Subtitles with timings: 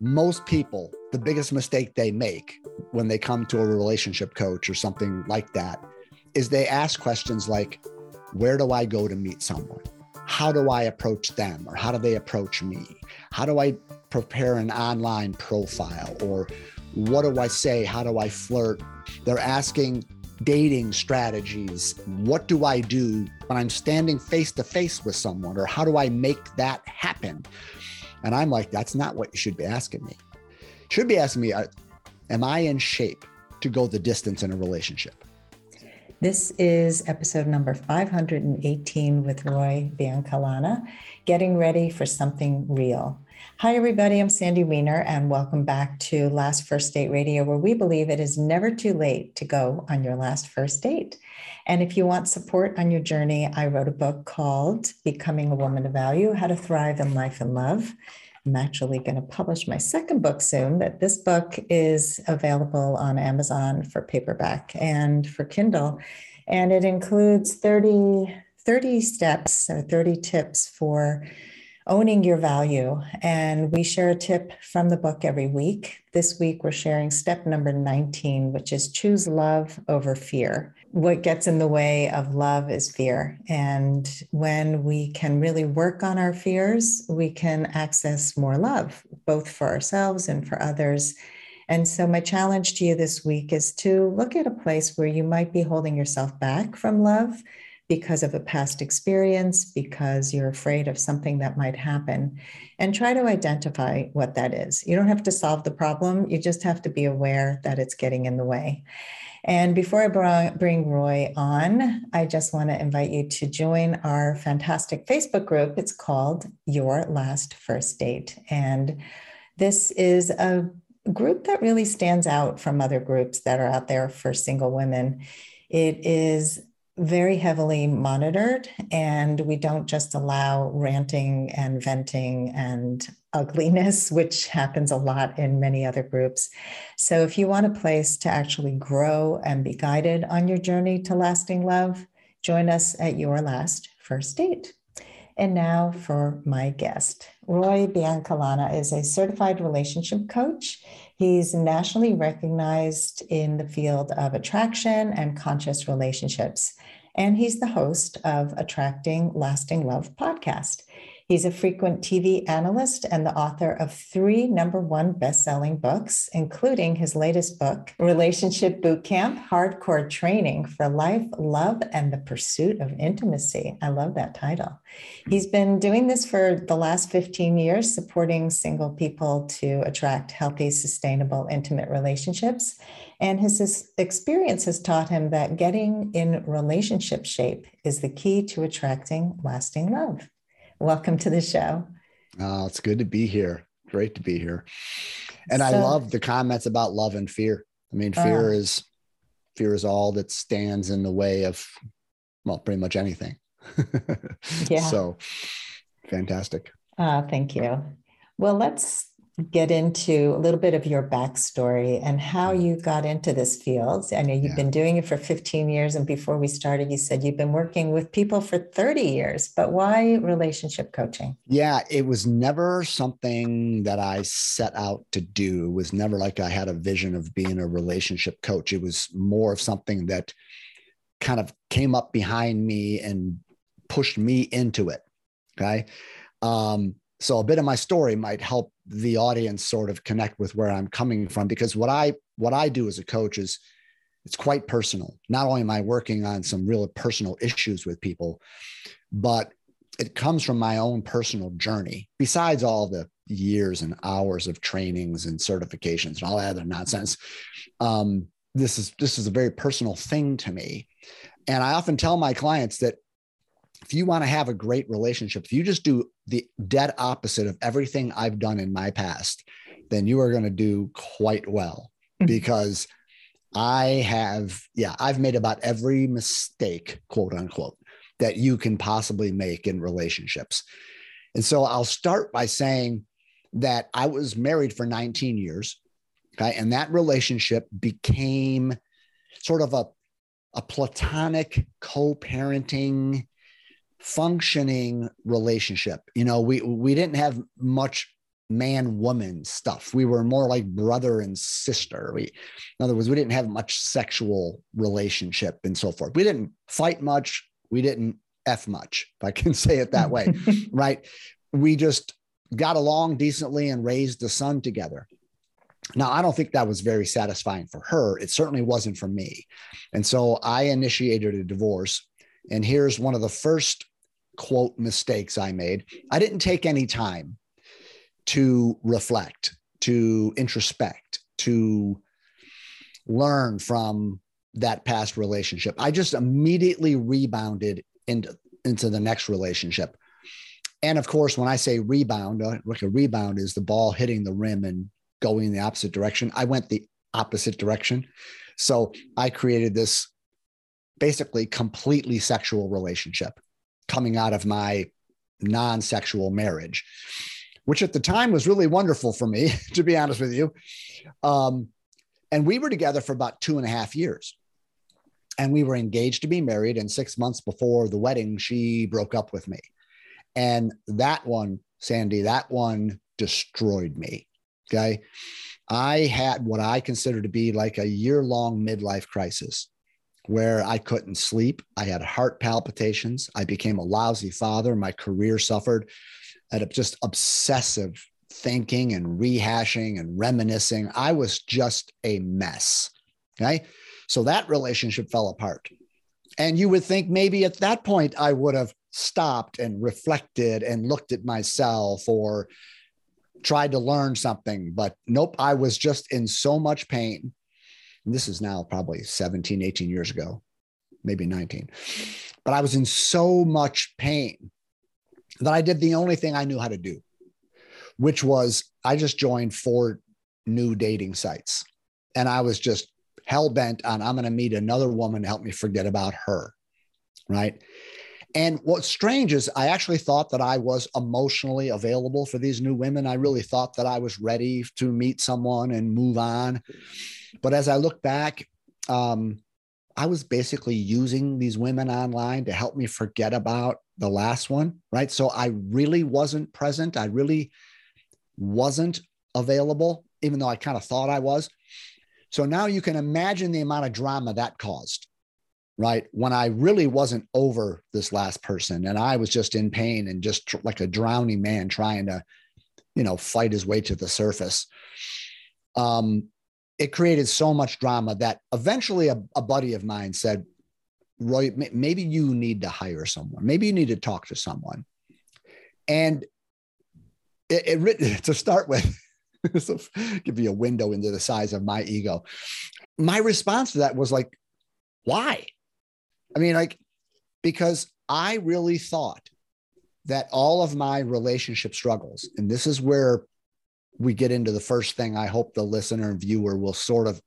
[0.00, 2.60] most people, the biggest mistake they make
[2.92, 5.84] when they come to a relationship coach or something like that
[6.34, 7.84] is they ask questions like,
[8.32, 9.80] Where do I go to meet someone?
[10.26, 11.66] How do I approach them?
[11.66, 12.84] Or how do they approach me?
[13.32, 13.72] How do I
[14.10, 16.16] prepare an online profile?
[16.22, 16.46] Or
[16.94, 17.84] what do I say?
[17.84, 18.82] How do I flirt?
[19.24, 20.04] They're asking
[20.44, 21.98] dating strategies.
[22.06, 25.56] What do I do when I'm standing face to face with someone?
[25.56, 27.44] Or how do I make that happen?
[28.24, 30.16] And I'm like, that's not what you should be asking me.
[30.52, 31.66] You should be asking me, uh,
[32.30, 33.24] am I in shape
[33.60, 35.24] to go the distance in a relationship?
[36.20, 40.84] This is episode number 518 with Roy Biancalana,
[41.26, 43.20] getting ready for something real.
[43.58, 44.20] Hi, everybody.
[44.20, 48.20] I'm Sandy Weiner, and welcome back to Last First Date Radio, where we believe it
[48.20, 51.18] is never too late to go on your last first date.
[51.66, 55.56] And if you want support on your journey, I wrote a book called Becoming a
[55.56, 57.94] Woman of Value How to Thrive in Life and Love.
[58.46, 63.18] I'm actually going to publish my second book soon, but this book is available on
[63.18, 65.98] Amazon for paperback and for Kindle.
[66.46, 71.26] And it includes 30, 30 steps or 30 tips for
[71.88, 73.00] owning your value.
[73.22, 76.04] And we share a tip from the book every week.
[76.12, 80.74] This week, we're sharing step number 19, which is choose love over fear.
[80.92, 83.38] What gets in the way of love is fear.
[83.48, 89.50] And when we can really work on our fears, we can access more love, both
[89.50, 91.14] for ourselves and for others.
[91.68, 95.06] And so, my challenge to you this week is to look at a place where
[95.06, 97.42] you might be holding yourself back from love
[97.88, 102.38] because of a past experience, because you're afraid of something that might happen,
[102.78, 104.86] and try to identify what that is.
[104.86, 107.94] You don't have to solve the problem, you just have to be aware that it's
[107.94, 108.84] getting in the way.
[109.44, 114.36] And before I bring Roy on, I just want to invite you to join our
[114.36, 115.78] fantastic Facebook group.
[115.78, 118.38] It's called Your Last First Date.
[118.50, 119.00] And
[119.56, 120.68] this is a
[121.12, 125.24] group that really stands out from other groups that are out there for single women.
[125.70, 126.60] It is
[126.98, 134.90] very heavily monitored, and we don't just allow ranting and venting and ugliness, which happens
[134.90, 136.50] a lot in many other groups.
[136.96, 141.00] So, if you want a place to actually grow and be guided on your journey
[141.02, 142.06] to lasting love,
[142.42, 144.74] join us at your last first date.
[145.36, 147.28] And now for my guest.
[147.46, 150.82] Roy Biancalana is a certified relationship coach.
[151.16, 156.74] He's nationally recognized in the field of attraction and conscious relationships
[157.18, 160.82] and he's the host of Attracting Lasting Love podcast.
[161.26, 166.96] He's a frequent TV analyst and the author of three number one best-selling books, including
[166.96, 173.76] his latest book, Relationship Bootcamp: Hardcore Training for Life, Love, and the Pursuit of Intimacy.
[173.82, 174.80] I love that title.
[175.28, 180.70] He's been doing this for the last 15 years, supporting single people to attract healthy,
[180.70, 182.78] sustainable, intimate relationships.
[183.20, 188.62] And his experience has taught him that getting in relationship shape is the key to
[188.62, 190.28] attracting lasting love.
[190.78, 191.88] Welcome to the show.
[192.38, 193.66] Oh, it's good to be here.
[193.90, 194.64] Great to be here.
[195.50, 197.64] And so, I love the comments about love and fear.
[197.92, 198.84] I mean, fear uh, is
[199.56, 201.66] fear is all that stands in the way of
[202.44, 203.36] well, pretty much anything.
[204.68, 204.80] yeah.
[204.82, 205.18] So
[206.08, 206.70] fantastic.
[206.96, 207.82] Uh, thank you.
[208.38, 209.10] Well, let's
[209.50, 214.04] get into a little bit of your backstory and how you got into this field.
[214.12, 214.54] I know you've yeah.
[214.56, 217.92] been doing it for 15 years, and before we started, you said you've been working
[217.92, 221.36] with people for 30 years, but why relationship coaching?
[221.46, 225.66] Yeah, it was never something that I set out to do.
[225.66, 228.72] It was never like I had a vision of being a relationship coach.
[228.72, 230.34] It was more of something that
[231.20, 233.38] kind of came up behind me and
[233.88, 235.00] pushed me into it.
[235.58, 235.86] Okay.
[236.42, 240.54] Um, so a bit of my story might help the audience sort of connect with
[240.54, 243.58] where I'm coming from because what I what I do as a coach is
[244.24, 245.18] it's quite personal.
[245.28, 248.40] Not only am I working on some real personal issues with people,
[249.12, 249.52] but
[249.98, 252.08] it comes from my own personal journey.
[252.18, 257.16] Besides all the years and hours of trainings and certifications and all that other nonsense,
[257.80, 260.88] um, this is this is a very personal thing to me.
[261.46, 262.96] And I often tell my clients that
[263.82, 267.46] if you want to have a great relationship, if you just do the dead opposite
[267.46, 269.44] of everything I've done in my past,
[269.90, 271.90] then you are going to do quite well
[272.20, 272.26] mm-hmm.
[272.26, 272.86] because
[273.54, 277.78] I have, yeah, I've made about every mistake, quote unquote,
[278.18, 280.64] that you can possibly make in relationships.
[281.34, 283.04] And so I'll start by saying
[283.54, 285.80] that I was married for 19 years.
[286.34, 286.54] Okay.
[286.56, 288.76] And that relationship became
[289.40, 289.84] sort of a,
[290.54, 293.27] a platonic co parenting
[294.00, 296.00] functioning relationship.
[296.14, 298.12] You know, we we didn't have much
[298.50, 299.92] man woman stuff.
[299.92, 302.12] We were more like brother and sister.
[302.14, 306.12] We, in other words, we didn't have much sexual relationship and so forth.
[306.14, 307.46] We didn't fight much.
[307.70, 308.16] We didn't
[308.46, 310.32] F much, if I can say it that way.
[310.72, 311.06] right.
[311.52, 312.14] We just
[312.54, 315.06] got along decently and raised the son together.
[315.94, 318.18] Now, I don't think that was very satisfying for her.
[318.18, 319.46] It certainly wasn't for me.
[319.92, 322.06] And so I initiated a divorce.
[322.50, 323.84] And here's one of the first
[324.36, 327.36] quote mistakes I made I didn't take any time
[328.26, 332.00] to reflect, to introspect, to
[333.06, 334.20] learn from
[334.54, 335.74] that past relationship.
[335.78, 339.96] I just immediately rebounded into, into the next relationship.
[340.82, 344.24] And of course, when I say rebound, uh, like a rebound is the ball hitting
[344.24, 344.90] the rim and
[345.20, 346.30] going in the opposite direction.
[346.34, 346.84] I went the
[347.14, 348.06] opposite direction.
[348.56, 350.08] So I created this
[350.98, 353.38] basically completely sexual relationship
[353.86, 354.86] coming out of my
[355.40, 356.84] non sexual marriage
[357.68, 360.54] which at the time was really wonderful for me, to be honest with you.
[361.22, 361.68] Um,
[362.32, 364.38] and we were together for about two and a half years.
[365.36, 366.78] And we were engaged to be married.
[366.78, 369.58] And six months before the wedding, she broke up with me.
[370.34, 374.26] And that one, Sandy, that one destroyed me.
[374.72, 375.02] Okay.
[375.68, 379.68] I had what I consider to be like a year long midlife crisis
[380.28, 381.62] where I couldn't sleep.
[381.76, 383.30] I had heart palpitations.
[383.34, 384.76] I became a lousy father.
[384.76, 385.88] My career suffered
[386.52, 390.90] at just obsessive thinking and rehashing and reminiscing.
[390.94, 392.90] I was just a mess.
[393.40, 393.64] Okay.
[394.06, 395.68] So that relationship fell apart.
[396.38, 400.88] And you would think maybe at that point I would have stopped and reflected and
[400.88, 402.48] looked at myself or
[403.42, 404.72] tried to learn something.
[404.74, 407.32] But nope, I was just in so much pain.
[408.08, 410.40] And this is now probably 17, 18 years ago,
[411.04, 411.68] maybe 19.
[412.42, 414.50] But I was in so much pain
[415.40, 417.02] that I did the only thing I knew how to do,
[417.98, 420.00] which was I just joined four
[420.46, 421.66] new dating sites.
[422.16, 422.88] And I was just
[423.26, 426.54] hell bent on I'm going to meet another woman to help me forget about her.
[427.28, 427.62] Right.
[428.34, 432.74] And what's strange is I actually thought that I was emotionally available for these new
[432.74, 433.06] women.
[433.06, 436.62] I really thought that I was ready to meet someone and move on.
[437.42, 438.46] But as I look back,
[438.88, 439.38] um,
[439.96, 444.76] I was basically using these women online to help me forget about the last one,
[444.92, 445.10] right?
[445.10, 446.96] So I really wasn't present.
[446.96, 447.50] I really
[448.36, 449.00] wasn't
[449.34, 451.50] available, even though I kind of thought I was.
[452.30, 455.07] So now you can imagine the amount of drama that caused,
[455.78, 456.06] right?
[456.10, 460.22] When I really wasn't over this last person and I was just in pain and
[460.22, 462.22] just tr- like a drowning man trying to,
[462.96, 464.66] you know, fight his way to the surface.
[465.76, 466.24] Um,
[466.78, 470.44] it created so much drama that eventually a, a buddy of mine said,
[471.20, 473.46] Roy, maybe you need to hire someone.
[473.46, 474.84] Maybe you need to talk to someone.
[475.86, 476.24] And
[477.48, 478.98] it, it to start with,
[479.52, 479.80] this will
[480.24, 482.24] give you a window into the size of my ego.
[482.98, 484.36] My response to that was like,
[485.04, 485.46] why?
[486.36, 486.78] I mean, like,
[487.42, 489.28] because I really thought
[490.06, 493.22] that all of my relationship struggles, and this is where
[493.98, 497.20] we get into the first thing I hope the listener and viewer will sort of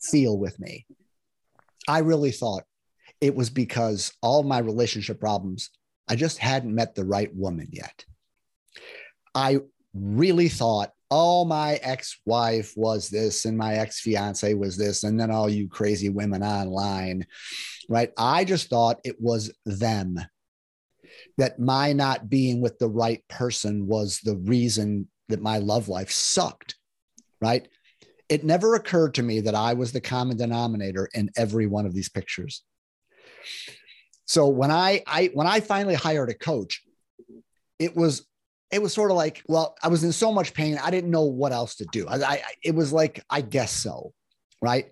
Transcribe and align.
feel 0.00 0.38
with 0.38 0.58
me. 0.58 0.86
I 1.88 1.98
really 1.98 2.30
thought 2.30 2.64
it 3.20 3.34
was 3.34 3.50
because 3.50 4.12
all 4.22 4.42
my 4.42 4.58
relationship 4.58 5.20
problems, 5.20 5.70
I 6.08 6.16
just 6.16 6.38
hadn't 6.38 6.74
met 6.74 6.94
the 6.94 7.04
right 7.04 7.34
woman 7.34 7.68
yet. 7.72 8.04
I 9.34 9.58
really 9.94 10.48
thought, 10.48 10.92
oh, 11.10 11.44
my 11.44 11.74
ex 11.82 12.20
wife 12.26 12.72
was 12.76 13.08
this 13.08 13.44
and 13.44 13.56
my 13.56 13.74
ex 13.74 14.00
fiance 14.00 14.54
was 14.54 14.76
this, 14.76 15.04
and 15.04 15.18
then 15.18 15.30
all 15.30 15.48
you 15.48 15.68
crazy 15.68 16.08
women 16.08 16.42
online, 16.42 17.26
right? 17.88 18.10
I 18.18 18.44
just 18.44 18.68
thought 18.68 19.00
it 19.04 19.16
was 19.20 19.52
them. 19.64 20.18
That 21.38 21.58
my 21.58 21.92
not 21.92 22.28
being 22.28 22.60
with 22.60 22.78
the 22.78 22.88
right 22.88 23.22
person 23.28 23.86
was 23.86 24.20
the 24.20 24.36
reason 24.36 25.08
that 25.28 25.40
my 25.40 25.58
love 25.58 25.88
life 25.88 26.10
sucked, 26.10 26.76
right? 27.40 27.68
It 28.28 28.44
never 28.44 28.74
occurred 28.74 29.14
to 29.14 29.22
me 29.22 29.40
that 29.40 29.54
I 29.54 29.74
was 29.74 29.92
the 29.92 30.00
common 30.00 30.36
denominator 30.36 31.08
in 31.14 31.30
every 31.36 31.66
one 31.66 31.86
of 31.86 31.94
these 31.94 32.08
pictures. 32.08 32.62
So 34.24 34.48
when 34.48 34.70
I, 34.70 35.02
I 35.06 35.30
when 35.34 35.46
I 35.46 35.60
finally 35.60 35.94
hired 35.94 36.30
a 36.30 36.34
coach, 36.34 36.82
it 37.78 37.94
was 37.96 38.26
it 38.72 38.82
was 38.82 38.92
sort 38.92 39.10
of 39.10 39.16
like, 39.16 39.42
well, 39.46 39.76
I 39.82 39.88
was 39.88 40.04
in 40.04 40.12
so 40.12 40.32
much 40.32 40.54
pain, 40.54 40.78
I 40.82 40.90
didn't 40.90 41.10
know 41.10 41.24
what 41.24 41.52
else 41.52 41.76
to 41.76 41.86
do. 41.92 42.06
I, 42.08 42.16
I 42.16 42.42
it 42.62 42.74
was 42.74 42.92
like, 42.92 43.24
I 43.30 43.40
guess 43.40 43.72
so, 43.72 44.12
right? 44.60 44.90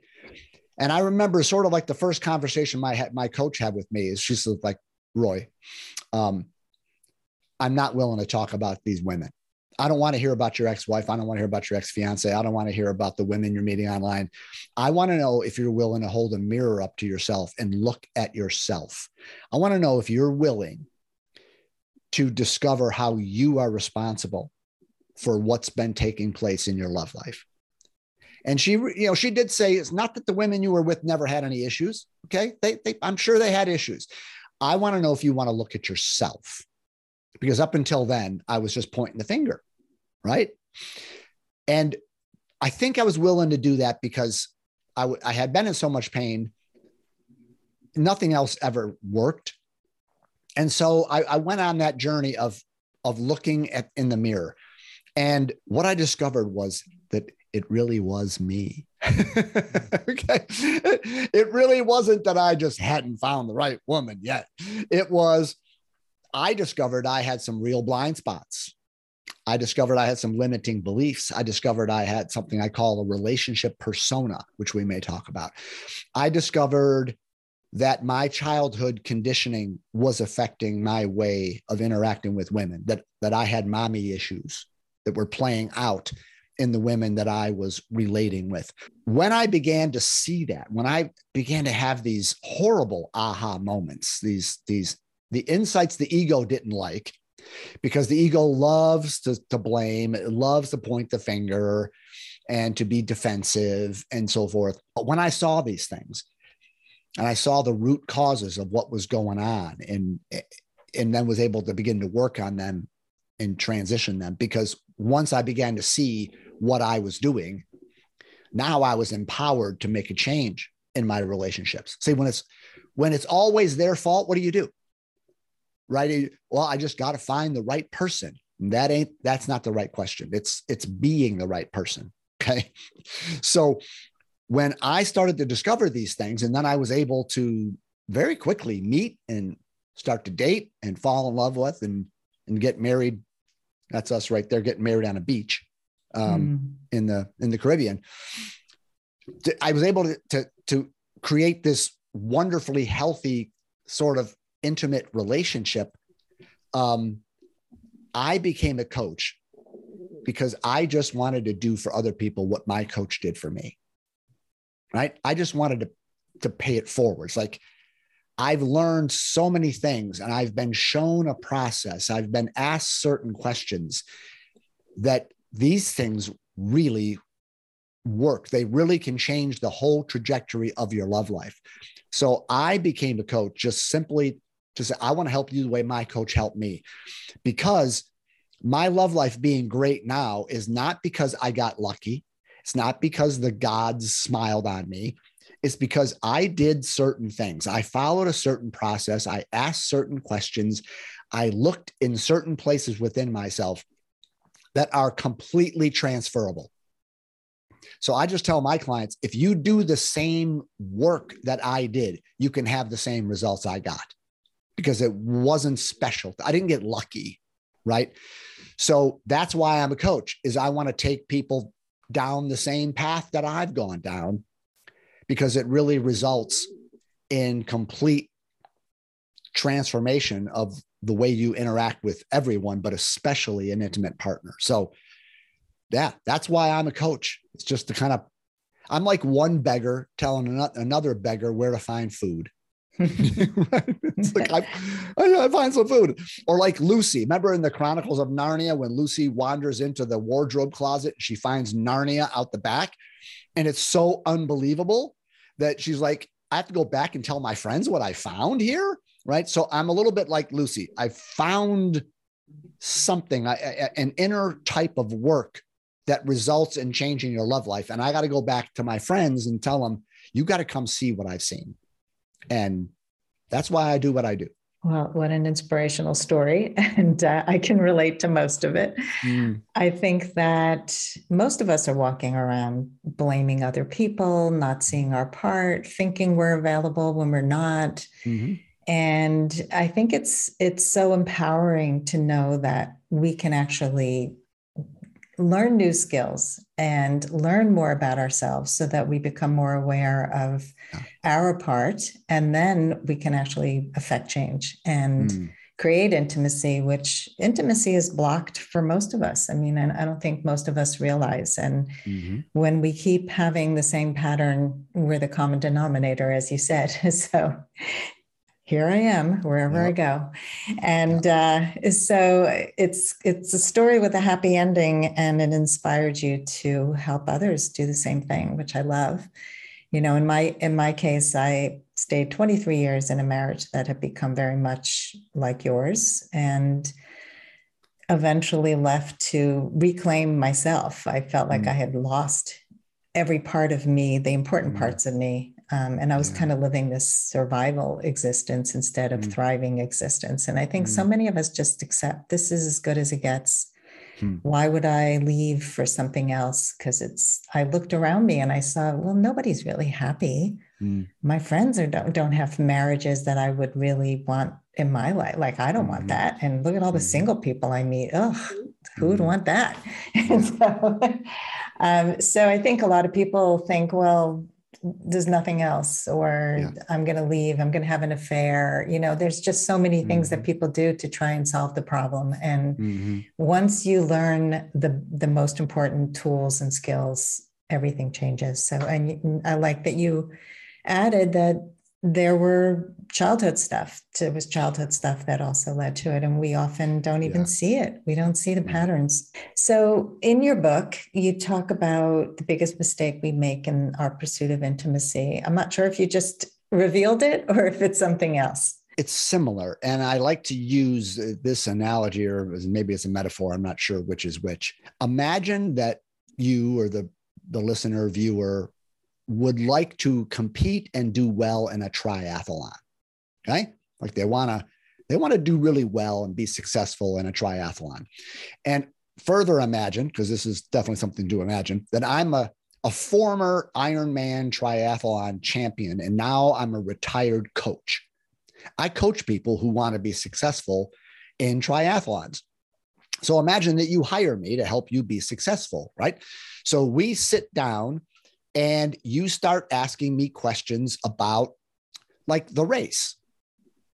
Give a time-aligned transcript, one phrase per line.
[0.79, 4.09] And I remember sort of like the first conversation my my coach had with me
[4.09, 4.79] is she's like,
[5.15, 5.49] Roy,
[6.13, 6.47] um,
[7.61, 9.31] I'm not willing to talk about these women.
[9.79, 11.11] I don't want to hear about your ex-wife.
[11.11, 12.33] I don't want to hear about your ex-fiance.
[12.33, 14.31] I don't want to hear about the women you're meeting online.
[14.77, 17.75] I want to know if you're willing to hold a mirror up to yourself and
[17.75, 19.09] look at yourself.
[19.53, 20.87] I want to know if you're willing
[22.15, 24.51] to discover how you are responsible
[25.19, 27.45] for what's been taking place in your love life.
[28.45, 31.03] And she, you know, she did say it's not that the women you were with
[31.03, 32.07] never had any issues.
[32.27, 32.53] Okay.
[32.63, 34.07] They, they I'm sure they had issues.
[34.61, 36.65] I want to know if you want to look at yourself
[37.41, 39.61] because up until then, I was just pointing the finger,
[40.23, 40.51] right?
[41.67, 41.97] And
[42.61, 44.49] I think I was willing to do that because
[44.97, 46.53] I, w- I had been in so much pain.
[47.97, 49.55] Nothing else ever worked.
[50.57, 52.61] And so I, I went on that journey of,
[53.05, 54.57] of looking at in the mirror.
[55.17, 58.87] And what I discovered was that it really was me.
[59.05, 60.45] okay.
[60.49, 64.49] It really wasn't that I just hadn't found the right woman yet.
[64.91, 65.57] It was,
[66.33, 68.75] I discovered I had some real blind spots.
[69.47, 71.31] I discovered I had some limiting beliefs.
[71.31, 75.53] I discovered I had something I call a relationship persona, which we may talk about.
[76.15, 77.17] I discovered
[77.75, 83.45] that my childhood conditioning was affecting my way of interacting with women, that, that I
[83.45, 84.67] had mommy issues
[85.05, 86.11] that were playing out
[86.59, 88.73] in the women that I was relating with.
[89.07, 94.21] When I began to see that, when I began to have these horrible aha moments,
[94.21, 94.97] these, these,
[95.33, 97.13] the insights the ego didn't like,
[97.83, 101.91] because the ego loves to, to blame, it loves to point the finger
[102.49, 104.81] and to be defensive and so forth.
[104.95, 106.23] But when I saw these things
[107.19, 110.21] and I saw the root causes of what was going on and
[110.97, 112.89] and then was able to begin to work on them
[113.39, 116.31] and transition them because once I began to see
[116.61, 117.65] what I was doing,
[118.53, 121.97] now I was empowered to make a change in my relationships.
[122.01, 122.45] See, when it's
[122.95, 124.69] when it's always their fault, what do you do?
[125.89, 126.31] Right?
[126.51, 128.37] Well, I just got to find the right person.
[128.61, 130.31] That ain't that's not the right question.
[130.33, 132.13] It's it's being the right person.
[132.43, 132.73] Okay.
[133.41, 133.81] So
[134.49, 137.77] when I started to discover these things, and then I was able to
[138.09, 139.57] very quickly meet and
[139.95, 142.07] start to date and fall in love with and
[142.47, 143.21] and get married.
[143.91, 145.65] That's us right there getting married on a beach
[146.15, 146.97] um, mm.
[146.97, 148.03] in the in the Caribbean.
[149.63, 150.91] I was able to, to to
[151.23, 153.51] create this wonderfully healthy
[153.87, 155.97] sort of intimate relationship.
[156.73, 157.19] Um,
[158.15, 159.39] I became a coach
[160.25, 163.79] because I just wanted to do for other people what my coach did for me.
[164.95, 165.19] Right?
[165.25, 165.91] I just wanted to
[166.43, 167.27] to pay it forward.
[167.27, 167.61] It's like
[168.37, 172.11] I've learned so many things and I've been shown a process.
[172.11, 174.05] I've been asked certain questions
[174.99, 177.19] that these things really
[178.05, 178.49] work.
[178.49, 181.61] They really can change the whole trajectory of your love life.
[182.13, 184.41] So I became a coach just simply
[184.77, 186.83] to say, I want to help you the way my coach helped me.
[187.45, 188.05] Because
[188.63, 192.25] my love life being great now is not because I got lucky.
[192.65, 195.17] It's not because the gods smiled on me.
[195.63, 197.67] It's because I did certain things.
[197.67, 199.27] I followed a certain process.
[199.27, 200.83] I asked certain questions.
[201.31, 203.85] I looked in certain places within myself
[204.75, 206.71] that are completely transferable.
[208.01, 212.23] So I just tell my clients if you do the same work that I did,
[212.39, 214.05] you can have the same results I got
[214.77, 216.35] because it wasn't special.
[216.43, 217.41] I didn't get lucky,
[217.85, 218.13] right?
[218.79, 221.73] So that's why I'm a coach is I want to take people
[222.11, 224.45] down the same path that I've gone down
[225.27, 226.67] because it really results
[227.31, 228.31] in complete
[229.55, 234.55] transformation of the way you interact with everyone, but especially an intimate partner.
[234.59, 234.93] So,
[235.91, 237.41] yeah, that's why I'm a coach.
[237.55, 238.25] It's just to kind of,
[238.91, 242.51] I'm like one beggar telling another beggar where to find food.
[242.99, 244.67] it's like I,
[245.19, 247.21] I find some food, or like Lucy.
[247.21, 251.75] Remember in the Chronicles of Narnia when Lucy wanders into the wardrobe closet, she finds
[251.75, 252.95] Narnia out the back,
[253.57, 255.17] and it's so unbelievable
[255.59, 258.61] that she's like, I have to go back and tell my friends what I found
[258.61, 259.49] here right?
[259.49, 260.91] So I'm a little bit like Lucy.
[260.99, 262.05] I found
[262.81, 265.63] something, an inner type of work
[266.07, 267.91] that results in changing your love life.
[267.91, 270.65] And I got to go back to my friends and tell them, you got to
[270.65, 271.75] come see what I've seen.
[272.51, 272.89] And
[273.51, 274.49] that's why I do what I do.
[274.83, 276.75] Well, what an inspirational story.
[276.97, 278.97] And uh, I can relate to most of it.
[279.23, 279.63] Mm.
[279.75, 280.97] I think that
[281.29, 286.59] most of us are walking around blaming other people, not seeing our part, thinking we're
[286.59, 288.07] available when we're not.
[288.25, 288.55] Mm-hmm
[288.87, 294.35] and i think it's it's so empowering to know that we can actually
[295.39, 300.73] learn new skills and learn more about ourselves so that we become more aware of
[301.25, 305.53] our part and then we can actually affect change and mm.
[305.79, 310.21] create intimacy which intimacy is blocked for most of us i mean and i don't
[310.21, 312.39] think most of us realize and mm-hmm.
[312.53, 317.57] when we keep having the same pattern we're the common denominator as you said so
[318.65, 319.87] here I am wherever yep.
[319.87, 320.31] I go.
[320.83, 322.47] And uh, so
[322.79, 327.69] it's it's a story with a happy ending, and it inspired you to help others
[327.69, 329.29] do the same thing, which I love.
[329.91, 333.87] You know, in my in my case, I stayed 23 years in a marriage that
[333.87, 336.91] had become very much like yours, and
[338.09, 341.07] eventually left to reclaim myself.
[341.07, 341.69] I felt like mm.
[341.69, 342.59] I had lost
[343.15, 344.79] every part of me, the important mm.
[344.79, 346.39] parts of me, um, and I was yeah.
[346.39, 349.33] kind of living this survival existence instead of mm.
[349.33, 350.49] thriving existence.
[350.49, 350.91] And I think mm.
[350.91, 353.71] so many of us just accept this is as good as it gets.
[354.21, 354.37] Hmm.
[354.43, 356.75] Why would I leave for something else?
[356.77, 360.59] Because it's, I looked around me and I saw, well, nobody's really happy.
[360.79, 361.03] Hmm.
[361.23, 365.37] My friends are, don't, don't have marriages that I would really want in my life.
[365.37, 366.09] Like, I don't want hmm.
[366.09, 366.39] that.
[366.43, 367.05] And look at all the hmm.
[367.05, 368.11] single people I meet.
[368.13, 368.33] Oh,
[368.97, 369.77] who would want that?
[370.29, 371.01] so,
[371.81, 374.47] um, so I think a lot of people think, well,
[374.85, 376.83] there's nothing else or yeah.
[376.91, 379.79] i'm going to leave i'm going to have an affair you know there's just so
[379.79, 380.41] many things mm-hmm.
[380.41, 383.21] that people do to try and solve the problem and mm-hmm.
[383.39, 389.55] once you learn the the most important tools and skills everything changes so and i
[389.55, 390.31] like that you
[390.85, 391.57] added that
[392.07, 394.03] there were childhood stuff.
[394.21, 396.23] It was childhood stuff that also led to it.
[396.23, 397.47] And we often don't even yeah.
[397.47, 398.03] see it.
[398.07, 398.71] We don't see the mm-hmm.
[398.71, 399.33] patterns.
[399.57, 404.51] So, in your book, you talk about the biggest mistake we make in our pursuit
[404.51, 405.43] of intimacy.
[405.45, 408.79] I'm not sure if you just revealed it or if it's something else.
[408.99, 409.79] It's similar.
[409.83, 413.55] And I like to use this analogy, or maybe it's a metaphor.
[413.55, 414.75] I'm not sure which is which.
[415.03, 416.01] Imagine that
[416.37, 417.09] you or the,
[417.51, 418.71] the listener, viewer,
[419.27, 422.73] would like to compete and do well in a triathlon.
[423.47, 423.73] Okay.
[424.01, 424.67] Like they want to,
[425.09, 428.05] they want to do really well and be successful in a triathlon.
[428.65, 428.87] And
[429.25, 432.51] further imagine, because this is definitely something to imagine, that I'm a,
[432.85, 438.07] a former Ironman triathlon champion, and now I'm a retired coach.
[438.79, 440.91] I coach people who want to be successful
[441.39, 442.43] in triathlons.
[443.23, 446.23] So imagine that you hire me to help you be successful, right?
[446.65, 448.03] So we sit down
[448.55, 451.53] and you start asking me questions about
[452.27, 453.17] like the race.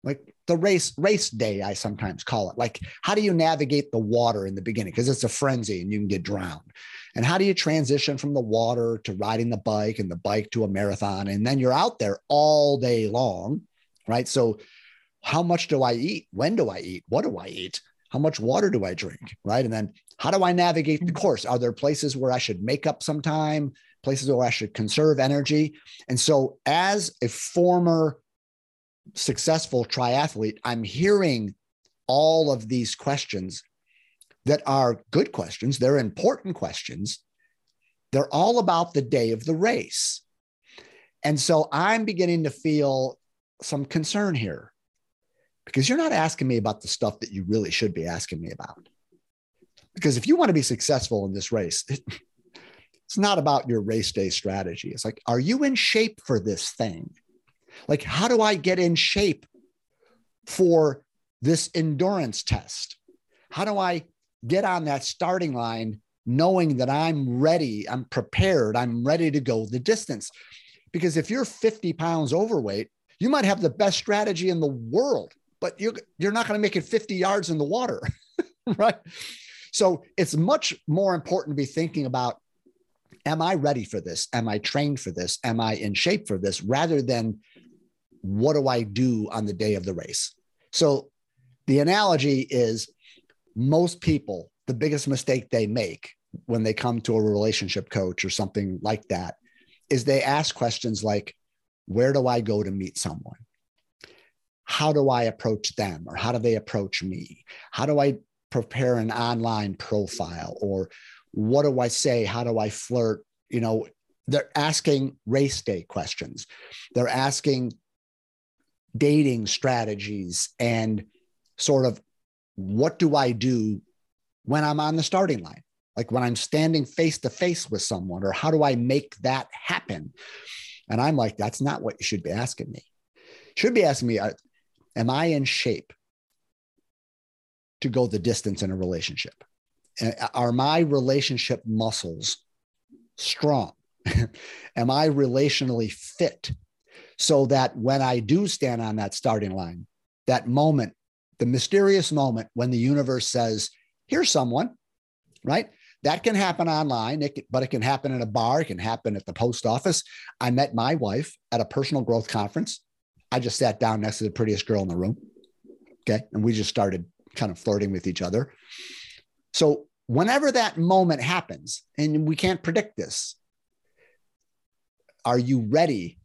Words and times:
Like 0.02 0.34
the 0.46 0.56
race 0.56 0.92
race 0.96 1.30
day 1.30 1.62
i 1.62 1.74
sometimes 1.74 2.22
call 2.22 2.50
it. 2.50 2.58
Like 2.58 2.78
how 3.02 3.14
do 3.14 3.22
you 3.22 3.34
navigate 3.34 3.90
the 3.90 3.98
water 3.98 4.46
in 4.46 4.54
the 4.54 4.62
beginning? 4.62 4.92
Because 4.92 5.08
it's 5.08 5.24
a 5.24 5.28
frenzy 5.28 5.82
and 5.82 5.92
you 5.92 5.98
can 5.98 6.08
get 6.08 6.22
drowned. 6.22 6.70
And 7.16 7.24
how 7.24 7.38
do 7.38 7.44
you 7.44 7.54
transition 7.54 8.16
from 8.16 8.34
the 8.34 8.40
water 8.40 9.00
to 9.04 9.14
riding 9.14 9.50
the 9.50 9.56
bike 9.56 9.98
and 9.98 10.10
the 10.10 10.16
bike 10.16 10.50
to 10.52 10.64
a 10.64 10.68
marathon? 10.68 11.28
And 11.28 11.44
then 11.46 11.58
you're 11.58 11.72
out 11.72 11.98
there 11.98 12.18
all 12.28 12.78
day 12.78 13.08
long 13.08 13.62
right? 14.06 14.26
So 14.26 14.58
how 15.22 15.42
much 15.42 15.68
do 15.68 15.82
i 15.82 15.92
eat? 15.92 16.28
When 16.32 16.56
do 16.56 16.70
i 16.70 16.78
eat? 16.78 17.04
What 17.08 17.22
do 17.22 17.36
i 17.38 17.46
eat? 17.46 17.80
How 18.10 18.18
much 18.18 18.38
water 18.38 18.70
do 18.70 18.84
i 18.84 18.94
drink? 18.94 19.36
Right? 19.44 19.64
And 19.64 19.72
then 19.72 19.92
how 20.18 20.30
do 20.30 20.44
i 20.44 20.52
navigate 20.52 21.04
the 21.04 21.12
mm. 21.12 21.20
course? 21.20 21.44
Are 21.44 21.58
there 21.58 21.72
places 21.72 22.16
where 22.16 22.32
i 22.32 22.38
should 22.38 22.62
make 22.62 22.86
up 22.86 23.02
some 23.02 23.20
time 23.20 23.72
places 24.06 24.30
where 24.30 24.46
I 24.46 24.50
should 24.50 24.72
conserve 24.72 25.18
energy. 25.18 25.74
And 26.08 26.18
so, 26.18 26.58
as 26.64 27.16
a 27.20 27.26
former 27.26 28.18
successful 29.14 29.84
triathlete, 29.84 30.58
I'm 30.62 30.84
hearing 30.84 31.56
all 32.06 32.52
of 32.52 32.68
these 32.68 32.94
questions 32.94 33.64
that 34.44 34.62
are 34.64 35.00
good 35.10 35.32
questions. 35.32 35.78
They're 35.80 35.98
important 35.98 36.54
questions. 36.54 37.18
They're 38.12 38.32
all 38.32 38.60
about 38.60 38.94
the 38.94 39.02
day 39.02 39.32
of 39.32 39.44
the 39.44 39.56
race. 39.56 40.22
And 41.24 41.40
so 41.40 41.66
I'm 41.72 42.04
beginning 42.04 42.44
to 42.44 42.50
feel 42.50 43.18
some 43.60 43.84
concern 43.84 44.36
here 44.36 44.72
because 45.64 45.88
you're 45.88 45.98
not 45.98 46.12
asking 46.12 46.46
me 46.46 46.58
about 46.58 46.80
the 46.80 46.86
stuff 46.86 47.18
that 47.18 47.32
you 47.32 47.44
really 47.48 47.72
should 47.72 47.92
be 47.92 48.06
asking 48.06 48.40
me 48.40 48.52
about. 48.52 48.88
Because 49.96 50.16
if 50.16 50.28
you 50.28 50.36
want 50.36 50.50
to 50.50 50.60
be 50.60 50.62
successful 50.62 51.26
in 51.26 51.32
this 51.34 51.50
race, 51.50 51.84
it's 53.06 53.18
not 53.18 53.38
about 53.38 53.68
your 53.68 53.80
race 53.80 54.10
day 54.10 54.30
strategy. 54.30 54.90
It's 54.90 55.04
like, 55.04 55.22
are 55.26 55.38
you 55.38 55.62
in 55.62 55.76
shape 55.76 56.20
for 56.24 56.40
this 56.40 56.70
thing? 56.70 57.14
Like, 57.86 58.02
how 58.02 58.26
do 58.26 58.40
I 58.42 58.56
get 58.56 58.80
in 58.80 58.96
shape 58.96 59.46
for 60.46 61.02
this 61.40 61.70
endurance 61.74 62.42
test? 62.42 62.96
How 63.50 63.64
do 63.64 63.78
I 63.78 64.04
get 64.46 64.64
on 64.64 64.84
that 64.84 65.04
starting 65.04 65.54
line 65.54 66.00
knowing 66.24 66.78
that 66.78 66.90
I'm 66.90 67.38
ready, 67.38 67.88
I'm 67.88 68.04
prepared, 68.06 68.76
I'm 68.76 69.06
ready 69.06 69.30
to 69.30 69.40
go 69.40 69.66
the 69.66 69.78
distance? 69.78 70.30
Because 70.92 71.16
if 71.16 71.30
you're 71.30 71.44
50 71.44 71.92
pounds 71.92 72.32
overweight, 72.32 72.88
you 73.20 73.28
might 73.28 73.44
have 73.44 73.60
the 73.60 73.70
best 73.70 73.98
strategy 73.98 74.50
in 74.50 74.58
the 74.58 74.66
world, 74.66 75.32
but 75.60 75.80
you're, 75.80 75.94
you're 76.18 76.32
not 76.32 76.48
going 76.48 76.58
to 76.58 76.62
make 76.62 76.74
it 76.74 76.82
50 76.82 77.14
yards 77.14 77.50
in 77.50 77.58
the 77.58 77.64
water, 77.64 78.00
right? 78.76 78.96
So 79.72 80.02
it's 80.16 80.34
much 80.34 80.74
more 80.88 81.14
important 81.14 81.56
to 81.56 81.62
be 81.62 81.66
thinking 81.66 82.06
about 82.06 82.40
am 83.26 83.42
I 83.42 83.54
ready 83.54 83.84
for 83.84 84.00
this? 84.00 84.28
Am 84.32 84.48
I 84.48 84.58
trained 84.58 85.00
for 85.00 85.10
this? 85.10 85.38
Am 85.44 85.60
I 85.60 85.74
in 85.74 85.92
shape 85.94 86.28
for 86.28 86.38
this? 86.38 86.62
Rather 86.62 87.02
than 87.02 87.40
what 88.22 88.54
do 88.54 88.68
I 88.68 88.82
do 88.82 89.28
on 89.30 89.44
the 89.44 89.52
day 89.52 89.74
of 89.74 89.84
the 89.84 89.94
race? 89.94 90.34
So 90.72 91.10
the 91.66 91.80
analogy 91.80 92.40
is 92.48 92.88
most 93.54 94.00
people, 94.00 94.50
the 94.66 94.74
biggest 94.74 95.08
mistake 95.08 95.50
they 95.50 95.66
make 95.66 96.12
when 96.46 96.62
they 96.62 96.74
come 96.74 97.00
to 97.00 97.16
a 97.16 97.22
relationship 97.22 97.90
coach 97.90 98.24
or 98.24 98.30
something 98.30 98.78
like 98.82 99.06
that 99.08 99.34
is 99.90 100.04
they 100.04 100.22
ask 100.22 100.54
questions 100.54 101.02
like, 101.02 101.34
where 101.86 102.12
do 102.12 102.26
I 102.26 102.40
go 102.40 102.62
to 102.62 102.70
meet 102.70 102.98
someone? 102.98 103.38
How 104.64 104.92
do 104.92 105.08
I 105.08 105.24
approach 105.24 105.74
them? 105.76 106.04
Or 106.06 106.16
how 106.16 106.32
do 106.32 106.38
they 106.38 106.56
approach 106.56 107.02
me? 107.02 107.44
How 107.70 107.86
do 107.86 108.00
I 108.00 108.16
prepare 108.50 108.96
an 108.96 109.12
online 109.12 109.74
profile? 109.74 110.56
Or 110.60 110.90
what 111.36 111.64
do 111.64 111.80
I 111.80 111.88
say? 111.88 112.24
How 112.24 112.44
do 112.44 112.58
I 112.58 112.70
flirt? 112.70 113.22
You 113.50 113.60
know, 113.60 113.86
they're 114.26 114.50
asking 114.56 115.16
race 115.26 115.60
day 115.60 115.82
questions. 115.82 116.46
They're 116.94 117.08
asking 117.08 117.74
dating 118.96 119.46
strategies 119.46 120.48
and 120.58 121.04
sort 121.58 121.84
of 121.84 122.00
what 122.54 122.98
do 122.98 123.14
I 123.14 123.32
do 123.32 123.82
when 124.44 124.64
I'm 124.64 124.80
on 124.80 124.96
the 124.96 125.02
starting 125.02 125.42
line? 125.44 125.62
Like 125.94 126.10
when 126.10 126.22
I'm 126.22 126.36
standing 126.36 126.86
face 126.86 127.18
to 127.18 127.30
face 127.30 127.70
with 127.70 127.82
someone, 127.82 128.24
or 128.24 128.32
how 128.32 128.50
do 128.50 128.62
I 128.62 128.74
make 128.74 129.14
that 129.16 129.48
happen? 129.52 130.14
And 130.88 131.02
I'm 131.02 131.16
like, 131.16 131.36
that's 131.36 131.60
not 131.60 131.82
what 131.82 131.96
you 132.00 132.04
should 132.04 132.22
be 132.22 132.30
asking 132.30 132.70
me. 132.70 132.82
You 133.14 133.60
should 133.60 133.74
be 133.74 133.84
asking 133.84 134.08
me, 134.08 134.18
uh, 134.18 134.30
am 134.96 135.10
I 135.10 135.26
in 135.26 135.44
shape 135.44 135.92
to 137.82 137.90
go 137.90 138.06
the 138.06 138.18
distance 138.18 138.62
in 138.62 138.70
a 138.70 138.76
relationship? 138.76 139.44
Are 140.34 140.52
my 140.52 140.80
relationship 140.80 141.62
muscles 141.64 142.38
strong? 143.16 143.72
Am 144.76 144.90
I 144.90 145.08
relationally 145.08 145.90
fit 145.90 146.52
so 147.18 147.46
that 147.46 147.76
when 147.76 148.02
I 148.02 148.20
do 148.20 148.46
stand 148.46 148.82
on 148.82 148.96
that 148.96 149.14
starting 149.14 149.52
line, 149.52 149.86
that 150.26 150.46
moment, 150.46 150.94
the 151.38 151.46
mysterious 151.46 152.12
moment 152.12 152.48
when 152.54 152.70
the 152.70 152.78
universe 152.78 153.26
says, 153.26 153.70
here's 154.06 154.30
someone, 154.30 154.74
right? 155.44 155.68
That 156.02 156.22
can 156.22 156.34
happen 156.34 156.68
online, 156.68 157.22
it 157.22 157.34
can, 157.34 157.44
but 157.50 157.62
it 157.62 157.68
can 157.68 157.82
happen 157.82 158.12
in 158.12 158.22
a 158.22 158.26
bar, 158.26 158.60
it 158.60 158.66
can 158.66 158.78
happen 158.78 159.16
at 159.16 159.26
the 159.26 159.32
post 159.32 159.66
office. 159.66 160.02
I 160.40 160.50
met 160.50 160.74
my 160.74 160.94
wife 160.94 161.36
at 161.52 161.60
a 161.60 161.64
personal 161.64 162.02
growth 162.02 162.28
conference. 162.28 162.82
I 163.32 163.40
just 163.40 163.58
sat 163.58 163.80
down 163.80 164.02
next 164.02 164.18
to 164.18 164.24
the 164.24 164.30
prettiest 164.30 164.66
girl 164.66 164.82
in 164.82 164.88
the 164.88 164.96
room. 164.96 165.16
Okay. 166.08 166.22
And 166.32 166.44
we 166.44 166.52
just 166.52 166.70
started 166.70 167.06
kind 167.34 167.50
of 167.50 167.58
flirting 167.58 167.90
with 167.90 168.06
each 168.06 168.22
other. 168.22 168.52
So, 169.56 169.86
whenever 170.06 170.52
that 170.52 170.76
moment 170.76 171.22
happens, 171.22 171.82
and 171.96 172.28
we 172.28 172.36
can't 172.36 172.62
predict 172.62 172.94
this, 172.94 173.36
are 175.24 175.38
you 175.38 175.60
ready 175.70 176.18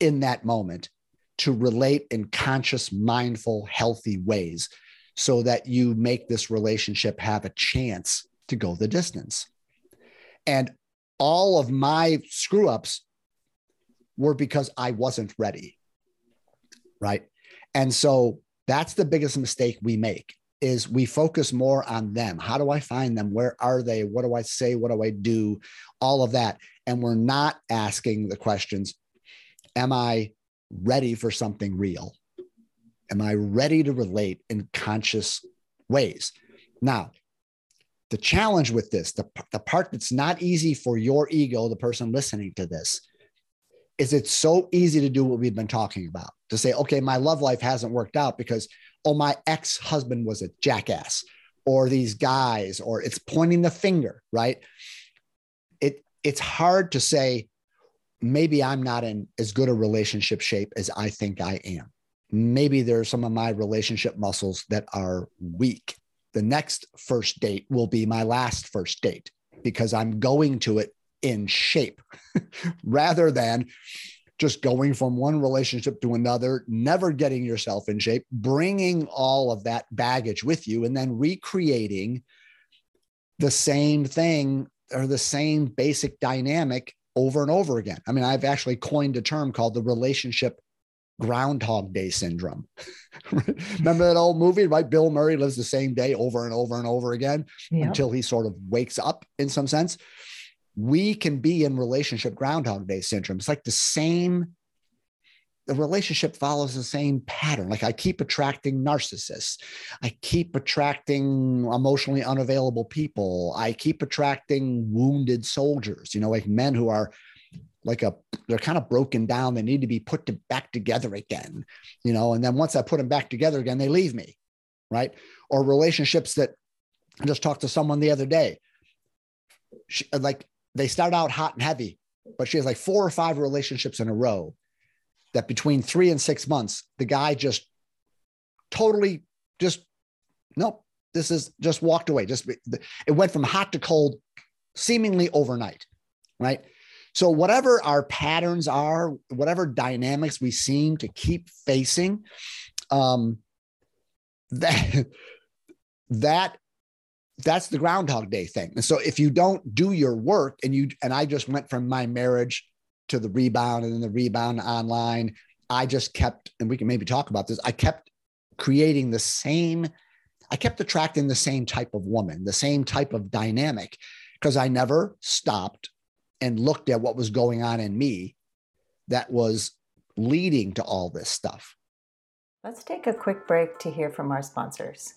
in 0.00 0.20
that 0.20 0.44
moment 0.44 0.90
to 1.38 1.54
relate 1.54 2.08
in 2.10 2.26
conscious, 2.26 2.92
mindful, 2.92 3.66
healthy 3.70 4.18
ways 4.18 4.68
so 5.16 5.42
that 5.44 5.66
you 5.66 5.94
make 5.94 6.28
this 6.28 6.50
relationship 6.50 7.18
have 7.20 7.46
a 7.46 7.54
chance 7.56 8.26
to 8.48 8.56
go 8.56 8.74
the 8.74 8.86
distance? 8.86 9.46
And 10.46 10.72
all 11.18 11.58
of 11.58 11.70
my 11.70 12.20
screw 12.28 12.68
ups 12.68 13.06
were 14.18 14.34
because 14.34 14.68
I 14.76 14.90
wasn't 14.90 15.32
ready. 15.38 15.78
Right. 17.00 17.22
And 17.72 17.94
so 17.94 18.40
that's 18.66 18.92
the 18.92 19.06
biggest 19.06 19.38
mistake 19.38 19.78
we 19.80 19.96
make 19.96 20.34
is 20.62 20.88
we 20.88 21.04
focus 21.04 21.52
more 21.52 21.84
on 21.88 22.14
them. 22.14 22.38
How 22.38 22.56
do 22.56 22.70
I 22.70 22.80
find 22.80 23.18
them? 23.18 23.32
Where 23.32 23.56
are 23.60 23.82
they? 23.82 24.04
What 24.04 24.22
do 24.22 24.34
I 24.34 24.42
say? 24.42 24.76
What 24.76 24.92
do 24.92 25.02
I 25.02 25.10
do? 25.10 25.60
All 26.00 26.22
of 26.22 26.32
that. 26.32 26.58
And 26.86 27.02
we're 27.02 27.16
not 27.16 27.56
asking 27.68 28.28
the 28.28 28.36
questions 28.36 28.94
Am 29.74 29.92
I 29.92 30.32
ready 30.70 31.14
for 31.14 31.30
something 31.30 31.76
real? 31.76 32.14
Am 33.10 33.20
I 33.20 33.34
ready 33.34 33.82
to 33.82 33.92
relate 33.92 34.40
in 34.48 34.68
conscious 34.72 35.44
ways? 35.88 36.32
Now, 36.80 37.10
the 38.10 38.18
challenge 38.18 38.70
with 38.70 38.90
this, 38.90 39.12
the, 39.12 39.26
the 39.52 39.58
part 39.58 39.90
that's 39.90 40.12
not 40.12 40.42
easy 40.42 40.74
for 40.74 40.98
your 40.98 41.26
ego, 41.30 41.68
the 41.68 41.76
person 41.76 42.12
listening 42.12 42.52
to 42.56 42.66
this, 42.66 43.00
is 43.96 44.12
it's 44.12 44.30
so 44.30 44.68
easy 44.72 45.00
to 45.00 45.08
do 45.08 45.24
what 45.24 45.38
we've 45.38 45.54
been 45.54 45.66
talking 45.66 46.08
about 46.08 46.30
to 46.50 46.58
say, 46.58 46.72
okay, 46.74 47.00
my 47.00 47.16
love 47.16 47.40
life 47.40 47.60
hasn't 47.60 47.92
worked 47.92 48.16
out 48.16 48.36
because, 48.36 48.68
oh, 49.04 49.14
my 49.14 49.36
ex 49.46 49.78
husband 49.78 50.26
was 50.26 50.42
a 50.42 50.50
jackass, 50.60 51.24
or 51.64 51.88
these 51.88 52.14
guys, 52.14 52.80
or 52.80 53.02
it's 53.02 53.18
pointing 53.18 53.62
the 53.62 53.70
finger, 53.70 54.22
right? 54.32 54.58
It, 55.80 56.04
it's 56.24 56.40
hard 56.40 56.92
to 56.92 57.00
say, 57.00 57.48
maybe 58.20 58.62
I'm 58.62 58.82
not 58.82 59.04
in 59.04 59.28
as 59.38 59.52
good 59.52 59.68
a 59.68 59.74
relationship 59.74 60.40
shape 60.40 60.72
as 60.76 60.90
I 60.96 61.10
think 61.10 61.40
I 61.40 61.60
am. 61.64 61.90
Maybe 62.30 62.82
there 62.82 63.00
are 63.00 63.04
some 63.04 63.24
of 63.24 63.32
my 63.32 63.50
relationship 63.50 64.16
muscles 64.16 64.64
that 64.70 64.86
are 64.92 65.28
weak. 65.40 65.96
The 66.32 66.42
next 66.42 66.86
first 66.96 67.40
date 67.40 67.66
will 67.68 67.88
be 67.88 68.06
my 68.06 68.22
last 68.22 68.68
first 68.68 69.02
date 69.02 69.30
because 69.62 69.92
I'm 69.92 70.18
going 70.18 70.60
to 70.60 70.78
it 70.78 70.94
in 71.20 71.46
shape 71.46 72.00
rather 72.84 73.30
than 73.30 73.66
just 74.38 74.62
going 74.62 74.94
from 74.94 75.16
one 75.16 75.40
relationship 75.40 76.00
to 76.00 76.14
another, 76.14 76.64
never 76.66 77.12
getting 77.12 77.44
yourself 77.44 77.88
in 77.88 77.98
shape, 77.98 78.24
bringing 78.32 79.06
all 79.06 79.52
of 79.52 79.64
that 79.64 79.86
baggage 79.92 80.42
with 80.42 80.66
you, 80.66 80.84
and 80.84 80.96
then 80.96 81.16
recreating 81.18 82.22
the 83.38 83.50
same 83.50 84.04
thing 84.04 84.66
or 84.92 85.06
the 85.06 85.18
same 85.18 85.66
basic 85.66 86.18
dynamic 86.20 86.94
over 87.16 87.42
and 87.42 87.50
over 87.50 87.78
again. 87.78 87.98
I 88.06 88.12
mean, 88.12 88.24
I've 88.24 88.44
actually 88.44 88.76
coined 88.76 89.16
a 89.16 89.22
term 89.22 89.52
called 89.52 89.74
the 89.74 89.82
relationship 89.82 90.60
Groundhog 91.20 91.92
Day 91.92 92.10
syndrome. 92.10 92.66
Remember 93.78 94.06
that 94.06 94.16
old 94.16 94.38
movie, 94.38 94.66
right? 94.66 94.88
Bill 94.88 95.10
Murray 95.10 95.36
lives 95.36 95.56
the 95.56 95.64
same 95.64 95.94
day 95.94 96.14
over 96.14 96.44
and 96.44 96.54
over 96.54 96.78
and 96.78 96.86
over 96.86 97.12
again 97.12 97.46
yep. 97.70 97.88
until 97.88 98.10
he 98.10 98.22
sort 98.22 98.46
of 98.46 98.54
wakes 98.68 98.98
up 98.98 99.24
in 99.38 99.48
some 99.48 99.66
sense. 99.66 99.98
We 100.76 101.14
can 101.14 101.38
be 101.38 101.64
in 101.64 101.76
relationship 101.76 102.34
Groundhog 102.34 102.86
Day 102.86 103.00
syndrome. 103.00 103.38
It's 103.38 103.48
like 103.48 103.64
the 103.64 103.70
same 103.70 104.54
the 105.66 105.74
relationship 105.74 106.36
follows 106.36 106.74
the 106.74 106.82
same 106.82 107.20
pattern. 107.26 107.68
Like 107.68 107.84
I 107.84 107.92
keep 107.92 108.20
attracting 108.20 108.82
narcissists. 108.82 109.62
I 110.02 110.16
keep 110.20 110.56
attracting 110.56 111.64
emotionally 111.72 112.24
unavailable 112.24 112.84
people. 112.84 113.54
I 113.56 113.72
keep 113.72 114.02
attracting 114.02 114.92
wounded 114.92 115.46
soldiers, 115.46 116.14
you 116.14 116.20
know, 116.20 116.30
like 116.30 116.48
men 116.48 116.74
who 116.74 116.88
are 116.88 117.12
like 117.84 118.02
a, 118.02 118.14
they're 118.48 118.58
kind 118.58 118.78
of 118.78 118.88
broken 118.88 119.26
down. 119.26 119.54
They 119.54 119.62
need 119.62 119.82
to 119.82 119.86
be 119.86 120.00
put 120.00 120.26
to 120.26 120.32
back 120.48 120.72
together 120.72 121.14
again, 121.14 121.64
you 122.04 122.12
know, 122.12 122.34
and 122.34 122.42
then 122.42 122.54
once 122.54 122.74
I 122.74 122.82
put 122.82 122.98
them 122.98 123.08
back 123.08 123.30
together 123.30 123.60
again, 123.60 123.78
they 123.78 123.88
leave 123.88 124.14
me. 124.14 124.36
Right. 124.90 125.14
Or 125.48 125.64
relationships 125.64 126.34
that 126.34 126.50
I 127.20 127.26
just 127.26 127.42
talked 127.42 127.62
to 127.62 127.68
someone 127.68 128.00
the 128.00 128.10
other 128.10 128.26
day. 128.26 128.58
She, 129.88 130.06
like 130.12 130.44
they 130.74 130.88
start 130.88 131.14
out 131.14 131.30
hot 131.30 131.54
and 131.54 131.62
heavy, 131.62 131.98
but 132.38 132.48
she 132.48 132.56
has 132.56 132.66
like 132.66 132.76
four 132.76 133.04
or 133.04 133.10
five 133.10 133.38
relationships 133.38 134.00
in 134.00 134.08
a 134.08 134.14
row 134.14 134.54
that 135.34 135.48
between 135.48 135.82
three 135.82 136.10
and 136.10 136.20
six 136.20 136.46
months, 136.46 136.84
the 136.98 137.04
guy 137.04 137.34
just 137.34 137.66
totally 138.70 139.22
just, 139.58 139.84
nope, 140.56 140.84
this 141.14 141.30
is 141.30 141.52
just 141.60 141.82
walked 141.82 142.08
away. 142.08 142.26
Just 142.26 142.48
it 142.48 143.12
went 143.12 143.32
from 143.32 143.42
hot 143.42 143.72
to 143.72 143.78
cold 143.78 144.16
seemingly 144.74 145.28
overnight, 145.30 145.86
right? 146.40 146.64
So, 147.14 147.28
whatever 147.28 147.82
our 147.82 148.04
patterns 148.04 148.68
are, 148.68 149.12
whatever 149.28 149.66
dynamics 149.66 150.40
we 150.40 150.50
seem 150.50 150.96
to 150.98 151.08
keep 151.08 151.50
facing, 151.66 152.24
um, 152.90 153.38
that 154.52 155.06
that 156.10 156.58
that's 157.44 157.68
the 157.68 157.78
groundhog 157.78 158.30
day 158.30 158.46
thing 158.46 158.72
and 158.74 158.84
so 158.84 158.98
if 158.98 159.18
you 159.18 159.30
don't 159.30 159.74
do 159.74 159.92
your 159.92 160.14
work 160.14 160.58
and 160.62 160.74
you 160.74 160.88
and 161.02 161.12
i 161.12 161.24
just 161.24 161.48
went 161.48 161.68
from 161.68 161.88
my 161.88 162.06
marriage 162.06 162.64
to 163.12 163.18
the 163.18 163.28
rebound 163.28 163.84
and 163.84 163.92
then 163.92 164.00
the 164.00 164.10
rebound 164.10 164.60
online. 164.60 165.34
I 165.70 165.86
just 165.86 166.14
kept, 166.14 166.50
and 166.60 166.68
we 166.68 166.76
can 166.76 166.86
maybe 166.86 167.04
talk 167.04 167.30
about 167.30 167.46
this. 167.46 167.60
I 167.64 167.72
kept 167.72 168.10
creating 168.58 169.10
the 169.10 169.18
same, 169.18 169.86
I 170.50 170.56
kept 170.56 170.80
attracting 170.80 171.28
the 171.28 171.34
same 171.34 171.64
type 171.64 171.94
of 171.94 172.06
woman, 172.06 172.44
the 172.44 172.52
same 172.52 172.84
type 172.84 173.12
of 173.12 173.30
dynamic, 173.30 173.96
because 174.40 174.56
I 174.56 174.68
never 174.68 175.16
stopped 175.20 175.90
and 176.40 176.58
looked 176.58 176.88
at 176.88 177.00
what 177.00 177.16
was 177.16 177.30
going 177.30 177.62
on 177.62 177.80
in 177.80 177.96
me 177.96 178.34
that 179.08 179.30
was 179.30 179.72
leading 180.16 180.72
to 180.74 180.82
all 180.82 181.10
this 181.10 181.28
stuff. 181.28 181.76
Let's 182.64 182.84
take 182.84 183.06
a 183.06 183.14
quick 183.14 183.46
break 183.46 183.78
to 183.80 183.90
hear 183.90 184.10
from 184.10 184.30
our 184.30 184.42
sponsors. 184.42 185.14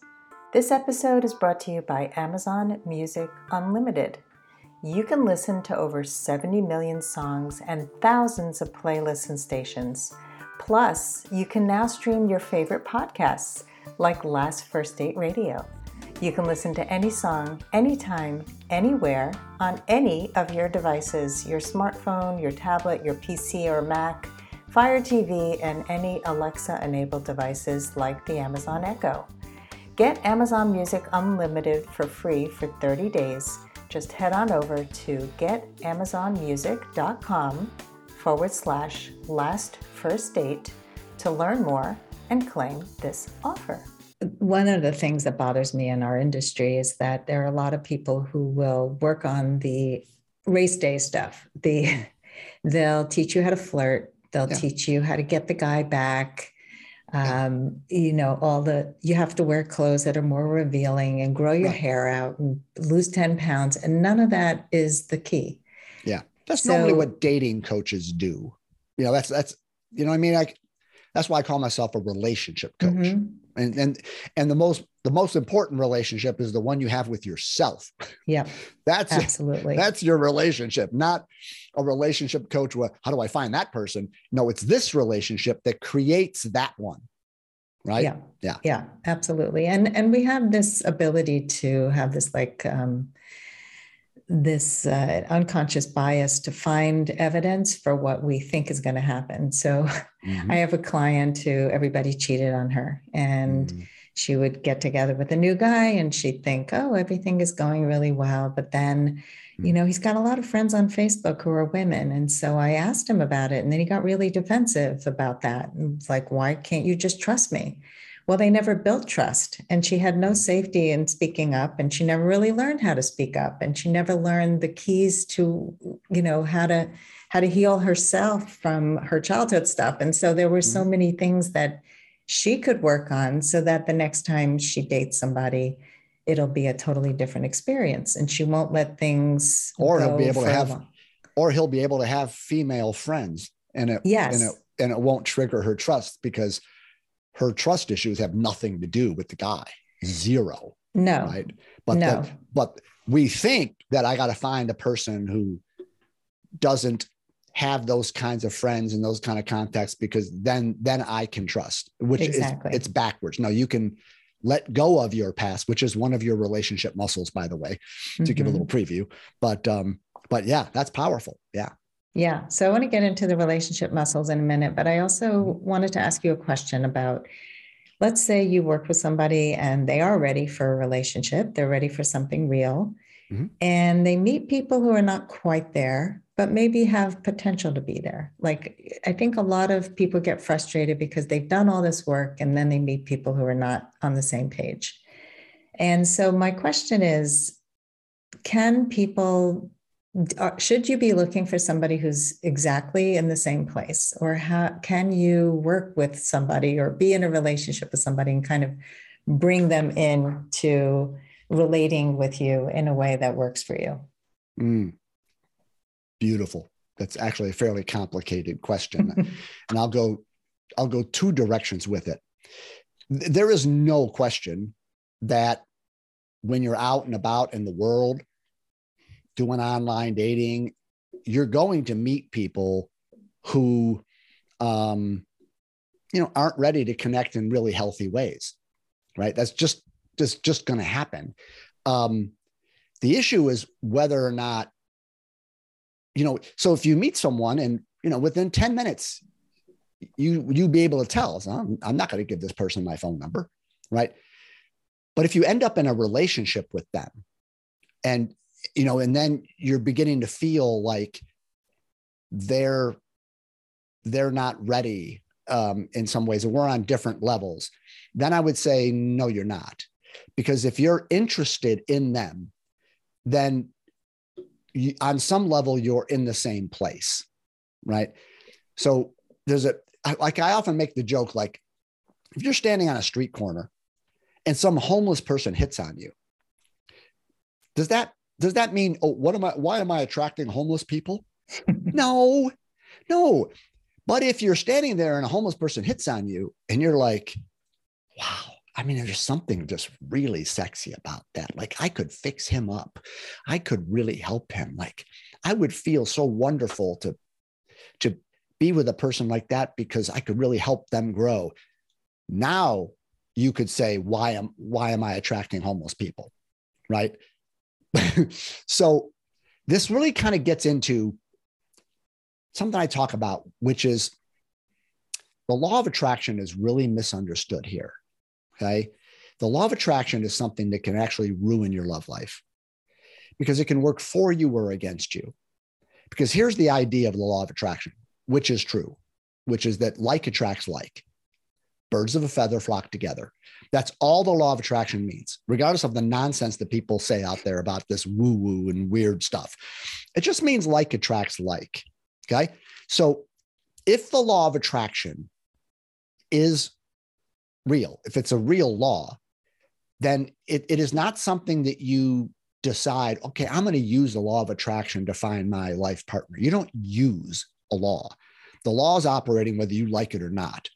This 0.56 0.72
episode 0.72 1.26
is 1.26 1.34
brought 1.34 1.60
to 1.62 1.72
you 1.72 1.82
by 1.82 2.14
Amazon 2.16 2.80
Music 2.86 3.30
Unlimited 3.52 4.20
you 4.82 5.04
can 5.04 5.26
listen 5.26 5.62
to 5.64 5.76
over 5.76 6.02
70 6.02 6.62
million 6.62 7.02
songs 7.02 7.62
and 7.68 7.90
thousands 8.02 8.62
of 8.62 8.72
playlists 8.72 9.28
and 9.28 9.38
stations. 9.38 10.14
Plus, 10.58 11.28
you 11.30 11.46
can 11.46 11.68
now 11.68 11.88
stream 11.88 12.30
your 12.30 12.40
favorite 12.40 12.86
podcasts 12.86 13.66
like 13.98 14.24
Last 14.24 14.68
First 14.68 14.96
Date 14.96 15.18
Radio. 15.18 15.66
You 16.22 16.32
can 16.32 16.46
listen 16.46 16.74
to 16.76 16.90
any 16.90 17.10
song, 17.10 17.62
anytime, 17.74 18.46
anywhere, 18.70 19.34
on 19.60 19.82
any 19.90 20.34
of 20.36 20.54
your 20.54 20.70
devices 20.70 21.46
your 21.46 21.60
smartphone, 21.60 22.42
your 22.42 22.52
tablet, 22.52 23.04
your 23.04 23.16
PC 23.16 23.66
or 23.66 23.82
Mac, 23.82 24.30
Fire 24.70 25.02
TV, 25.02 25.60
and 25.62 25.84
any 25.90 26.22
Alexa 26.26 26.80
enabled 26.82 27.26
devices 27.26 27.98
like 27.98 28.26
the 28.26 28.38
Amazon 28.38 28.86
Echo. 28.86 29.28
Get 29.96 30.24
Amazon 30.26 30.74
Music 30.74 31.06
Unlimited 31.14 31.88
for 31.90 32.06
free 32.06 32.48
for 32.48 32.68
30 32.82 33.08
days 33.10 33.58
just 33.88 34.12
head 34.12 34.34
on 34.34 34.52
over 34.52 34.84
to 34.84 35.18
getamazonmusic.com 35.38 37.72
forward 38.18 38.52
slash 38.52 39.12
last 39.28 39.78
first 39.78 40.34
date 40.34 40.74
to 41.20 41.32
learn 41.32 41.64
more 41.64 41.98
and 42.30 42.50
claim 42.50 42.84
this 43.00 43.30
offer. 43.44 43.82
One 44.40 44.68
of 44.68 44.82
the 44.82 44.92
things 44.92 45.24
that 45.24 45.38
bothers 45.38 45.74
me 45.74 45.88
in 45.88 46.04
our 46.04 46.20
industry 46.20 46.76
is 46.76 46.98
that 46.98 47.26
there 47.26 47.44
are 47.44 47.48
a 47.48 47.52
lot 47.52 47.74
of 47.74 47.82
people 47.82 48.20
who 48.22 48.50
will 48.50 48.98
work 49.00 49.24
on 49.24 49.60
the 49.60 50.04
race 50.46 50.76
day 50.76 50.98
stuff. 50.98 51.48
The 51.62 52.06
they'll 52.66 53.08
teach 53.08 53.34
you 53.34 53.44
how 53.44 53.52
to 53.52 53.56
flirt, 53.56 54.14
they'll 54.34 54.50
yeah. 54.50 54.58
teach 54.58 54.90
you 54.90 55.02
how 55.02 55.16
to 55.16 55.24
get 55.24 55.48
the 55.48 55.54
guy 55.54 55.84
back 55.84 56.52
um, 57.14 57.82
you 57.90 58.14
know 58.14 58.38
all 58.42 58.62
the 58.62 58.96
you 59.02 59.16
have 59.16 59.36
to 59.36 59.44
wear 59.44 59.64
clothes 59.64 60.04
that 60.04 60.18
are 60.18 60.22
more 60.22 60.48
revealing 60.48 61.22
and 61.22 61.36
grow 61.36 61.54
your 61.54 61.70
right. 61.70 61.80
hair 61.80 62.08
out 62.08 62.40
and 62.40 62.60
lose 62.80 63.10
10 63.10 63.38
pounds 63.38 63.76
and 63.76 64.02
none 64.02 64.20
of 64.20 64.32
that 64.32 64.68
is 64.72 65.08
the 65.08 65.18
key. 65.18 65.60
Yeah. 66.04 66.22
That's 66.48 66.64
so, 66.64 66.74
normally 66.74 66.94
what 66.94 67.22
dating 67.22 67.62
coaches 67.62 68.12
do. 68.12 68.54
You 68.98 69.06
know 69.06 69.12
that's 69.12 69.30
that's 69.30 69.56
you 69.92 70.06
know 70.06 70.12
i 70.12 70.18
mean? 70.18 70.34
Like 70.34 70.58
that's 71.14 71.30
why 71.30 71.40
i 71.40 71.42
call 71.42 71.60
myself 71.60 71.96
a 71.96 72.00
relationship 72.00 72.74
coach. 72.80 72.92
Mm-hmm. 72.92 73.62
and 73.62 73.76
and 73.76 74.00
and 74.36 74.52
the 74.52 74.56
most 74.56 74.84
the 75.04 75.12
most 75.12 75.36
important 75.36 75.80
relationship 75.80 76.42
is 76.42 76.52
the 76.52 76.60
one 76.60 76.82
you 76.82 76.88
have 76.88 77.08
with 77.08 77.26
yourself. 77.26 77.92
Yeah. 78.26 78.48
That's 78.86 79.12
absolutely. 79.12 79.76
that's 79.76 80.04
your 80.04 80.18
relationship 80.18 80.94
not 80.94 81.26
a 81.78 81.84
relationship 81.84 82.50
coach 82.50 82.76
with 82.76 82.92
how 83.04 83.12
do 83.12 83.20
i 83.20 83.28
find 83.28 83.54
that 83.54 83.72
person? 83.72 84.10
No 84.32 84.50
it's 84.50 84.62
this 84.62 84.96
relationship 84.96 85.62
that 85.64 85.82
creates 85.82 86.44
that 86.44 86.74
one 86.78 87.02
right? 87.86 88.04
Yeah. 88.04 88.16
Yeah. 88.42 88.58
Yeah 88.64 88.84
absolutely. 89.06 89.68
And 89.68 89.96
and 89.96 90.12
we 90.12 90.24
have 90.24 90.52
this 90.52 90.84
ability 90.84 91.46
to 91.48 91.90
have 91.90 92.14
this 92.14 92.34
like 92.34 92.66
um 92.66 93.10
this 94.28 94.88
uh, 94.88 95.24
unconscious 95.30 95.86
bias 95.86 96.40
to 96.40 96.52
find 96.52 97.12
evidence 97.12 97.76
for 97.76 97.96
what 97.96 98.24
we 98.24 98.40
think 98.40 98.72
is 98.72 98.80
going 98.80 98.96
to 98.96 99.02
happen. 99.02 99.52
So 99.52 99.84
mm-hmm. 99.84 100.52
i 100.52 100.56
have 100.56 100.74
a 100.74 100.80
client 100.80 101.38
who 101.38 101.70
everybody 101.70 102.14
cheated 102.14 102.54
on 102.54 102.72
her 102.72 103.04
and 103.14 103.68
mm-hmm. 103.68 103.82
she 104.16 104.36
would 104.36 104.64
get 104.64 104.82
together 104.82 105.14
with 105.14 105.32
a 105.32 105.36
new 105.36 105.54
guy 105.54 105.86
and 105.86 106.14
she'd 106.14 106.44
think, 106.44 106.72
oh, 106.74 106.96
everything 106.96 107.40
is 107.40 107.52
going 107.52 107.86
really 107.86 108.12
well. 108.12 108.50
But 108.50 108.72
then, 108.72 109.24
you 109.58 109.70
hmm. 109.70 109.76
know, 109.76 109.86
he's 109.86 110.00
got 110.00 110.16
a 110.16 110.22
lot 110.22 110.40
of 110.40 110.46
friends 110.46 110.74
on 110.74 110.90
Facebook 110.90 111.42
who 111.42 111.50
are 111.52 111.66
women. 111.66 112.12
And 112.12 112.32
so 112.32 112.58
I 112.58 112.72
asked 112.72 113.10
him 113.10 113.22
about 113.22 113.52
it. 113.52 113.64
And 113.64 113.72
then 113.72 113.80
he 113.80 113.86
got 113.86 114.04
really 114.04 114.30
defensive 114.30 115.06
about 115.06 115.42
that. 115.42 115.74
And 115.74 115.98
it's 115.98 116.10
like, 116.10 116.32
why 116.32 116.56
can't 116.56 116.86
you 116.86 116.96
just 116.96 117.20
trust 117.20 117.52
me? 117.52 117.80
Well, 118.28 118.38
they 118.38 118.50
never 118.50 118.74
built 118.74 119.08
trust. 119.08 119.62
And 119.70 119.86
she 119.86 120.00
had 120.00 120.18
no 120.18 120.34
safety 120.34 120.90
in 120.90 121.08
speaking 121.08 121.54
up. 121.54 121.80
And 121.80 121.94
she 121.94 122.04
never 122.04 122.26
really 122.26 122.52
learned 122.52 122.82
how 122.82 122.96
to 122.96 123.04
speak 123.04 123.38
up. 123.38 123.62
And 123.62 123.78
she 123.78 123.90
never 123.90 124.16
learned 124.16 124.62
the 124.62 124.68
keys 124.68 125.26
to, 125.28 125.76
you 126.10 126.22
know, 126.22 126.44
how 126.44 126.68
to 126.68 126.90
how 127.30 127.40
to 127.40 127.50
heal 127.50 127.80
herself 127.80 128.56
from 128.56 128.98
her 128.98 129.20
childhood 129.20 129.68
stuff. 129.68 129.98
And 130.00 130.16
so 130.16 130.34
there 130.34 130.50
were 130.50 130.62
so 130.62 130.84
hmm. 130.84 130.92
many 130.92 131.12
things 131.12 131.52
that 131.52 131.82
she 132.28 132.58
could 132.58 132.82
work 132.82 133.12
on 133.12 133.42
so 133.42 133.62
that 133.62 133.86
the 133.86 133.94
next 133.94 134.26
time 134.26 134.58
she 134.58 134.82
dates 134.82 135.20
somebody, 135.20 135.78
it'll 136.26 136.48
be 136.48 136.68
a 136.68 136.74
totally 136.74 137.14
different 137.14 137.46
experience 137.46 138.16
and 138.16 138.30
she 138.30 138.44
won't 138.44 138.72
let 138.72 138.98
things 138.98 139.74
or 139.78 140.00
he'll 140.00 140.18
be 140.18 140.26
able 140.26 140.44
to 140.44 140.52
have 140.52 140.70
long. 140.70 140.88
or 141.36 141.52
he'll 141.52 141.68
be 141.68 141.82
able 141.82 142.00
to 142.00 142.06
have 142.06 142.32
female 142.32 142.94
friends 142.94 143.52
and 143.74 143.90
it 143.90 144.02
yes. 144.04 144.42
and 144.42 144.50
it 144.50 144.56
and 144.84 144.92
it 144.92 145.00
won't 145.00 145.26
trigger 145.26 145.62
her 145.62 145.76
trust 145.76 146.20
because 146.22 146.62
her 147.36 147.52
trust 147.52 147.92
issues 147.92 148.20
have 148.20 148.34
nothing 148.34 148.82
to 148.82 148.88
do 148.88 149.14
with 149.14 149.28
the 149.28 149.36
guy 149.36 149.66
zero 150.04 150.76
no 150.94 151.26
right 151.26 151.52
but 151.86 151.98
no. 151.98 152.22
That, 152.22 152.32
but 152.54 152.82
we 153.08 153.28
think 153.28 153.76
that 153.92 154.06
i 154.06 154.16
got 154.16 154.28
to 154.28 154.36
find 154.36 154.70
a 154.70 154.76
person 154.76 155.28
who 155.28 155.60
doesn't 156.58 157.08
have 157.54 157.86
those 157.86 158.12
kinds 158.12 158.44
of 158.44 158.54
friends 158.54 158.94
and 158.94 159.04
those 159.04 159.20
kind 159.20 159.40
of 159.40 159.46
contacts 159.46 159.96
because 159.96 160.30
then 160.32 160.76
then 160.82 161.02
i 161.02 161.26
can 161.26 161.46
trust 161.46 161.90
which 162.00 162.22
exactly. 162.22 162.72
is 162.72 162.78
it's 162.78 162.88
backwards 162.88 163.40
no 163.40 163.48
you 163.48 163.68
can 163.68 163.96
let 164.46 164.72
go 164.72 165.00
of 165.00 165.14
your 165.14 165.34
past 165.34 165.68
which 165.68 165.84
is 165.84 165.98
one 165.98 166.14
of 166.14 166.24
your 166.24 166.36
relationship 166.38 166.96
muscles 166.96 167.30
by 167.30 167.48
the 167.48 167.58
way 167.58 167.80
to 168.18 168.24
mm-hmm. 168.24 168.34
give 168.34 168.48
a 168.48 168.50
little 168.50 168.66
mm-hmm. 168.66 168.78
preview 168.78 169.12
but 169.42 169.68
um 169.68 170.00
but 170.30 170.46
yeah 170.46 170.68
that's 170.72 170.90
powerful 170.90 171.38
yeah 171.54 171.70
yeah. 172.18 172.48
So 172.48 172.66
I 172.66 172.70
want 172.70 172.84
to 172.84 172.90
get 172.90 173.04
into 173.04 173.28
the 173.28 173.36
relationship 173.36 173.92
muscles 173.92 174.30
in 174.30 174.40
a 174.40 174.42
minute, 174.42 174.74
but 174.74 174.88
I 174.88 175.00
also 175.00 175.60
wanted 175.62 175.92
to 175.94 176.00
ask 176.00 176.24
you 176.24 176.32
a 176.32 176.38
question 176.38 176.86
about 176.86 177.28
let's 178.00 178.24
say 178.24 178.44
you 178.44 178.64
work 178.64 178.88
with 178.88 178.98
somebody 178.98 179.54
and 179.54 179.88
they 179.88 180.02
are 180.02 180.18
ready 180.18 180.48
for 180.48 180.72
a 180.72 180.76
relationship, 180.76 181.54
they're 181.54 181.70
ready 181.70 181.88
for 181.88 182.04
something 182.04 182.50
real, 182.50 182.94
mm-hmm. 183.32 183.48
and 183.62 184.06
they 184.06 184.16
meet 184.16 184.50
people 184.50 184.82
who 184.82 184.90
are 184.90 185.02
not 185.02 185.28
quite 185.28 185.74
there, 185.74 186.24
but 186.38 186.52
maybe 186.52 186.84
have 186.86 187.24
potential 187.24 187.74
to 187.74 187.82
be 187.82 188.00
there. 188.00 188.34
Like 188.40 189.00
I 189.06 189.14
think 189.14 189.38
a 189.38 189.42
lot 189.42 189.72
of 189.72 189.96
people 189.96 190.20
get 190.20 190.42
frustrated 190.42 191.00
because 191.00 191.28
they've 191.28 191.48
done 191.48 191.70
all 191.70 191.82
this 191.82 192.06
work 192.06 192.40
and 192.40 192.58
then 192.58 192.70
they 192.70 192.80
meet 192.80 193.06
people 193.06 193.34
who 193.34 193.46
are 193.46 193.56
not 193.56 193.92
on 194.02 194.14
the 194.14 194.22
same 194.22 194.50
page. 194.50 195.00
And 195.78 196.08
so 196.08 196.32
my 196.32 196.52
question 196.52 197.02
is 197.02 197.60
can 198.44 198.88
people 198.88 199.70
should 200.58 200.88
you 200.88 200.98
be 200.98 201.12
looking 201.12 201.46
for 201.46 201.60
somebody 201.60 201.98
who's 201.98 202.40
exactly 202.42 203.18
in 203.18 203.28
the 203.28 203.36
same 203.36 203.66
place 203.66 204.14
or 204.22 204.36
how 204.36 204.70
can 204.82 205.12
you 205.12 205.52
work 205.52 205.94
with 205.98 206.18
somebody 206.18 206.80
or 206.80 206.90
be 206.90 207.12
in 207.12 207.24
a 207.24 207.30
relationship 207.30 207.92
with 207.92 208.00
somebody 208.00 208.32
and 208.32 208.48
kind 208.48 208.64
of 208.64 208.72
bring 209.28 209.68
them 209.68 209.92
in 209.92 210.48
to 210.52 211.18
relating 211.50 212.18
with 212.18 212.42
you 212.42 212.70
in 212.70 212.88
a 212.88 212.94
way 212.94 213.16
that 213.16 213.36
works 213.36 213.64
for 213.64 213.76
you 213.76 214.00
mm. 214.60 214.94
beautiful 216.20 216.72
that's 216.98 217.18
actually 217.18 217.50
a 217.50 217.54
fairly 217.54 217.84
complicated 217.84 218.62
question 218.62 219.12
and 219.70 219.80
i'll 219.80 219.88
go 219.88 220.24
i'll 220.78 220.88
go 220.88 221.04
two 221.04 221.32
directions 221.32 221.88
with 221.88 222.08
it 222.08 222.20
there 223.10 223.52
is 223.52 223.66
no 223.66 224.08
question 224.08 224.74
that 225.22 225.64
when 226.42 226.64
you're 226.64 226.76
out 226.76 227.06
and 227.06 227.16
about 227.16 227.54
in 227.54 227.66
the 227.66 227.74
world 227.74 228.22
doing 229.36 229.60
online 229.60 230.14
dating, 230.14 230.74
you're 231.26 231.46
going 231.46 231.86
to 231.86 231.96
meet 231.96 232.32
people 232.32 232.90
who, 233.48 234.04
um, 234.60 235.26
you 236.14 236.22
know, 236.22 236.32
aren't 236.36 236.58
ready 236.58 236.86
to 236.86 236.94
connect 236.94 237.36
in 237.36 237.50
really 237.50 237.72
healthy 237.72 238.08
ways, 238.08 238.54
right? 239.18 239.36
That's 239.36 239.52
just 239.52 239.82
just 240.18 240.44
just 240.44 240.66
going 240.66 240.80
to 240.80 240.84
happen. 240.84 241.36
Um, 241.86 242.32
the 243.02 243.18
issue 243.18 243.50
is 243.50 243.68
whether 243.82 244.26
or 244.26 244.32
not, 244.32 244.72
you 246.16 246.24
know, 246.24 246.40
so 246.56 246.74
if 246.74 246.86
you 246.86 246.96
meet 246.96 247.18
someone 247.18 247.60
and 247.60 247.82
you 248.04 248.10
know 248.10 248.20
within 248.20 248.52
ten 248.52 248.76
minutes, 248.76 249.24
you 250.18 250.48
you 250.52 250.68
be 250.68 250.82
able 250.82 251.02
to 251.02 251.08
tell, 251.08 251.42
I'm, 251.48 251.78
I'm 251.82 251.98
not 251.98 252.10
going 252.10 252.26
to 252.26 252.28
give 252.28 252.42
this 252.42 252.52
person 252.52 252.84
my 252.84 252.96
phone 252.96 253.20
number, 253.20 253.50
right? 253.92 254.14
But 255.16 255.26
if 255.26 255.36
you 255.36 255.44
end 255.44 255.64
up 255.64 255.78
in 255.78 255.88
a 255.88 255.94
relationship 255.94 256.68
with 256.74 256.86
them, 256.92 257.10
and 258.04 258.34
you 258.76 258.86
know, 258.86 259.00
and 259.00 259.16
then 259.16 259.44
you're 259.58 259.80
beginning 259.80 260.22
to 260.22 260.28
feel 260.28 260.84
like 260.84 261.22
they're 262.32 262.96
they're 264.04 264.32
not 264.32 264.68
ready 264.68 265.24
um, 265.48 265.90
in 265.94 266.08
some 266.08 266.26
ways, 266.26 266.44
and 266.44 266.54
we're 266.54 266.68
on 266.68 266.84
different 266.84 267.24
levels. 267.24 267.72
Then 268.14 268.34
I 268.34 268.40
would 268.40 268.58
say 268.58 268.92
no, 268.92 269.28
you're 269.28 269.44
not, 269.44 269.84
because 270.36 270.66
if 270.66 270.80
you're 270.80 271.08
interested 271.10 271.84
in 271.88 272.14
them, 272.14 272.52
then 273.26 273.70
you, 274.74 274.94
on 275.02 275.20
some 275.20 275.50
level 275.50 275.80
you're 275.80 276.06
in 276.10 276.26
the 276.26 276.34
same 276.34 276.68
place, 276.68 277.26
right? 277.86 278.10
So 278.78 279.14
there's 279.48 279.66
a 279.66 279.76
like 280.20 280.40
I 280.40 280.54
often 280.54 280.78
make 280.78 280.94
the 280.94 281.04
joke 281.04 281.34
like 281.34 281.60
if 282.36 282.44
you're 282.44 282.54
standing 282.54 282.90
on 282.90 282.98
a 282.98 283.02
street 283.02 283.32
corner 283.32 283.72
and 284.46 284.56
some 284.56 284.78
homeless 284.78 285.22
person 285.22 285.54
hits 285.54 285.80
on 285.80 285.98
you, 285.98 286.12
does 287.76 287.90
that 287.90 288.14
does 288.40 288.54
that 288.54 288.74
mean 288.74 288.98
oh 289.02 289.12
what 289.12 289.36
am 289.36 289.44
i 289.44 289.52
why 289.52 289.80
am 289.80 289.92
i 289.92 290.02
attracting 290.02 290.48
homeless 290.48 290.84
people 290.84 291.24
no 291.68 292.52
no 293.10 293.48
but 294.08 294.24
if 294.24 294.42
you're 294.42 294.56
standing 294.56 294.98
there 294.98 295.18
and 295.18 295.26
a 295.26 295.30
homeless 295.30 295.56
person 295.56 295.84
hits 295.84 296.08
on 296.08 296.28
you 296.28 296.54
and 296.70 296.82
you're 296.82 296.98
like 296.98 297.36
wow 298.18 298.55
i 298.76 298.84
mean 298.84 298.98
there's 298.98 299.20
something 299.20 299.68
just 299.68 299.90
really 300.10 300.44
sexy 300.44 300.94
about 300.94 301.24
that. 301.34 301.56
Like 301.56 301.76
i 301.80 301.90
could 301.90 302.12
fix 302.12 302.48
him 302.48 302.70
up. 302.70 303.00
I 303.48 303.60
could 303.60 303.92
really 303.92 304.16
help 304.16 304.52
him. 304.52 304.76
Like 304.78 305.06
i 305.44 305.54
would 305.54 305.74
feel 305.74 306.06
so 306.06 306.26
wonderful 306.26 306.98
to 306.98 307.16
to 308.02 308.18
be 308.60 308.72
with 308.72 308.88
a 308.90 308.94
person 308.94 309.28
like 309.28 309.48
that 309.50 309.76
because 309.76 310.10
i 310.10 310.20
could 310.20 310.40
really 310.40 310.58
help 310.58 310.90
them 310.90 311.12
grow. 311.12 311.52
Now 312.30 312.90
you 313.36 313.52
could 313.52 313.70
say 313.70 313.98
why 313.98 314.32
am 314.32 314.50
why 314.58 314.92
am 314.92 315.04
i 315.04 315.14
attracting 315.14 315.62
homeless 315.62 315.94
people? 315.94 316.32
Right? 316.90 317.16
So 318.68 319.12
this 319.68 319.90
really 319.90 320.12
kind 320.12 320.36
of 320.36 320.44
gets 320.44 320.66
into 320.66 321.18
something 322.54 322.80
I 322.80 322.88
talk 322.88 323.14
about, 323.14 323.50
which 323.60 323.86
is 323.86 324.12
the 325.48 325.56
law 325.56 325.80
of 325.80 325.88
attraction 325.88 326.40
is 326.40 326.56
really 326.56 326.88
misunderstood 326.88 327.66
here. 327.66 327.94
Okay. 328.62 328.92
The 329.40 329.48
law 329.48 329.66
of 329.66 329.74
attraction 329.74 330.24
is 330.24 330.36
something 330.36 330.70
that 330.70 330.84
can 330.84 330.96
actually 330.96 331.32
ruin 331.32 331.72
your 331.72 331.86
love 331.86 332.08
life 332.08 332.42
because 333.38 333.60
it 333.60 333.66
can 333.66 333.82
work 333.82 334.00
for 334.00 334.32
you 334.32 334.50
or 334.50 334.72
against 334.72 335.14
you. 335.14 335.34
Because 336.10 336.32
here's 336.32 336.56
the 336.56 336.70
idea 336.70 337.10
of 337.10 337.16
the 337.16 337.24
law 337.24 337.44
of 337.44 337.50
attraction, 337.50 337.92
which 338.28 338.50
is 338.50 338.64
true, 338.64 338.96
which 339.46 339.66
is 339.66 339.80
that 339.80 340.00
like 340.00 340.28
attracts 340.28 340.68
like. 340.68 341.04
Birds 341.92 342.16
of 342.16 342.24
a 342.24 342.28
feather 342.28 342.60
flock 342.60 342.92
together. 342.92 343.32
That's 343.72 343.92
all 344.00 344.24
the 344.24 344.32
law 344.32 344.54
of 344.54 344.60
attraction 344.60 345.06
means, 345.06 345.40
regardless 345.48 345.84
of 345.84 345.94
the 345.94 346.02
nonsense 346.02 346.58
that 346.58 346.70
people 346.70 347.00
say 347.00 347.24
out 347.24 347.44
there 347.44 347.60
about 347.60 347.84
this 347.90 348.06
woo 348.06 348.34
woo 348.34 348.70
and 348.70 348.90
weird 348.90 349.24
stuff. 349.24 349.56
It 350.16 350.22
just 350.22 350.44
means 350.44 350.66
like 350.66 350.94
attracts 350.94 351.40
like. 351.40 351.84
Okay. 352.32 352.52
So 352.88 353.26
if 353.86 354.12
the 354.12 354.20
law 354.20 354.48
of 354.48 354.56
attraction 354.56 355.30
is 356.32 356.72
real, 357.66 358.00
if 358.06 358.18
it's 358.18 358.32
a 358.32 358.38
real 358.38 358.78
law, 358.78 359.18
then 360.00 360.30
it, 360.48 360.66
it 360.70 360.80
is 360.80 360.94
not 360.94 361.18
something 361.18 361.64
that 361.64 361.82
you 361.82 362.30
decide, 362.62 363.20
okay, 363.24 363.48
I'm 363.48 363.64
going 363.64 363.74
to 363.74 363.80
use 363.80 364.14
the 364.14 364.20
law 364.20 364.42
of 364.42 364.50
attraction 364.50 365.06
to 365.06 365.14
find 365.14 365.50
my 365.50 365.74
life 365.74 366.06
partner. 366.06 366.38
You 366.40 366.52
don't 366.52 366.70
use 366.74 367.48
a 367.72 367.76
law. 367.76 368.10
The 368.64 368.72
law 368.72 368.98
is 368.98 369.06
operating 369.06 369.58
whether 369.58 369.74
you 369.74 369.88
like 369.88 370.16
it 370.16 370.24
or 370.24 370.32
not. 370.32 370.70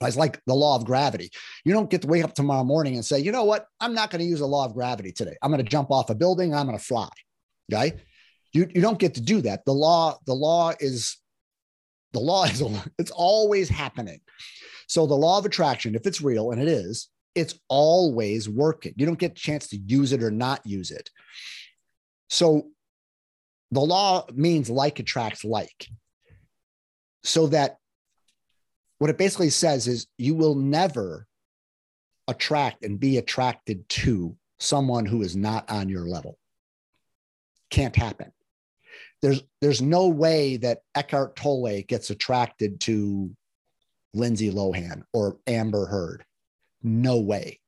It's 0.00 0.16
like 0.16 0.40
the 0.46 0.54
law 0.54 0.76
of 0.76 0.84
gravity. 0.84 1.30
You 1.64 1.72
don't 1.72 1.90
get 1.90 2.02
to 2.02 2.08
wake 2.08 2.24
up 2.24 2.34
tomorrow 2.34 2.64
morning 2.64 2.94
and 2.94 3.04
say, 3.04 3.20
you 3.20 3.32
know 3.32 3.44
what? 3.44 3.66
I'm 3.80 3.94
not 3.94 4.10
going 4.10 4.20
to 4.20 4.26
use 4.26 4.40
the 4.40 4.46
law 4.46 4.64
of 4.64 4.74
gravity 4.74 5.12
today. 5.12 5.36
I'm 5.42 5.50
going 5.50 5.64
to 5.64 5.70
jump 5.70 5.90
off 5.90 6.10
a 6.10 6.14
building. 6.14 6.54
I'm 6.54 6.66
going 6.66 6.78
to 6.78 6.84
fly. 6.84 7.08
Okay. 7.72 7.94
You, 8.52 8.68
you 8.74 8.80
don't 8.80 8.98
get 8.98 9.14
to 9.14 9.20
do 9.20 9.40
that. 9.42 9.64
The 9.64 9.72
law, 9.72 10.18
the 10.26 10.34
law 10.34 10.72
is, 10.78 11.18
the 12.12 12.20
law 12.20 12.44
is, 12.44 12.62
it's 12.98 13.10
always 13.10 13.68
happening. 13.68 14.20
So 14.86 15.06
the 15.06 15.14
law 15.14 15.38
of 15.38 15.46
attraction, 15.46 15.94
if 15.94 16.06
it's 16.06 16.20
real 16.20 16.50
and 16.50 16.60
it 16.60 16.68
is, 16.68 17.08
it's 17.34 17.58
always 17.68 18.48
working. 18.48 18.94
You 18.96 19.06
don't 19.06 19.18
get 19.18 19.32
a 19.32 19.34
chance 19.34 19.68
to 19.68 19.76
use 19.76 20.12
it 20.12 20.22
or 20.22 20.30
not 20.30 20.64
use 20.64 20.90
it. 20.90 21.10
So 22.28 22.68
the 23.70 23.80
law 23.80 24.26
means 24.32 24.70
like 24.70 25.00
attracts 25.00 25.44
like. 25.44 25.88
So 27.24 27.48
that 27.48 27.78
what 28.98 29.10
it 29.10 29.18
basically 29.18 29.50
says 29.50 29.88
is 29.88 30.06
you 30.18 30.34
will 30.34 30.54
never 30.54 31.26
attract 32.28 32.84
and 32.84 33.00
be 33.00 33.18
attracted 33.18 33.88
to 33.88 34.36
someone 34.58 35.06
who 35.06 35.22
is 35.22 35.36
not 35.36 35.68
on 35.70 35.88
your 35.88 36.06
level. 36.06 36.38
Can't 37.70 37.96
happen. 37.96 38.32
There's 39.20 39.42
there's 39.60 39.82
no 39.82 40.08
way 40.08 40.58
that 40.58 40.82
Eckhart 40.94 41.34
Tolle 41.34 41.82
gets 41.82 42.10
attracted 42.10 42.80
to 42.80 43.34
Lindsay 44.14 44.50
Lohan 44.50 45.02
or 45.12 45.38
Amber 45.46 45.86
Heard. 45.86 46.24
No 46.82 47.20
way. 47.20 47.60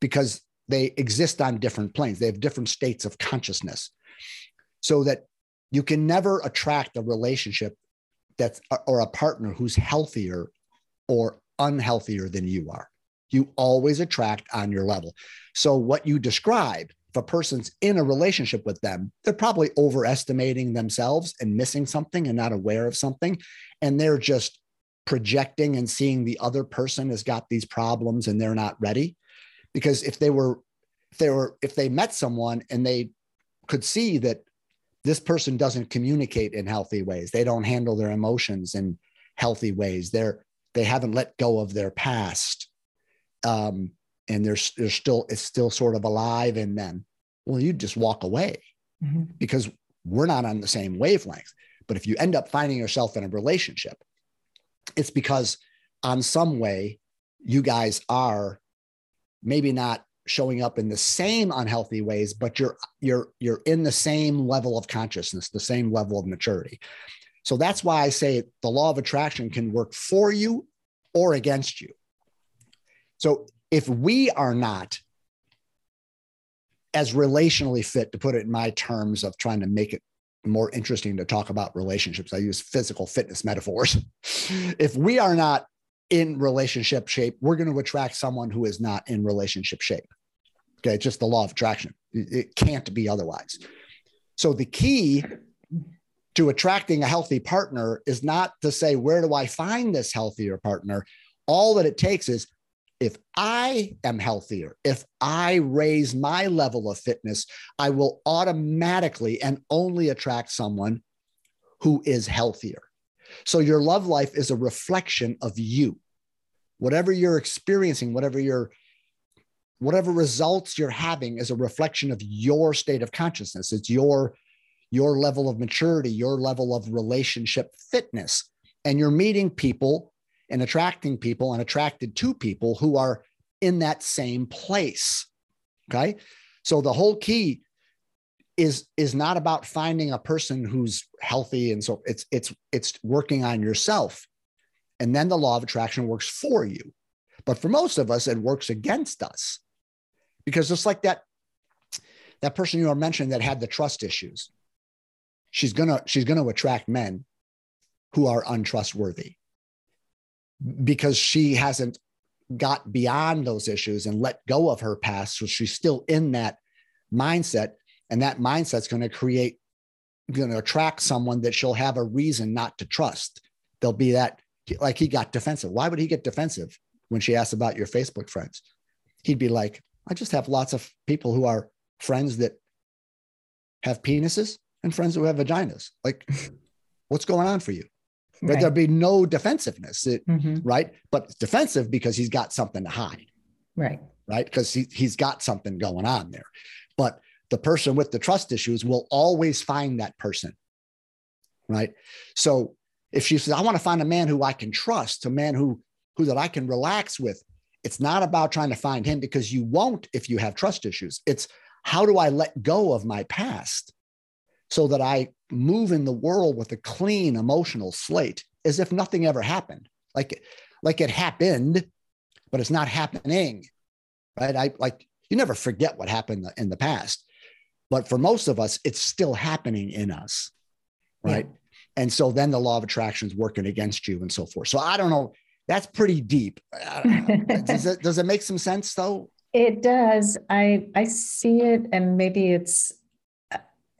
Because 0.00 0.40
they 0.68 0.94
exist 0.96 1.40
on 1.40 1.58
different 1.58 1.94
planes. 1.94 2.18
They 2.18 2.26
have 2.26 2.40
different 2.40 2.68
states 2.68 3.04
of 3.04 3.18
consciousness. 3.18 3.90
So 4.80 5.04
that 5.04 5.26
you 5.70 5.82
can 5.82 6.06
never 6.06 6.40
attract 6.44 6.96
a 6.96 7.02
relationship 7.02 7.76
that's 8.38 8.60
uh, 8.70 8.78
or 8.86 9.00
a 9.00 9.06
partner 9.06 9.52
who's 9.52 9.76
healthier 9.76 10.50
or 11.08 11.38
unhealthier 11.58 12.30
than 12.30 12.46
you 12.46 12.70
are. 12.70 12.88
You 13.30 13.52
always 13.56 14.00
attract 14.00 14.46
on 14.52 14.70
your 14.70 14.84
level. 14.84 15.14
So, 15.54 15.76
what 15.76 16.06
you 16.06 16.18
describe, 16.18 16.90
if 17.08 17.16
a 17.16 17.22
person's 17.22 17.72
in 17.80 17.98
a 17.98 18.04
relationship 18.04 18.64
with 18.64 18.80
them, 18.80 19.10
they're 19.24 19.34
probably 19.34 19.70
overestimating 19.76 20.72
themselves 20.72 21.34
and 21.40 21.56
missing 21.56 21.86
something 21.86 22.28
and 22.28 22.36
not 22.36 22.52
aware 22.52 22.86
of 22.86 22.96
something. 22.96 23.40
And 23.82 23.98
they're 23.98 24.18
just 24.18 24.60
projecting 25.06 25.76
and 25.76 25.88
seeing 25.88 26.24
the 26.24 26.38
other 26.40 26.64
person 26.64 27.08
has 27.10 27.22
got 27.22 27.48
these 27.48 27.64
problems 27.64 28.28
and 28.28 28.40
they're 28.40 28.54
not 28.54 28.76
ready. 28.80 29.16
Because 29.72 30.02
if 30.02 30.18
they 30.18 30.30
were, 30.30 30.58
if 31.12 31.18
they 31.18 31.30
were, 31.30 31.56
if 31.62 31.74
they 31.74 31.88
met 31.88 32.12
someone 32.12 32.62
and 32.70 32.84
they 32.84 33.10
could 33.68 33.84
see 33.84 34.18
that 34.18 34.42
this 35.04 35.20
person 35.20 35.56
doesn't 35.56 35.90
communicate 35.90 36.52
in 36.52 36.66
healthy 36.66 37.02
ways, 37.02 37.30
they 37.30 37.44
don't 37.44 37.64
handle 37.64 37.96
their 37.96 38.10
emotions 38.10 38.74
in 38.74 38.98
healthy 39.36 39.72
ways, 39.72 40.10
they're, 40.10 40.44
they 40.74 40.84
haven't 40.84 41.12
let 41.12 41.36
go 41.36 41.60
of 41.60 41.72
their 41.72 41.90
past. 41.90 42.68
Um, 43.46 43.92
and 44.28 44.44
there's 44.44 44.72
there's 44.76 44.94
still 44.94 45.24
it's 45.28 45.40
still 45.40 45.70
sort 45.70 45.94
of 45.94 46.04
alive 46.04 46.56
in 46.56 46.74
them. 46.74 47.04
Well, 47.44 47.60
you 47.60 47.72
just 47.72 47.96
walk 47.96 48.24
away 48.24 48.56
mm-hmm. 49.02 49.24
because 49.38 49.70
we're 50.04 50.26
not 50.26 50.44
on 50.44 50.60
the 50.60 50.66
same 50.66 50.98
wavelength. 50.98 51.52
But 51.86 51.96
if 51.96 52.06
you 52.08 52.16
end 52.18 52.34
up 52.34 52.48
finding 52.48 52.76
yourself 52.76 53.16
in 53.16 53.22
a 53.22 53.28
relationship 53.28 53.96
it's 54.94 55.10
because 55.10 55.58
on 56.02 56.22
some 56.22 56.58
way 56.58 56.98
you 57.44 57.62
guys 57.62 58.00
are 58.08 58.60
maybe 59.42 59.72
not 59.72 60.04
showing 60.26 60.62
up 60.62 60.78
in 60.78 60.88
the 60.88 60.96
same 60.96 61.52
unhealthy 61.52 62.00
ways 62.00 62.34
but 62.34 62.58
you're 62.58 62.76
you're 63.00 63.28
you're 63.38 63.62
in 63.64 63.82
the 63.82 63.92
same 63.92 64.48
level 64.48 64.76
of 64.76 64.88
consciousness 64.88 65.48
the 65.50 65.60
same 65.60 65.92
level 65.92 66.18
of 66.18 66.26
maturity. 66.26 66.80
So 67.44 67.56
that's 67.56 67.84
why 67.84 68.02
i 68.02 68.08
say 68.08 68.42
the 68.62 68.68
law 68.68 68.90
of 68.90 68.98
attraction 68.98 69.50
can 69.50 69.72
work 69.72 69.94
for 69.94 70.32
you 70.32 70.66
or 71.14 71.34
against 71.34 71.80
you. 71.80 71.88
So 73.18 73.46
if 73.70 73.88
we 73.88 74.30
are 74.30 74.54
not 74.54 74.98
as 76.92 77.12
relationally 77.12 77.84
fit 77.84 78.10
to 78.12 78.18
put 78.18 78.34
it 78.34 78.42
in 78.42 78.50
my 78.50 78.70
terms 78.70 79.22
of 79.22 79.36
trying 79.36 79.60
to 79.60 79.66
make 79.66 79.92
it 79.92 80.02
more 80.46 80.70
interesting 80.70 81.16
to 81.16 81.24
talk 81.24 81.50
about 81.50 81.74
relationships. 81.74 82.32
I 82.32 82.38
use 82.38 82.60
physical 82.60 83.06
fitness 83.06 83.44
metaphors. 83.44 83.98
if 84.22 84.96
we 84.96 85.18
are 85.18 85.34
not 85.34 85.66
in 86.10 86.38
relationship 86.38 87.08
shape, 87.08 87.36
we're 87.40 87.56
going 87.56 87.72
to 87.72 87.78
attract 87.78 88.16
someone 88.16 88.50
who 88.50 88.64
is 88.64 88.80
not 88.80 89.08
in 89.08 89.24
relationship 89.24 89.80
shape. 89.80 90.06
Okay, 90.78 90.94
it's 90.94 91.04
just 91.04 91.20
the 91.20 91.26
law 91.26 91.44
of 91.44 91.50
attraction. 91.50 91.94
It 92.12 92.54
can't 92.54 92.92
be 92.94 93.08
otherwise. 93.08 93.58
So 94.36 94.52
the 94.52 94.64
key 94.64 95.24
to 96.36 96.50
attracting 96.50 97.02
a 97.02 97.06
healthy 97.06 97.40
partner 97.40 98.02
is 98.06 98.22
not 98.22 98.52
to 98.60 98.70
say, 98.70 98.94
where 98.94 99.22
do 99.22 99.34
I 99.34 99.46
find 99.46 99.94
this 99.94 100.12
healthier 100.12 100.58
partner? 100.58 101.04
All 101.46 101.74
that 101.74 101.86
it 101.86 101.96
takes 101.96 102.28
is 102.28 102.46
if 102.98 103.16
I 103.36 103.96
am 104.04 104.18
healthier, 104.18 104.76
if 104.84 105.04
I 105.20 105.56
raise 105.56 106.14
my 106.14 106.46
level 106.46 106.90
of 106.90 106.98
fitness, 106.98 107.46
I 107.78 107.90
will 107.90 108.22
automatically 108.24 109.42
and 109.42 109.60
only 109.70 110.08
attract 110.08 110.50
someone 110.50 111.02
who 111.80 112.02
is 112.06 112.26
healthier. 112.26 112.82
So 113.44 113.58
your 113.58 113.82
love 113.82 114.06
life 114.06 114.30
is 114.34 114.50
a 114.50 114.56
reflection 114.56 115.36
of 115.42 115.58
you. 115.58 115.98
Whatever 116.78 117.12
you're 117.12 117.38
experiencing, 117.38 118.14
whatever 118.14 118.40
you're 118.40 118.70
whatever 119.78 120.10
results 120.10 120.78
you're 120.78 120.88
having 120.88 121.36
is 121.36 121.50
a 121.50 121.54
reflection 121.54 122.10
of 122.10 122.22
your 122.22 122.72
state 122.72 123.02
of 123.02 123.12
consciousness. 123.12 123.72
It's 123.72 123.90
your 123.90 124.34
your 124.90 125.18
level 125.18 125.50
of 125.50 125.58
maturity, 125.58 126.10
your 126.10 126.38
level 126.38 126.74
of 126.74 126.90
relationship 126.90 127.72
fitness. 127.90 128.48
And 128.84 128.98
you're 128.98 129.10
meeting 129.10 129.50
people 129.50 130.12
and 130.50 130.62
attracting 130.62 131.18
people 131.18 131.52
and 131.52 131.62
attracted 131.62 132.16
to 132.16 132.34
people 132.34 132.74
who 132.76 132.96
are 132.96 133.22
in 133.60 133.80
that 133.80 134.02
same 134.02 134.46
place. 134.46 135.26
Okay. 135.90 136.16
So 136.62 136.80
the 136.80 136.92
whole 136.92 137.16
key 137.16 137.62
is 138.56 138.86
is 138.96 139.14
not 139.14 139.36
about 139.36 139.66
finding 139.66 140.12
a 140.12 140.18
person 140.18 140.64
who's 140.64 141.06
healthy 141.20 141.72
and 141.72 141.84
so 141.84 142.02
it's 142.06 142.24
it's 142.30 142.54
it's 142.72 142.94
working 143.02 143.44
on 143.44 143.62
yourself 143.62 144.26
and 144.98 145.14
then 145.14 145.28
the 145.28 145.36
law 145.36 145.56
of 145.56 145.62
attraction 145.62 146.08
works 146.08 146.28
for 146.28 146.64
you 146.64 146.92
but 147.44 147.58
for 147.58 147.68
most 147.68 147.98
of 147.98 148.10
us 148.10 148.26
it 148.26 148.38
works 148.38 148.70
against 148.70 149.22
us 149.22 149.60
because 150.46 150.68
just 150.68 150.86
like 150.86 151.02
that 151.02 151.22
that 152.40 152.54
person 152.54 152.80
you 152.80 152.86
were 152.86 152.94
mentioning 152.94 153.30
that 153.30 153.42
had 153.42 153.60
the 153.60 153.66
trust 153.66 154.02
issues 154.02 154.50
she's 155.50 155.74
gonna 155.74 156.02
she's 156.06 156.24
gonna 156.24 156.46
attract 156.46 156.88
men 156.88 157.24
who 158.14 158.26
are 158.26 158.42
untrustworthy 158.48 159.34
because 160.84 161.16
she 161.16 161.54
hasn't 161.54 161.98
got 162.56 162.92
beyond 162.92 163.46
those 163.46 163.68
issues 163.68 164.06
and 164.06 164.20
let 164.20 164.46
go 164.46 164.70
of 164.70 164.80
her 164.80 164.96
past. 164.96 165.38
So 165.38 165.46
she's 165.46 165.72
still 165.72 166.04
in 166.08 166.32
that 166.32 166.58
mindset. 167.12 167.72
And 168.10 168.22
that 168.22 168.38
mindset's 168.38 168.88
going 168.88 169.02
to 169.02 169.08
create, 169.08 169.58
going 170.30 170.50
to 170.50 170.58
attract 170.58 171.00
someone 171.00 171.40
that 171.42 171.54
she'll 171.54 171.74
have 171.74 171.96
a 171.96 172.04
reason 172.04 172.54
not 172.54 172.78
to 172.78 172.86
trust. 172.86 173.40
There'll 173.80 173.92
be 173.92 174.12
that, 174.12 174.40
like 174.80 174.98
he 174.98 175.08
got 175.08 175.32
defensive. 175.32 175.70
Why 175.70 175.88
would 175.88 175.98
he 175.98 176.06
get 176.06 176.24
defensive 176.24 176.78
when 177.08 177.20
she 177.20 177.36
asked 177.36 177.52
about 177.52 177.76
your 177.76 177.86
Facebook 177.86 178.30
friends? 178.30 178.62
He'd 179.24 179.38
be 179.38 179.48
like, 179.48 179.82
I 180.08 180.14
just 180.14 180.32
have 180.32 180.48
lots 180.48 180.72
of 180.72 180.88
people 181.06 181.34
who 181.34 181.46
are 181.46 181.68
friends 182.00 182.36
that 182.38 182.60
have 183.82 184.02
penises 184.02 184.58
and 184.84 184.94
friends 184.94 185.16
who 185.16 185.24
have 185.24 185.36
vaginas. 185.36 185.90
Like, 186.04 186.28
what's 187.08 187.24
going 187.24 187.48
on 187.48 187.60
for 187.60 187.72
you? 187.72 187.84
Right. 188.42 188.60
There'd 188.60 188.74
be 188.74 188.86
no 188.86 189.26
defensiveness, 189.26 190.06
it, 190.06 190.26
mm-hmm. 190.26 190.56
right? 190.62 190.92
But 191.10 191.36
defensive 191.38 191.90
because 191.90 192.16
he's 192.16 192.28
got 192.28 192.52
something 192.52 192.84
to 192.84 192.90
hide. 192.90 193.26
Right. 193.76 194.00
Right. 194.28 194.44
Because 194.44 194.72
he, 194.72 194.86
he's 194.92 195.16
got 195.16 195.42
something 195.42 195.78
going 195.78 196.06
on 196.06 196.30
there. 196.30 196.44
But 196.96 197.20
the 197.50 197.58
person 197.58 197.94
with 197.94 198.10
the 198.10 198.18
trust 198.18 198.52
issues 198.52 198.84
will 198.84 199.06
always 199.10 199.62
find 199.62 200.00
that 200.00 200.18
person. 200.18 200.56
Right. 201.68 201.94
So 202.34 202.74
if 203.12 203.26
she 203.26 203.38
says, 203.38 203.54
I 203.54 203.62
want 203.62 203.76
to 203.76 203.82
find 203.82 204.02
a 204.02 204.06
man 204.06 204.28
who 204.28 204.42
I 204.42 204.52
can 204.52 204.70
trust, 204.70 205.26
a 205.26 205.30
man 205.30 205.54
who 205.54 205.80
who 206.16 206.24
that 206.24 206.38
I 206.38 206.48
can 206.48 206.66
relax 206.66 207.20
with, 207.20 207.42
it's 207.84 208.00
not 208.00 208.22
about 208.22 208.50
trying 208.50 208.70
to 208.70 208.76
find 208.76 209.04
him 209.04 209.20
because 209.20 209.52
you 209.52 209.64
won't 209.64 210.08
if 210.12 210.28
you 210.30 210.38
have 210.38 210.54
trust 210.54 210.86
issues. 210.86 211.20
It's 211.26 211.48
how 211.82 212.04
do 212.04 212.18
I 212.18 212.30
let 212.30 212.62
go 212.62 212.92
of 212.92 213.04
my 213.04 213.22
past 213.24 213.92
so 214.70 214.88
that 214.88 215.00
I 215.00 215.28
move 215.50 215.92
in 215.92 216.04
the 216.04 216.12
world 216.12 216.56
with 216.56 216.72
a 216.72 216.76
clean 216.76 217.36
emotional 217.36 217.92
slate 217.92 218.44
as 218.64 218.80
if 218.80 218.92
nothing 218.92 219.26
ever 219.26 219.42
happened. 219.42 219.88
Like, 220.14 220.42
like 220.82 221.00
it 221.00 221.10
happened, 221.10 221.86
but 222.50 222.60
it's 222.60 222.70
not 222.70 222.88
happening. 222.88 223.64
Right. 224.38 224.56
I 224.56 224.72
like 224.78 225.06
you 225.30 225.36
never 225.36 225.54
forget 225.54 225.96
what 225.96 226.08
happened 226.08 226.46
in 226.56 226.68
the 226.68 226.76
past. 226.76 227.24
But 227.90 228.08
for 228.08 228.18
most 228.18 228.48
of 228.48 228.58
us, 228.58 228.78
it's 228.84 229.00
still 229.00 229.34
happening 229.34 229.90
in 229.90 230.10
us. 230.10 230.50
Right. 231.22 231.46
Yeah. 231.48 231.56
And 231.96 232.12
so 232.12 232.32
then 232.32 232.50
the 232.50 232.58
law 232.58 232.76
of 232.76 232.84
attraction 232.84 233.28
is 233.28 233.34
working 233.34 233.66
against 233.66 234.06
you 234.06 234.20
and 234.20 234.30
so 234.30 234.46
forth. 234.46 234.68
So 234.68 234.78
I 234.78 234.96
don't 234.96 235.10
know. 235.10 235.32
That's 235.68 235.86
pretty 235.86 236.20
deep. 236.20 236.60
does, 237.64 237.86
it, 237.86 238.02
does 238.02 238.18
it 238.18 238.26
make 238.26 238.42
some 238.42 238.58
sense 238.58 238.94
though? 238.94 239.30
It 239.52 239.82
does. 239.82 240.36
I 240.50 240.88
I 240.94 241.04
see 241.04 241.62
it, 241.62 241.86
and 241.92 242.16
maybe 242.16 242.52
it's 242.52 242.92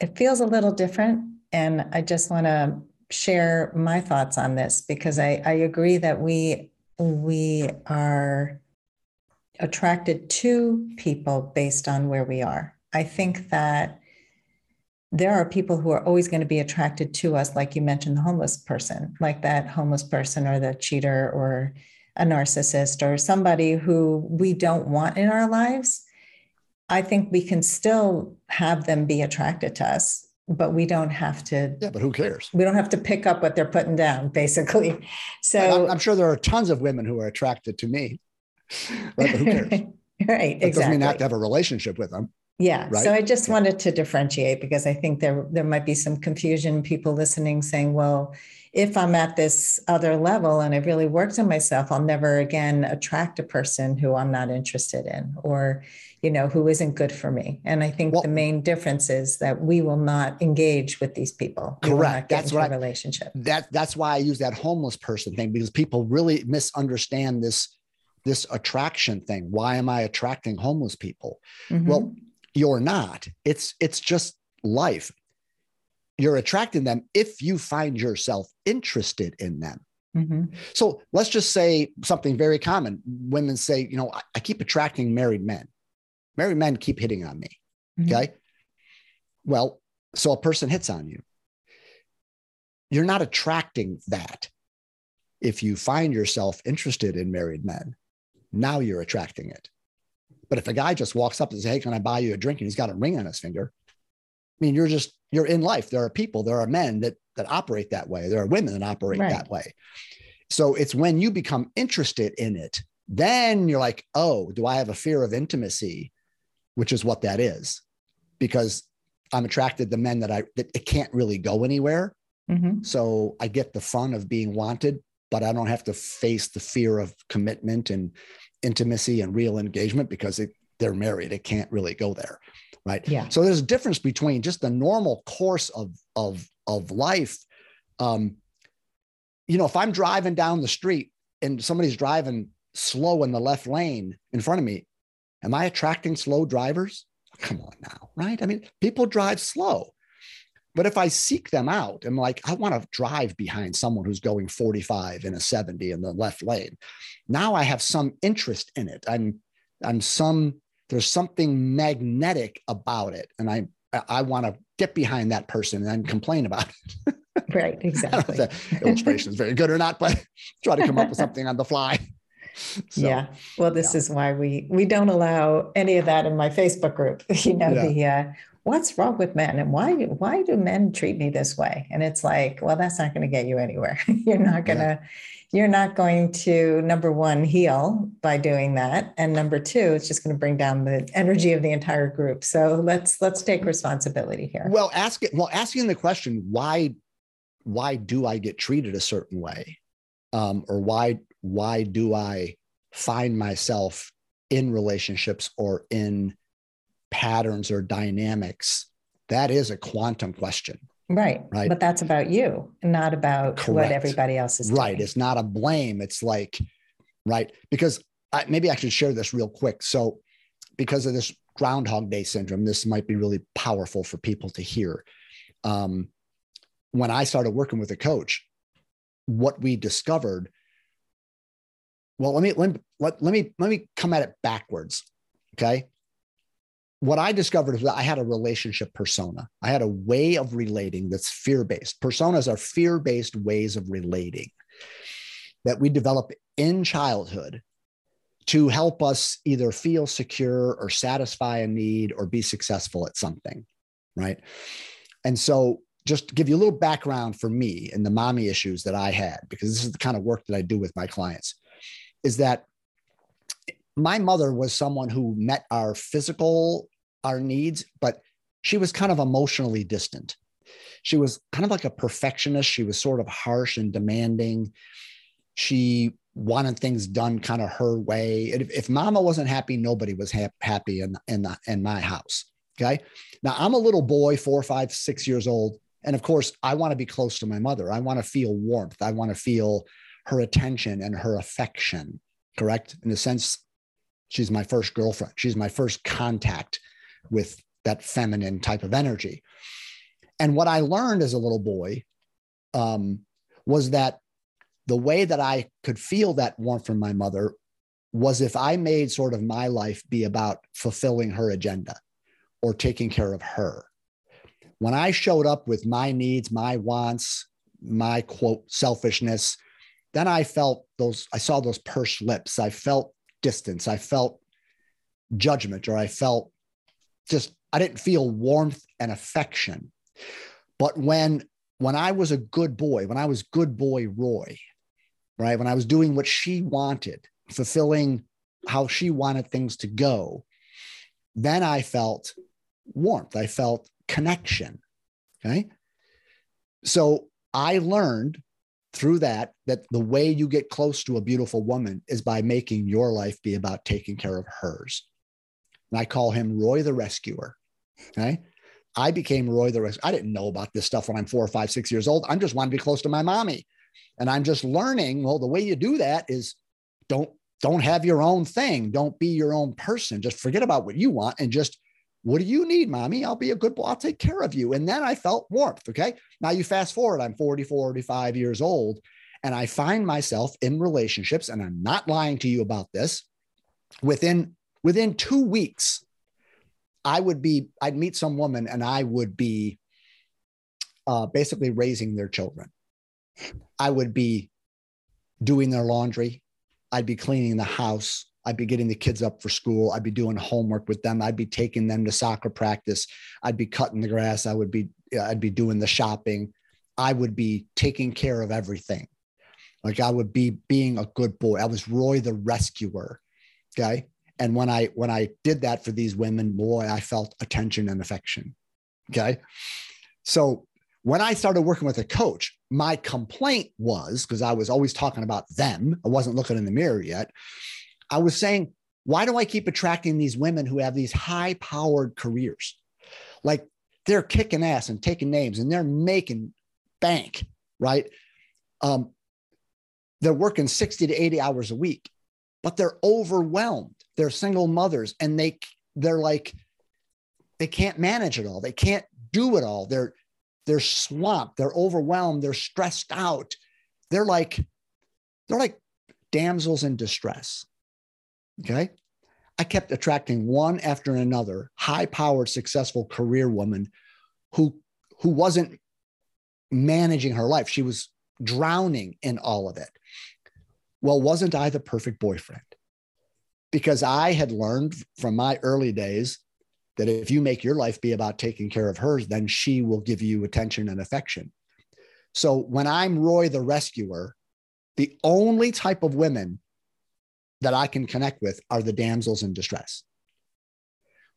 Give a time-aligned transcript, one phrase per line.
[0.01, 1.25] it feels a little different.
[1.53, 2.79] And I just want to
[3.11, 8.61] share my thoughts on this because I, I agree that we we are
[9.61, 12.75] attracted to people based on where we are.
[12.93, 14.01] I think that
[15.13, 18.17] there are people who are always going to be attracted to us, like you mentioned,
[18.17, 21.75] the homeless person, like that homeless person or the cheater or
[22.17, 26.06] a narcissist or somebody who we don't want in our lives.
[26.89, 31.43] I think we can still have them be attracted to us, but we don't have
[31.45, 31.77] to.
[31.81, 32.49] Yeah, but who cares?
[32.53, 35.07] We don't have to pick up what they're putting down, basically.
[35.43, 38.21] So I'm, I'm, sure there are tons of women who are attracted to me,
[38.91, 39.13] right?
[39.17, 39.71] But who cares?
[40.29, 40.71] right, that exactly.
[40.71, 42.31] Doesn't mean I have to have a relationship with them.
[42.59, 42.89] Yeah.
[42.91, 43.05] Right?
[43.05, 43.55] So I just yeah.
[43.55, 46.83] wanted to differentiate because I think there there might be some confusion.
[46.83, 48.35] People listening saying, "Well,
[48.73, 52.85] if I'm at this other level and I've really worked on myself, I'll never again
[52.85, 55.83] attract a person who I'm not interested in." Or
[56.27, 57.61] you know, who isn't good for me.
[57.65, 61.31] And I think Well- the main difference is that we will not engage with these
[61.31, 61.79] people.
[61.85, 62.29] We Correct.
[62.31, 63.31] That's into what a I- relationship.
[63.37, 67.59] that that's why I use that homeless person thing because people really misunderstand this
[68.25, 69.43] this attraction thing.
[69.53, 71.39] Why am I attracting homeless people?
[71.71, 71.87] Mhm.
[71.87, 72.13] Well,
[72.55, 73.29] you're not.
[73.45, 75.13] It's it's just life.
[76.19, 79.79] You're attracting them if you find yourself interested in them.
[80.17, 80.49] Mhm.
[80.75, 83.01] So let's just say something very common.
[83.37, 85.69] Women say, you know, I, I keep attracting married men.
[86.37, 87.49] Married men keep hitting on me.
[87.99, 88.13] Mhm.
[88.13, 88.35] Okay.
[89.45, 89.81] Well,
[90.15, 91.23] so a person hits on you.
[92.91, 94.49] You're not attracting that.
[95.41, 97.95] If you find yourself interested in married men,
[98.53, 99.69] now you're attracting it.
[100.49, 102.37] But if a guy just walks up and says, Hey, can I buy you a
[102.39, 102.61] drink?
[102.61, 103.73] And he's got a ring on his finger.
[103.89, 103.93] I
[104.65, 105.91] mean, you're just, you're in life.
[105.91, 108.29] There are people, there are men that that operate that way.
[108.29, 109.31] There are women that operate Right.
[109.31, 109.75] that way.
[110.49, 114.89] So it's when you become interested in it, then you're like, oh, do I have
[114.89, 116.13] a fear of intimacy?
[116.77, 117.83] Which is what that is.
[118.39, 118.85] Because
[119.33, 122.15] I'm attracted to men that I that it can't really go anywhere.
[122.51, 122.87] Mhm.
[122.87, 126.61] So I get the fun of being wanted, but I don't have to face the
[126.61, 128.13] fear of commitment and
[128.63, 131.33] intimacy and real engagement because it, they're married.
[131.33, 132.39] It can't really go there.
[132.85, 133.07] Right.
[133.09, 133.29] Yeah.
[133.31, 137.37] So there's a difference between just the normal course of of of life.
[137.99, 138.37] Um,
[139.49, 141.11] you know, if I'm driving down the street
[141.43, 144.87] and somebody's driving slow in the left lane in front of me,
[145.43, 147.07] am I attracting slow drivers?
[147.39, 148.43] Come on now, right?
[148.43, 149.93] I mean, people drive slow.
[150.75, 154.21] But if I seek them out, I'm like, I want to drive behind someone who's
[154.21, 156.77] going 45 in a 70 in the left lane.
[157.29, 159.05] Now I have some interest in it.
[159.09, 159.41] I'm,
[159.83, 160.61] I'm some,
[160.91, 163.31] there's something magnetic about it.
[163.39, 163.69] And I,
[164.09, 167.15] I want to get behind that person and then complain about it.
[167.55, 167.79] Right.
[168.05, 168.49] I don't know Exactly.
[168.83, 170.23] illustration is very good or not, but
[170.65, 171.99] try to come up with something on the fly.
[172.91, 173.27] So, yeah.
[173.59, 173.99] Well, this yeah.
[173.99, 177.23] is why we we don't allow any of that in my Facebook group.
[177.45, 177.87] You know, Yeah.
[177.87, 178.33] the uh,
[178.63, 181.87] what's wrong with men and why why do men treat me this way?
[181.91, 183.99] And it's like, well, that's not going to get you anywhere.
[184.07, 184.99] you're not going to
[185.53, 190.25] you're not going to number one heal by doing that, and number two, it's just
[190.25, 192.43] going to bring down the energy of the entire group.
[192.43, 194.67] So let's let's take responsibility here.
[194.69, 195.33] Well, ask it.
[195.33, 196.95] Well, asking the question, why,
[197.63, 199.79] why do I get treated a certain way,
[200.33, 202.57] um, or why, why do I
[202.93, 204.11] find myself
[204.51, 206.35] in relationships or in
[207.11, 208.87] patterns or dynamics?
[209.29, 210.79] That is a quantum question,
[211.09, 211.43] Right.
[211.53, 211.69] Right.
[211.69, 214.97] But that's about you, not about what everybody else is right?
[214.97, 215.03] doing.
[215.03, 216.01] It's not a blame.
[216.01, 216.59] It's like,
[217.25, 217.53] right?
[217.71, 219.83] Because I, maybe I should share this real quick.
[219.83, 220.19] So,
[220.77, 225.05] because of this Groundhog Day syndrome, this might be really powerful for people to hear.
[225.65, 226.09] Um,
[226.91, 228.45] when I started working with a coach,
[229.27, 230.51] what we discovered.
[232.19, 235.05] Well, let me let, let, let me let me come at it backwards.
[235.55, 235.89] Okay.
[237.01, 239.49] What I discovered is that I had a relationship persona.
[239.63, 242.01] I had a way of relating that's fear based.
[242.01, 244.51] Personas are fear based ways of relating
[245.65, 247.61] that we develop in childhood
[248.47, 253.67] to help us either feel secure or satisfy a need or be successful at something.
[254.15, 254.41] Right.
[255.25, 258.85] And so, just to give you a little background for me and the mommy issues
[258.85, 261.09] that I had, because this is the kind of work that I do with my
[261.09, 261.57] clients,
[262.23, 262.65] is that
[263.97, 266.89] my mother was someone who met our physical
[267.25, 268.21] our needs but
[268.67, 270.37] she was kind of emotionally distant.
[271.05, 272.69] She was kind of like a perfectionist.
[272.69, 274.73] She was sort of harsh and demanding.
[275.55, 278.47] She wanted things done kind of her way.
[278.47, 282.47] If, if mama wasn't happy nobody was hap- happy in in, the, in my house
[282.79, 282.99] okay?
[283.45, 285.79] Now i'm a little boy four five six years old.
[286.03, 287.93] And of course i want to be close to my mother.
[287.93, 289.01] I want to feel warmth.
[289.01, 289.85] I want to feel
[290.27, 292.21] her attention and her affection
[292.57, 292.97] correct?
[293.05, 293.59] In a sense
[294.29, 296.81] she's my first girlfriend she's my first contact
[297.31, 299.43] with that feminine type of energy.
[300.39, 302.03] And what i learned as a little boy
[302.75, 303.21] um,
[303.65, 304.19] was that
[304.87, 307.55] the way that i could feel that warmth from my mother
[308.13, 311.95] was if i made sort of my life be about fulfilling her agenda
[312.63, 313.85] or taking care of her.
[314.79, 317.47] When i showed up with my needs my wants
[317.81, 319.57] my quote selfishness
[320.17, 322.59] then i felt those i saw those pursed lips.
[322.59, 323.13] I felt
[323.43, 323.87] distance.
[323.87, 324.41] I felt
[325.37, 326.51] judgment or i felt
[327.29, 329.93] just i didn't feel warmth and affection.
[330.79, 331.45] But when
[331.79, 334.59] when i was a good boy when i was good boy roy
[335.39, 338.25] right when i was doing what she wanted fulfilling
[338.67, 340.45] how she wanted things to go
[341.35, 342.33] then i felt
[342.87, 343.37] warmth.
[343.37, 344.79] I felt connection
[345.45, 345.69] okay?
[346.85, 348.43] So i learned
[348.97, 352.89] through that that the way you get close to a beautiful woman is by making
[352.89, 355.07] your life be about taking care of hers
[355.91, 357.57] and I call him Roy the Rescuer.
[358.11, 358.41] Okay.
[358.97, 360.09] I became Roy the Rescuer.
[360.09, 362.25] I didn't know about this stuff when I'm four, five, six years old.
[362.29, 363.67] I'm just wanting to be close to my mommy.
[364.19, 365.23] And I'm just learning.
[365.23, 366.55] Well, the way you do that is
[367.09, 367.31] don't
[367.63, 368.91] don't have your own thing.
[368.91, 370.21] Don't be your own person.
[370.21, 371.79] Just forget about what you want and just
[372.27, 373.25] what do you need, mommy?
[373.25, 373.85] I'll be a good boy.
[373.85, 374.73] I'll take care of you.
[374.73, 375.89] And then I felt warmth.
[375.89, 376.15] Okay.
[376.41, 378.99] Now you fast forward, I'm 40, 45 years old,
[379.45, 383.23] and I find myself in relationships, and I'm not lying to you about this.
[384.03, 386.05] Within within two weeks,
[387.05, 389.79] I would be, I'd meet some woman and I would be
[391.07, 392.73] uh, basically raising their children.
[393.79, 394.51] I would be
[395.41, 396.43] doing their laundry.
[396.91, 398.27] I'd be cleaning the house.
[398.47, 399.91] I'd be getting the kids up for school.
[399.91, 401.21] I'd be doing homework with them.
[401.21, 403.07] I'd be taking them to soccer practice.
[403.43, 404.47] I'd be cutting the grass.
[404.47, 404.89] I would be
[405.21, 406.53] I'd be doing the shopping.
[406.97, 409.09] I would be taking care of everything.
[409.83, 411.59] Like I would be being a good boy.
[411.59, 413.21] I was Roy the rescuer.
[413.79, 414.07] Okay.
[414.39, 418.01] And when I when I did that for these women, boy, I felt attention and
[418.01, 418.55] affection.
[419.11, 419.39] Okay.
[420.25, 420.67] So
[421.03, 425.23] when I started working with a coach, my complaint was because I was always talking
[425.23, 426.01] about them.
[426.05, 427.31] I wasn't looking in the mirror yet.
[428.11, 428.73] I was saying,
[429.05, 432.77] why do I keep attracting these women who have these high powered careers?
[433.45, 433.65] Like
[434.07, 436.53] they're kicking ass and taking names and they're making
[437.01, 437.47] bank,
[437.79, 438.09] right?
[438.81, 439.11] Um,
[440.21, 442.11] they're working 60 to 80 hours a week,
[442.63, 443.95] but they're overwhelmed.
[444.17, 445.59] They're single mothers and they,
[445.95, 446.55] they're like,
[447.59, 448.61] they can't manage it all.
[448.61, 449.87] They can't do it all.
[449.87, 450.15] They're,
[450.67, 451.57] they're swamped.
[451.57, 452.43] They're overwhelmed.
[452.43, 453.55] They're stressed out.
[454.11, 454.65] They're like,
[455.49, 455.79] they're like
[456.33, 457.67] damsels in distress.
[458.61, 458.91] Okay.
[459.59, 463.91] I kept attracting one after another high powered, successful career woman
[464.55, 464.79] who,
[465.21, 465.81] who wasn't
[466.71, 467.69] managing her life.
[467.69, 468.11] She was
[468.43, 469.89] drowning in all of it.
[471.01, 472.63] Well, wasn't I the perfect boyfriend?
[473.73, 476.39] Because I had learned from my early days
[476.97, 480.01] that if you make your life be about taking care of hers, then she will
[480.01, 481.53] give you attention and affection.
[482.35, 484.35] So when I'm Roy the rescuer,
[484.97, 486.59] the only type of women
[487.61, 490.03] that I can connect with are the damsels in distress.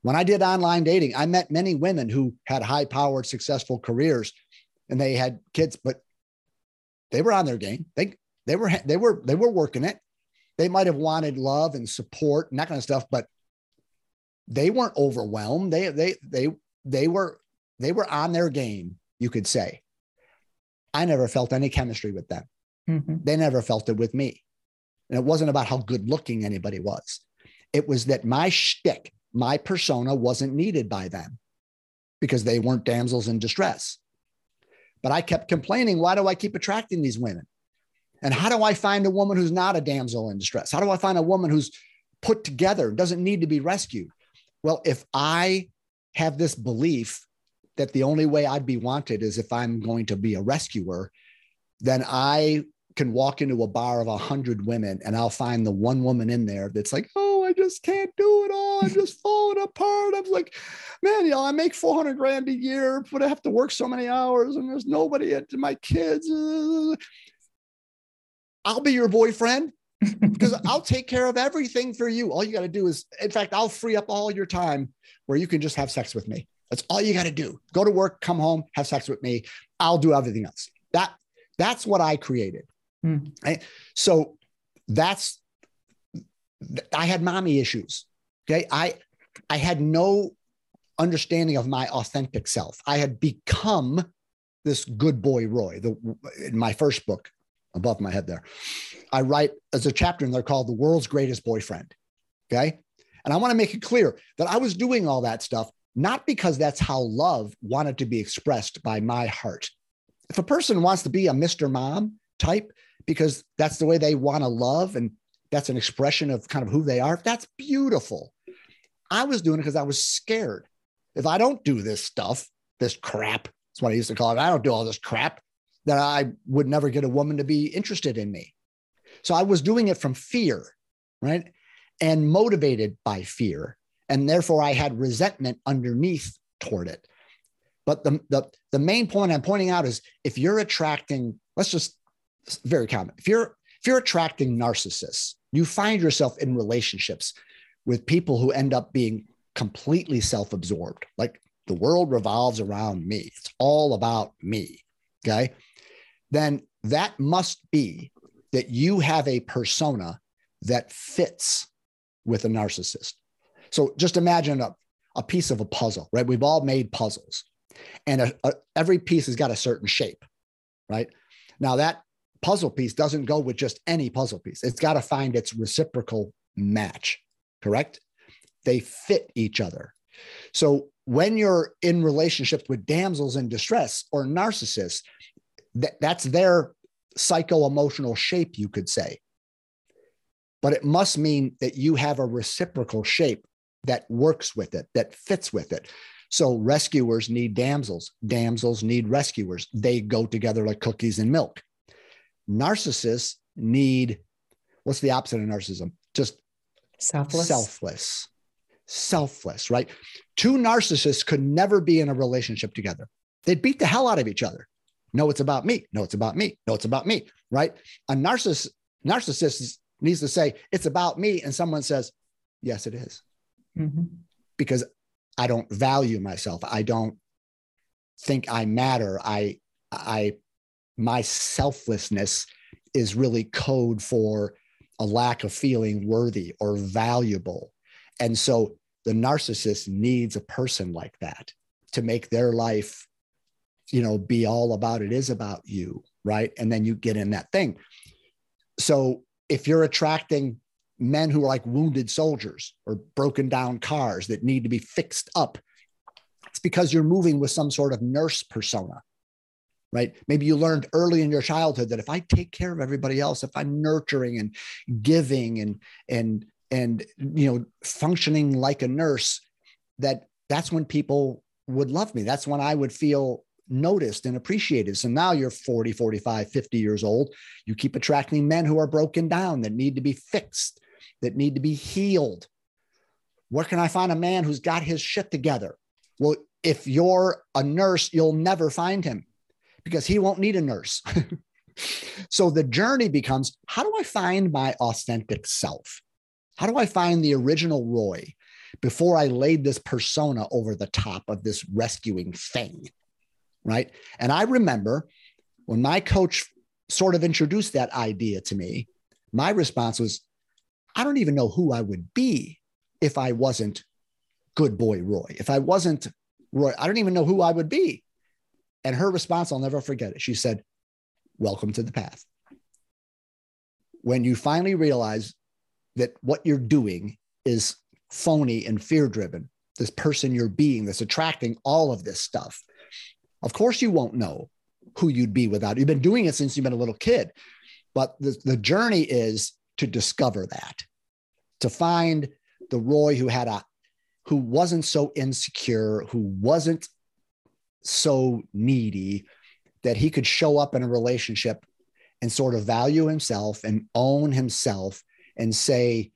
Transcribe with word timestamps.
When 0.01 0.15
I 0.15 0.24
did 0.24 0.41
online 0.41 0.84
dating, 0.84 1.15
I 1.15 1.26
met 1.26 1.51
many 1.51 1.76
women 1.76 2.09
who 2.09 2.34
had 2.45 2.63
high 2.63 2.86
powered, 2.86 3.26
successful 3.26 3.80
careers 3.80 4.34
and 4.89 4.99
they 4.99 5.13
had 5.13 5.39
kids, 5.53 5.78
but 5.82 6.01
they 7.11 7.22
were 7.22 7.34
on 7.34 7.45
their 7.45 7.57
game. 7.57 7.86
They, 7.95 8.15
they 8.45 8.55
were, 8.55 8.72
they 8.86 8.97
were, 8.97 9.22
they 9.24 9.36
were 9.36 9.51
working 9.51 9.84
it. 9.84 9.99
They 10.57 10.70
might 10.70 10.88
have 10.88 10.95
wanted 10.95 11.38
love 11.38 11.76
and 11.76 11.88
support 11.88 12.51
and 12.51 12.59
that 12.59 12.67
kind 12.67 12.78
of 12.78 12.84
stuff, 12.84 13.05
but 13.09 13.28
they 14.47 14.70
weren't 14.70 14.97
overwhelmed. 14.97 15.72
They, 15.72 15.89
they, 15.89 16.15
they, 16.24 16.47
they 16.86 17.07
were, 17.07 17.39
they 17.80 17.91
were 17.91 18.09
on 18.09 18.32
their 18.32 18.49
game, 18.49 18.95
you 19.20 19.30
could 19.30 19.47
say. 19.47 19.82
I 20.93 21.05
never 21.05 21.28
felt 21.28 21.53
any 21.53 21.70
chemistry 21.70 22.11
with 22.11 22.28
them. 22.28 22.43
Mm-hmm. 22.89 23.17
They 23.24 23.38
never 23.38 23.61
felt 23.61 23.89
it 23.89 23.97
with 23.97 24.13
me. 24.13 24.43
And 25.10 25.18
it 25.18 25.26
wasn't 25.26 25.49
about 25.49 25.68
how 25.68 25.78
good 25.78 26.07
looking 26.07 26.45
anybody 26.45 26.80
was. 26.80 27.22
It 27.74 27.88
was 27.88 28.05
that 28.05 28.26
my 28.26 28.49
shtick, 28.49 29.12
my 29.34 29.57
persona 29.57 30.14
wasn't 30.16 30.53
needed 30.53 30.89
by 30.89 31.07
them 31.07 31.38
because 32.22 32.43
they 32.43 32.60
weren't 32.60 32.86
damsels 32.86 33.28
in 33.28 33.39
distress. 33.39 33.97
But 35.01 35.12
I 35.12 35.22
kept 35.22 35.47
complaining, 35.47 35.99
why 35.99 36.16
do 36.16 36.28
I 36.28 36.36
keep 36.36 36.55
attracting 36.55 37.01
these 37.01 37.18
women? 37.18 37.47
And 38.22 38.34
how 38.34 38.49
do 38.49 38.64
I 38.64 38.74
find 38.74 39.05
a 39.05 39.12
woman 39.12 39.38
who's 39.38 39.51
not 39.51 39.78
a 39.78 39.82
damsel 39.82 40.30
in 40.30 40.38
distress? 40.38 40.72
How 40.72 40.82
do 40.82 40.89
I 40.89 40.97
find 40.97 41.18
a 41.18 41.24
woman 41.24 41.49
who's 41.49 41.72
put 42.22 42.43
together, 42.43 42.91
doesn't 42.91 43.24
need 43.24 43.41
to 43.41 43.47
be 43.47 43.62
rescued? 43.62 44.10
Well, 44.62 44.82
if 44.86 45.05
I 45.14 45.70
have 46.16 46.38
this 46.38 46.53
belief 46.55 47.26
that 47.78 47.93
the 47.93 48.03
only 48.03 48.26
way 48.26 48.45
I'd 48.45 48.66
be 48.66 48.76
wanted 48.76 49.24
is 49.24 49.38
if 49.38 49.53
I'm 49.53 49.80
going 49.80 50.07
to 50.07 50.18
be 50.18 50.34
a 50.34 50.41
rescuer, 50.41 51.12
then 51.80 52.03
I 52.05 52.66
can 53.00 53.14
walk 53.14 53.41
into 53.41 53.64
a 53.64 53.68
bar 53.68 54.02
of 54.02 54.08
a 54.08 54.18
hundred 54.18 54.66
women 54.66 55.00
and 55.06 55.16
I'll 55.16 55.30
find 55.30 55.66
the 55.66 55.72
one 55.72 56.04
woman 56.04 56.30
in 56.30 56.45
there 56.45 56.68
that's 56.68 56.91
like, 56.91 57.10
oh, 57.16 57.45
I 57.45 57.54
just 57.54 57.82
can't 57.82 58.14
do 58.18 58.43
it 58.43 58.52
all. 58.54 58.82
I'm 58.84 58.93
just 58.93 59.22
falling 59.24 59.62
apart. 59.62 60.16
I'm 60.18 60.30
like, 60.30 60.54
man, 61.02 61.24
you 61.24 61.32
know, 61.32 61.41
I 61.41 61.54
make 61.54 61.74
400 61.74 62.18
grand 62.18 62.50
a 62.50 62.54
year, 62.54 63.06
but 63.10 63.24
I 63.24 63.30
have 63.30 63.41
to 63.43 63.50
work 63.50 63.72
so 63.72 63.88
many 63.88 64.10
hours 64.10 64.58
and 64.58 64.70
there's 64.70 64.86
nobody 64.86 65.34
at 65.34 65.45
my 65.54 65.76
kids. 65.76 66.30
I'll 68.66 68.82
be 68.82 68.91
your 68.91 69.08
boyfriend 69.08 69.72
because 70.20 70.60
I'll 70.68 70.82
take 70.82 71.08
care 71.08 71.28
of 71.28 71.38
everything 71.38 71.93
for 71.93 72.10
you. 72.10 72.34
All 72.34 72.43
you 72.43 72.52
got 72.52 72.62
to 72.62 72.68
do 72.68 72.88
is, 72.88 73.06
in 73.22 73.32
fact, 73.32 73.54
I'll 73.54 73.70
free 73.70 73.95
up 73.95 74.10
all 74.10 74.30
your 74.30 74.45
time 74.45 74.91
where 75.28 75.38
you 75.38 75.47
can 75.47 75.62
just 75.62 75.78
have 75.78 75.89
sex 75.89 76.14
with 76.14 76.28
me. 76.28 76.50
That's 76.70 76.84
all 76.89 77.00
you 77.00 77.14
got 77.14 77.28
to 77.28 77.32
do. 77.32 77.62
Go 77.72 77.86
to 77.86 77.91
work, 77.91 78.20
come 78.20 78.39
home, 78.39 78.66
have 78.76 78.88
sex 78.88 79.08
with 79.08 79.24
me. 79.24 79.43
I'll 79.80 79.97
do 79.97 80.14
everything 80.14 80.43
else. 80.43 80.70
That 80.91 81.14
that's 81.58 81.88
what 81.88 82.02
I 82.02 82.18
created. 82.18 82.66
Mm. 83.06 83.32
I, 83.43 83.60
so 83.95 84.38
that's 84.88 85.39
I 86.93 87.06
had 87.06 87.22
mommy 87.22 87.60
issues. 87.60 88.06
Okay. 88.50 88.68
I 88.72 88.95
I 89.50 89.58
had 89.58 89.80
no 89.80 90.32
understanding 90.97 91.58
of 91.58 91.68
my 91.68 91.88
authentic 91.88 92.47
self. 92.47 92.80
I 92.86 92.97
had 92.97 93.20
become 93.20 94.04
this 94.66 94.84
good 94.86 95.22
boy 95.22 95.47
Roy. 95.47 95.80
The 95.80 95.95
in 96.45 96.58
my 96.58 96.74
first 96.74 97.06
book, 97.06 97.30
above 97.76 98.02
my 98.02 98.12
head 98.12 98.28
there, 98.28 98.43
I 99.12 99.22
write 99.22 99.52
as 99.72 99.86
a 99.86 99.91
chapter 99.91 100.26
in 100.26 100.32
there 100.32 100.43
called 100.43 100.68
"The 100.68 100.74
World's 100.74 101.08
Greatest 101.08 101.45
Boyfriend." 101.45 101.93
Okay, 102.52 102.80
and 103.24 103.34
I 103.34 103.38
want 103.38 103.52
to 103.52 103.58
make 103.58 103.74
it 103.74 103.82
clear 103.82 104.18
that 104.38 104.50
I 104.50 104.58
was 104.58 104.76
doing 104.76 105.08
all 105.08 105.22
that 105.22 105.43
stuff 105.43 105.70
not 105.95 106.26
because 106.26 106.58
that's 106.58 106.80
how 106.80 107.00
love 107.00 107.54
wanted 107.62 107.97
to 107.97 108.06
be 108.06 108.20
expressed 108.20 108.82
by 108.84 109.00
my 109.00 109.28
heart. 109.28 109.70
If 110.30 110.38
a 110.38 110.43
person 110.43 110.82
wants 110.82 111.04
to 111.04 111.10
be 111.10 111.28
a 111.28 111.34
Mr. 111.34 111.70
Mom 111.70 112.14
type, 112.38 112.72
because 113.10 113.43
that's 113.57 113.80
the 113.80 113.88
way 113.88 113.97
they 113.97 114.14
want 114.14 114.43
to 114.43 114.47
love 114.47 114.95
and 114.95 115.10
that's 115.49 115.70
an 115.70 115.78
expression 115.78 116.30
of 116.30 116.47
kind 116.47 116.64
of 116.64 116.72
who 116.72 116.84
they 116.84 116.99
are. 116.99 117.20
That's 117.24 117.47
beautiful. 117.57 118.32
I 119.10 119.24
was 119.24 119.41
doing 119.41 119.55
it 119.55 119.62
because 119.64 119.76
I 119.76 119.82
was 119.82 120.03
scared. 120.03 120.68
If 121.16 121.26
I 121.26 121.39
don't 121.39 121.64
do 121.64 121.82
this 121.82 122.05
stuff, 122.05 122.47
this 122.80 122.95
crap, 122.95 123.45
that's 123.45 123.82
what 123.82 123.91
I 123.91 123.95
used 123.95 124.10
to 124.10 124.16
call 124.16 124.30
it. 124.30 124.38
I 124.38 124.51
don't 124.51 124.64
do 124.64 124.72
all 124.72 124.86
this 124.86 124.99
crap, 124.99 125.41
that 125.88 125.97
I 125.97 126.34
would 126.45 126.68
never 126.68 126.91
get 126.91 127.03
a 127.03 127.10
woman 127.10 127.38
to 127.38 127.43
be 127.43 127.66
interested 127.66 128.16
in 128.16 128.32
me. 128.32 128.53
So 129.24 129.34
I 129.34 129.41
was 129.41 129.64
doing 129.64 129.88
it 129.88 129.97
from 129.97 130.14
fear, 130.14 130.68
right? 131.20 131.51
And 131.99 132.30
motivated 132.30 132.95
by 133.03 133.24
fear. 133.24 133.76
And 134.07 134.30
therefore 134.30 134.62
I 134.62 134.74
had 134.74 134.99
resentment 134.99 135.57
underneath 135.66 136.38
toward 136.60 136.88
it. 136.88 137.07
But 137.88 138.03
the, 138.03 138.20
the, 138.30 138.43
the 138.72 138.78
main 138.78 139.07
point 139.07 139.32
I'm 139.32 139.41
pointing 139.41 139.72
out 139.72 139.86
is 139.86 140.03
if 140.24 140.38
you're 140.38 140.60
attracting, 140.60 141.39
let's 141.57 141.72
just 141.72 141.95
very 142.58 142.88
common. 142.88 143.14
If 143.18 143.28
you're 143.28 143.56
if 143.82 143.88
you're 143.88 144.00
attracting 144.00 144.58
narcissists, 144.58 145.36
you 145.52 145.66
find 145.66 146.02
yourself 146.02 146.38
in 146.39 146.56
relationships 146.56 147.34
with 147.86 148.06
people 148.06 148.38
who 148.38 148.52
end 148.52 148.74
up 148.74 148.91
being 148.91 149.26
completely 149.56 150.20
self-absorbed. 150.20 151.06
Like 151.18 151.41
the 151.68 151.76
world 151.76 152.12
revolves 152.12 152.60
around 152.60 153.08
me. 153.08 153.32
It's 153.38 153.54
all 153.58 153.93
about 153.93 154.34
me. 154.41 154.84
Okay? 155.26 155.54
Then 156.32 156.62
that 156.84 157.18
must 157.20 157.60
be 157.72 158.12
that 158.52 158.70
you 158.70 159.00
have 159.00 159.28
a 159.28 159.39
persona 159.41 160.20
that 160.64 160.91
fits 160.91 161.68
with 162.26 162.45
a 162.45 162.50
narcissist. 162.50 163.14
So 163.72 163.93
just 163.97 164.18
imagine 164.18 164.62
a, 164.62 164.76
a 165.16 165.24
piece 165.24 165.52
of 165.52 165.62
a 165.62 165.66
puzzle, 165.66 166.10
right? 166.12 166.26
We've 166.26 166.43
all 166.43 166.62
made 166.62 166.91
puzzles, 166.91 167.43
and 168.08 168.22
a, 168.22 168.34
a, 168.43 168.54
every 168.76 169.00
piece 169.00 169.28
has 169.28 169.36
got 169.36 169.52
a 169.52 169.56
certain 169.56 169.88
shape, 169.88 170.24
right? 170.89 171.08
Now, 171.60 171.78
that 171.78 172.02
puzzle 172.42 172.72
piece 172.72 172.94
doesn't 172.94 173.26
go 173.26 173.40
with 173.40 173.58
just 173.58 173.80
any 173.88 174.10
puzzle 174.10 174.40
piece, 174.40 174.64
it's 174.64 174.80
got 174.80 174.94
to 174.94 175.02
find 175.02 175.36
its 175.36 175.54
reciprocal 175.54 176.34
match, 176.56 177.20
correct? 177.62 178.00
They 178.66 178.80
fit 178.80 179.32
each 179.36 179.62
other. 179.62 179.94
So 180.54 180.88
when 181.06 181.38
you're 181.38 181.74
in 181.82 182.04
relationships 182.04 182.66
with 182.70 182.86
damsels 182.86 183.36
in 183.36 183.50
distress 183.50 184.06
or 184.12 184.26
narcissists, 184.26 185.02
that, 185.76 186.00
that's 186.02 186.26
their 186.26 186.74
psycho 187.18 187.66
emotional 187.66 188.16
shape, 188.16 188.58
you 188.58 188.70
could 188.70 188.90
say. 188.90 189.20
But 190.62 190.74
it 190.74 190.84
must 190.84 191.18
mean 191.18 191.56
that 191.62 191.76
you 191.76 191.96
have 191.96 192.20
a 192.20 192.26
reciprocal 192.26 193.04
shape 193.04 193.46
that 193.86 194.06
works 194.10 194.56
with 194.56 194.76
it, 194.76 194.88
that 194.94 195.16
fits 195.16 195.54
with 195.54 195.72
it. 195.72 195.90
So 196.30 196.58
rescuers 196.58 197.30
need 197.30 197.56
damsels, 197.56 198.12
damsels 198.26 198.84
need 198.84 199.08
rescuers. 199.08 199.68
They 199.74 200.02
go 200.02 200.26
together 200.26 200.66
like 200.66 200.80
cookies 200.80 201.20
and 201.20 201.32
milk. 201.32 201.62
Narcissists 202.50 203.36
need 203.56 204.20
what's 204.84 205.02
the 205.02 205.12
opposite 205.12 205.41
of 205.41 205.47
narcissism? 205.47 205.91
Just 206.14 206.39
selfless. 207.00 207.47
Selfless. 207.47 208.28
Selfless, 208.88 209.70
right? 209.70 209.89
Two 210.36 210.54
narcissists 210.54 211.26
could 211.26 211.41
never 211.41 211.80
be 211.80 212.00
in 212.00 212.10
a 212.10 212.14
relationship 212.14 212.74
together. 212.74 213.08
They'd 213.45 213.62
beat 213.62 213.80
the 213.80 213.86
hell 213.86 214.08
out 214.08 214.20
of 214.20 214.28
each 214.28 214.43
other. 214.43 214.68
No, 215.14 215.30
it's 215.30 215.39
about 215.39 215.66
me. 215.66 215.86
No, 215.93 216.04
it's 216.04 216.14
about 216.14 216.36
me. 216.36 216.58
No, 216.68 216.74
it's 216.74 216.86
about 216.86 217.06
me, 217.06 217.28
right? 217.52 217.76
A 218.10 218.14
narcissist 218.14 218.70
narcissist 219.06 219.78
needs 220.02 220.20
to 220.22 220.28
say, 220.28 220.56
it's 220.72 220.86
about 220.86 221.20
me. 221.20 221.41
And 221.41 221.54
someone 221.54 221.82
says, 221.82 222.12
yes, 222.62 222.88
it 222.88 222.93
is. 222.93 223.22
Mm-hmm. 223.78 224.04
Because 224.58 224.84
I 225.38 225.47
don't 225.47 225.70
value 225.72 226.20
myself. 226.20 226.62
I 226.64 226.84
don't 226.84 227.18
think 228.22 228.52
I 228.52 228.66
matter. 228.66 229.20
I, 229.24 229.60
I, 229.91 230.34
my 231.00 231.22
selflessness 231.22 232.45
is 232.93 233.16
really 233.16 233.45
code 233.45 234.02
for 234.02 234.54
a 235.00 235.06
lack 235.06 235.43
of 235.43 235.54
feeling 235.54 236.08
worthy 236.08 236.54
or 236.60 236.76
valuable. 236.76 237.72
And 238.20 238.38
so 238.38 238.76
the 239.06 239.14
narcissist 239.14 239.88
needs 239.88 240.36
a 240.36 240.41
person 240.41 240.91
like 240.91 241.18
that 241.22 241.54
to 241.93 242.02
make 242.02 242.30
their 242.30 242.52
life, 242.52 243.08
you 243.91 244.02
know, 244.02 244.18
be 244.18 244.45
all 244.45 244.74
about 244.74 245.02
it 245.02 245.14
is 245.14 245.30
about 245.30 245.62
you. 245.64 246.04
Right. 246.26 246.52
And 246.58 246.72
then 246.72 246.84
you 246.84 246.95
get 246.95 247.16
in 247.16 247.30
that 247.32 247.52
thing. 247.52 247.78
So 248.78 249.24
if 249.47 249.68
you're 249.68 249.84
attracting 249.84 250.60
men 251.00 251.30
who 251.30 251.43
are 251.43 251.47
like 251.47 251.66
wounded 251.66 252.10
soldiers 252.10 252.76
or 252.86 253.00
broken 253.16 253.47
down 253.47 253.80
cars 253.80 254.28
that 254.28 254.43
need 254.43 254.64
to 254.64 254.70
be 254.70 254.80
fixed 254.80 255.30
up, 255.36 255.58
it's 256.47 256.60
because 256.60 256.91
you're 256.91 257.04
moving 257.04 257.39
with 257.39 257.52
some 257.52 257.72
sort 257.72 257.93
of 257.93 258.02
nurse 258.02 258.43
persona, 258.43 259.02
right? 259.92 260.16
Maybe 260.28 260.46
you 260.46 260.56
learned 260.56 260.88
early 260.94 261.22
in 261.22 261.32
your 261.32 261.42
childhood 261.42 261.90
that 261.90 262.00
if 262.00 262.10
I 262.10 262.20
take 262.20 262.52
care 262.52 262.72
of 262.72 262.80
everybody 262.80 263.20
else, 263.20 263.44
if 263.44 263.52
I'm 263.56 263.82
nurturing 263.82 264.40
and 264.40 264.56
giving 265.02 265.60
and 265.60 265.82
and 266.08 266.46
and 266.72 267.06
you 267.18 267.52
know 267.52 267.66
functioning 267.84 268.54
like 268.54 268.82
a 268.82 268.88
nurse, 268.88 269.42
that 270.00 270.28
that's 270.48 270.72
when 270.72 270.86
people 270.86 271.44
would 271.68 271.92
love 271.92 272.14
me. 272.16 272.24
That's 272.24 272.48
when 272.48 272.62
I 272.62 272.76
would 272.76 272.94
feel 272.94 273.44
noticed 273.68 274.26
and 274.26 274.36
appreciated. 274.36 274.98
So 274.98 275.08
now 275.08 275.32
you're 275.32 275.52
40, 275.52 275.92
45, 275.92 276.52
50 276.52 276.78
years 276.78 277.04
old. 277.04 277.34
You 277.66 277.76
keep 277.76 277.96
attracting 277.96 278.48
men 278.48 278.66
who 278.66 278.80
are 278.80 278.88
broken 278.88 279.28
down 279.28 279.62
that 279.62 279.74
need 279.74 279.96
to 279.96 280.02
be 280.02 280.14
fixed, 280.14 280.80
that 281.22 281.36
need 281.36 281.54
to 281.54 281.62
be 281.62 281.74
healed. 281.76 282.48
Where 283.50 283.66
can 283.66 283.80
I 283.80 283.88
find 283.88 284.12
a 284.12 284.16
man 284.16 284.44
who's 284.44 284.60
got 284.60 284.82
his 284.82 285.02
shit 285.02 285.30
together? 285.30 285.76
Well, 286.20 286.36
if 286.64 286.88
you're 286.88 287.44
a 287.56 287.64
nurse, 287.64 288.12
you'll 288.12 288.34
never 288.34 288.70
find 288.70 289.06
him 289.06 289.26
because 289.90 290.08
he 290.08 290.20
won't 290.20 290.40
need 290.40 290.56
a 290.56 290.62
nurse. 290.62 291.02
so 292.30 292.50
the 292.50 292.64
journey 292.64 293.10
becomes 293.10 293.58
how 293.68 293.84
do 293.84 293.94
I 294.00 294.04
find 294.04 294.52
my 294.52 294.74
authentic 294.80 295.48
self? 295.48 296.02
How 296.58 296.68
do 296.68 296.78
I 296.78 296.86
find 296.86 297.24
the 297.24 297.36
original 297.36 297.86
Roy 297.86 298.34
before 298.82 299.18
I 299.18 299.28
laid 299.28 299.64
this 299.64 299.80
persona 299.80 300.46
over 300.52 300.76
the 300.76 300.88
top 300.88 301.24
of 301.28 301.44
this 301.44 301.66
rescuing 301.70 302.34
thing? 302.34 302.90
right? 303.64 303.92
And 304.20 304.32
I 304.32 304.44
remember 304.44 305.08
when 305.66 305.82
my 305.82 306.00
coach 306.00 306.46
sort 306.90 307.16
of 307.16 307.24
introduced 307.24 307.74
that 307.74 307.94
idea 307.94 308.42
to 308.42 308.56
me, 308.56 308.88
my 309.32 309.52
response 309.52 310.00
was, 310.00 310.22
I 310.96 311.04
don't 311.04 311.18
even 311.18 311.36
know 311.36 311.50
who 311.50 311.72
I 311.72 311.82
would 311.82 312.14
be 312.14 312.60
if 313.00 313.18
I 313.18 313.32
wasn't 313.34 313.84
good 314.56 314.78
boy 314.78 315.02
Roy. 315.02 315.36
If 315.38 315.50
I 315.50 315.60
wasn't 315.60 316.08
Roy, 316.52 316.74
I 316.78 316.88
don't 316.88 316.98
even 316.98 317.14
know 317.14 317.26
who 317.26 317.42
I 317.42 317.52
would 317.52 317.70
be. 317.70 318.04
And 318.84 318.95
her 318.95 319.11
response, 319.11 319.51
I'll 319.51 319.59
never 319.59 319.82
forget 319.82 320.13
it. 320.13 320.21
She 320.21 320.34
said, 320.34 320.63
Welcome 321.38 321.71
to 321.73 321.84
the 321.84 321.91
path. 321.91 322.23
When 324.01 324.23
you 324.23 324.36
finally 324.36 324.75
realize 324.75 325.34
that 325.95 326.13
what 326.21 326.45
you're 326.45 326.57
doing 326.57 327.17
is 327.45 327.75
phony 328.09 328.65
and 328.65 328.82
fear 328.82 329.07
driven, 329.07 329.49
this 329.77 329.89
person 329.89 330.36
you're 330.36 330.49
being 330.49 330.86
that's 330.86 331.01
attracting 331.01 331.57
all 331.63 331.91
of 331.91 332.03
this 332.03 332.19
stuff, 332.19 332.61
of 333.41 333.53
course, 333.53 333.82
you 333.82 333.89
won't 333.89 334.13
know 334.13 334.49
who 334.97 335.07
you'd 335.07 335.34
be 335.34 335.47
without. 335.47 335.77
You've 335.77 335.88
been 335.88 336.01
doing 336.01 336.25
it 336.25 336.36
since 336.36 336.57
you've 336.57 336.65
been 336.65 336.73
a 336.73 336.77
little 336.77 336.93
kid, 336.93 337.32
but 337.93 338.15
the, 338.19 338.36
the 338.43 338.57
journey 338.57 339.01
is 339.01 339.53
to 339.77 339.88
discover 339.88 340.45
that, 340.47 340.84
to 341.61 341.69
find 341.69 342.27
the 342.69 342.80
Roy 342.80 343.15
who 343.15 343.27
had 343.27 343.47
a 343.47 343.63
who 344.25 344.36
wasn't 344.36 344.86
so 344.86 345.11
insecure, 345.15 346.03
who 346.09 346.19
wasn't 346.19 346.88
so 347.84 348.41
needy 348.53 349.25
that 349.84 349.97
he 349.97 350.09
could 350.09 350.27
show 350.27 350.57
up 350.57 350.75
in 350.75 350.84
a 350.84 350.88
relationship 350.88 351.65
and 352.21 352.32
sort 352.32 352.55
of 352.55 352.65
value 352.65 353.07
himself 353.07 353.63
and 353.63 353.86
own 353.95 354.32
himself 354.32 355.01
and 355.38 355.55
say, 355.55 356.11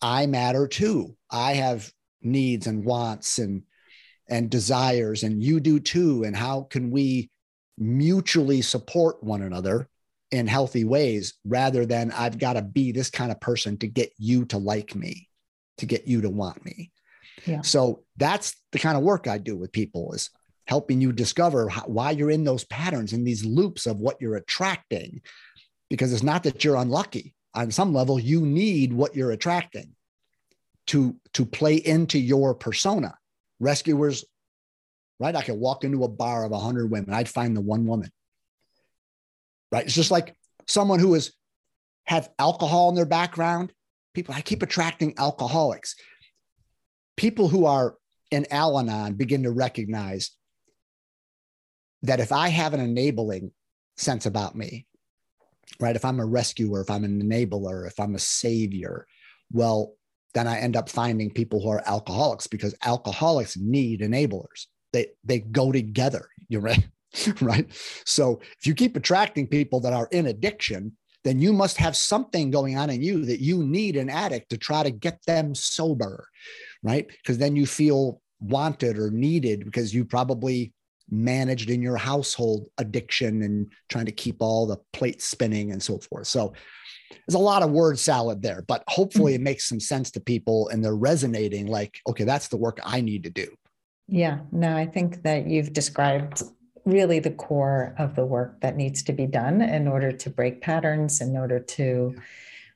I 0.00 0.26
matter 0.26 0.68
too. 0.68 1.16
I 1.30 1.54
have 1.54 1.90
needs 2.22 2.66
and 2.66 2.84
wants 2.84 3.38
and 3.38 3.62
and 4.28 4.48
desires 4.48 5.24
and 5.24 5.42
you 5.42 5.58
do 5.58 5.80
too 5.80 6.22
and 6.24 6.36
how 6.36 6.62
can 6.70 6.90
we 6.90 7.30
mutually 7.78 8.62
support 8.62 9.22
one 9.22 9.42
another 9.42 9.88
in 10.30 10.46
healthy 10.46 10.84
ways 10.84 11.34
rather 11.44 11.84
than 11.84 12.12
i've 12.12 12.38
got 12.38 12.52
to 12.52 12.62
be 12.62 12.92
this 12.92 13.10
kind 13.10 13.32
of 13.32 13.40
person 13.40 13.76
to 13.76 13.88
get 13.88 14.12
you 14.18 14.44
to 14.44 14.58
like 14.58 14.94
me 14.94 15.28
to 15.78 15.86
get 15.86 16.06
you 16.06 16.20
to 16.20 16.30
want 16.30 16.64
me 16.64 16.92
yeah. 17.46 17.62
so 17.62 18.04
that's 18.18 18.54
the 18.72 18.78
kind 18.78 18.96
of 18.96 19.02
work 19.02 19.26
i 19.26 19.38
do 19.38 19.56
with 19.56 19.72
people 19.72 20.12
is 20.12 20.30
helping 20.70 21.00
you 21.00 21.12
discover 21.12 21.68
how, 21.68 21.82
why 21.82 22.12
you're 22.12 22.30
in 22.30 22.44
those 22.44 22.64
patterns 22.64 23.12
and 23.12 23.26
these 23.26 23.44
loops 23.44 23.86
of 23.86 23.98
what 23.98 24.16
you're 24.20 24.36
attracting 24.36 25.20
because 25.90 26.12
it's 26.12 26.22
not 26.22 26.44
that 26.44 26.62
you're 26.62 26.76
unlucky 26.76 27.34
on 27.54 27.72
some 27.72 27.92
level 27.92 28.20
you 28.20 28.40
need 28.40 28.92
what 28.92 29.16
you're 29.16 29.32
attracting 29.32 29.92
to 30.86 31.16
to 31.32 31.44
play 31.44 31.74
into 31.74 32.20
your 32.20 32.54
persona 32.54 33.12
rescuers, 33.58 34.24
right? 35.18 35.34
I 35.34 35.42
could 35.42 35.58
walk 35.58 35.82
into 35.82 36.04
a 36.04 36.08
bar 36.08 36.44
of 36.44 36.52
100 36.52 36.88
women, 36.88 37.12
I'd 37.12 37.28
find 37.28 37.56
the 37.56 37.60
one 37.60 37.84
woman, 37.84 38.10
right? 39.72 39.84
It's 39.84 39.94
just 39.94 40.12
like 40.12 40.36
someone 40.68 41.00
who 41.00 41.14
has 41.14 41.32
have 42.04 42.30
alcohol 42.38 42.90
in 42.90 42.94
their 42.94 43.06
background. 43.06 43.72
People, 44.14 44.34
I 44.36 44.40
keep 44.40 44.62
attracting 44.62 45.14
alcoholics. 45.18 45.96
People 47.16 47.48
who 47.48 47.66
are 47.66 47.96
in 48.30 48.46
Al 48.52 48.78
Anon 48.78 49.14
begin 49.14 49.42
to 49.42 49.50
recognize 49.50 50.30
that 52.02 52.20
if 52.20 52.32
I 52.32 52.48
have 52.48 52.74
an 52.74 52.80
enabling 52.80 53.52
sense 53.96 54.26
about 54.26 54.54
me, 54.56 54.86
right? 55.78 55.96
If 55.96 56.04
I'm 56.04 56.20
a 56.20 56.26
rescuer, 56.26 56.80
if 56.80 56.90
I'm 56.90 57.04
an 57.04 57.22
enabler, 57.22 57.86
if 57.86 58.00
I'm 58.00 58.14
a 58.14 58.18
savior, 58.18 59.06
well, 59.52 59.94
then 60.34 60.46
I 60.46 60.58
end 60.58 60.76
up 60.76 60.88
finding 60.88 61.30
people 61.30 61.60
who 61.60 61.70
are 61.70 61.82
alcoholics 61.86 62.46
because 62.46 62.74
alcoholics 62.84 63.56
need 63.56 64.00
enablers. 64.00 64.66
They 64.92 65.08
they 65.24 65.40
go 65.40 65.72
together. 65.72 66.28
You're 66.48 66.60
right. 66.60 66.86
right. 67.40 67.66
So 68.04 68.40
if 68.58 68.66
you 68.66 68.74
keep 68.74 68.96
attracting 68.96 69.48
people 69.48 69.80
that 69.80 69.92
are 69.92 70.08
in 70.12 70.26
addiction, 70.26 70.96
then 71.24 71.38
you 71.38 71.52
must 71.52 71.76
have 71.76 71.96
something 71.96 72.50
going 72.50 72.78
on 72.78 72.90
in 72.90 73.02
you 73.02 73.24
that 73.26 73.40
you 73.40 73.62
need 73.62 73.96
an 73.96 74.08
addict 74.08 74.50
to 74.50 74.56
try 74.56 74.82
to 74.82 74.90
get 74.90 75.20
them 75.26 75.54
sober. 75.54 76.28
Right. 76.82 77.08
Because 77.08 77.38
then 77.38 77.56
you 77.56 77.66
feel 77.66 78.22
wanted 78.40 78.96
or 78.96 79.10
needed 79.10 79.64
because 79.64 79.94
you 79.94 80.04
probably 80.04 80.72
managed 81.10 81.70
in 81.70 81.82
your 81.82 81.96
household 81.96 82.66
addiction 82.78 83.42
and 83.42 83.72
trying 83.88 84.06
to 84.06 84.12
keep 84.12 84.36
all 84.40 84.66
the 84.66 84.78
plates 84.92 85.24
spinning 85.26 85.72
and 85.72 85.82
so 85.82 85.98
forth. 85.98 86.26
So 86.26 86.52
there's 87.26 87.34
a 87.34 87.38
lot 87.38 87.62
of 87.62 87.70
word 87.70 87.98
salad 87.98 88.42
there, 88.42 88.62
but 88.66 88.84
hopefully 88.88 89.34
it 89.34 89.40
makes 89.40 89.68
some 89.68 89.80
sense 89.80 90.10
to 90.12 90.20
people 90.20 90.68
and 90.68 90.84
they're 90.84 90.94
resonating 90.94 91.66
like, 91.66 91.98
okay, 92.08 92.24
that's 92.24 92.48
the 92.48 92.56
work 92.56 92.78
I 92.84 93.00
need 93.00 93.24
to 93.24 93.30
do. 93.30 93.48
Yeah, 94.06 94.40
no, 94.52 94.76
I 94.76 94.86
think 94.86 95.22
that 95.22 95.46
you've 95.46 95.72
described 95.72 96.42
really 96.84 97.18
the 97.18 97.30
core 97.30 97.94
of 97.98 98.16
the 98.16 98.24
work 98.24 98.60
that 98.60 98.76
needs 98.76 99.02
to 99.04 99.12
be 99.12 99.26
done 99.26 99.60
in 99.60 99.86
order 99.86 100.12
to 100.12 100.30
break 100.30 100.60
patterns, 100.60 101.20
in 101.20 101.36
order 101.36 101.60
to 101.60 102.16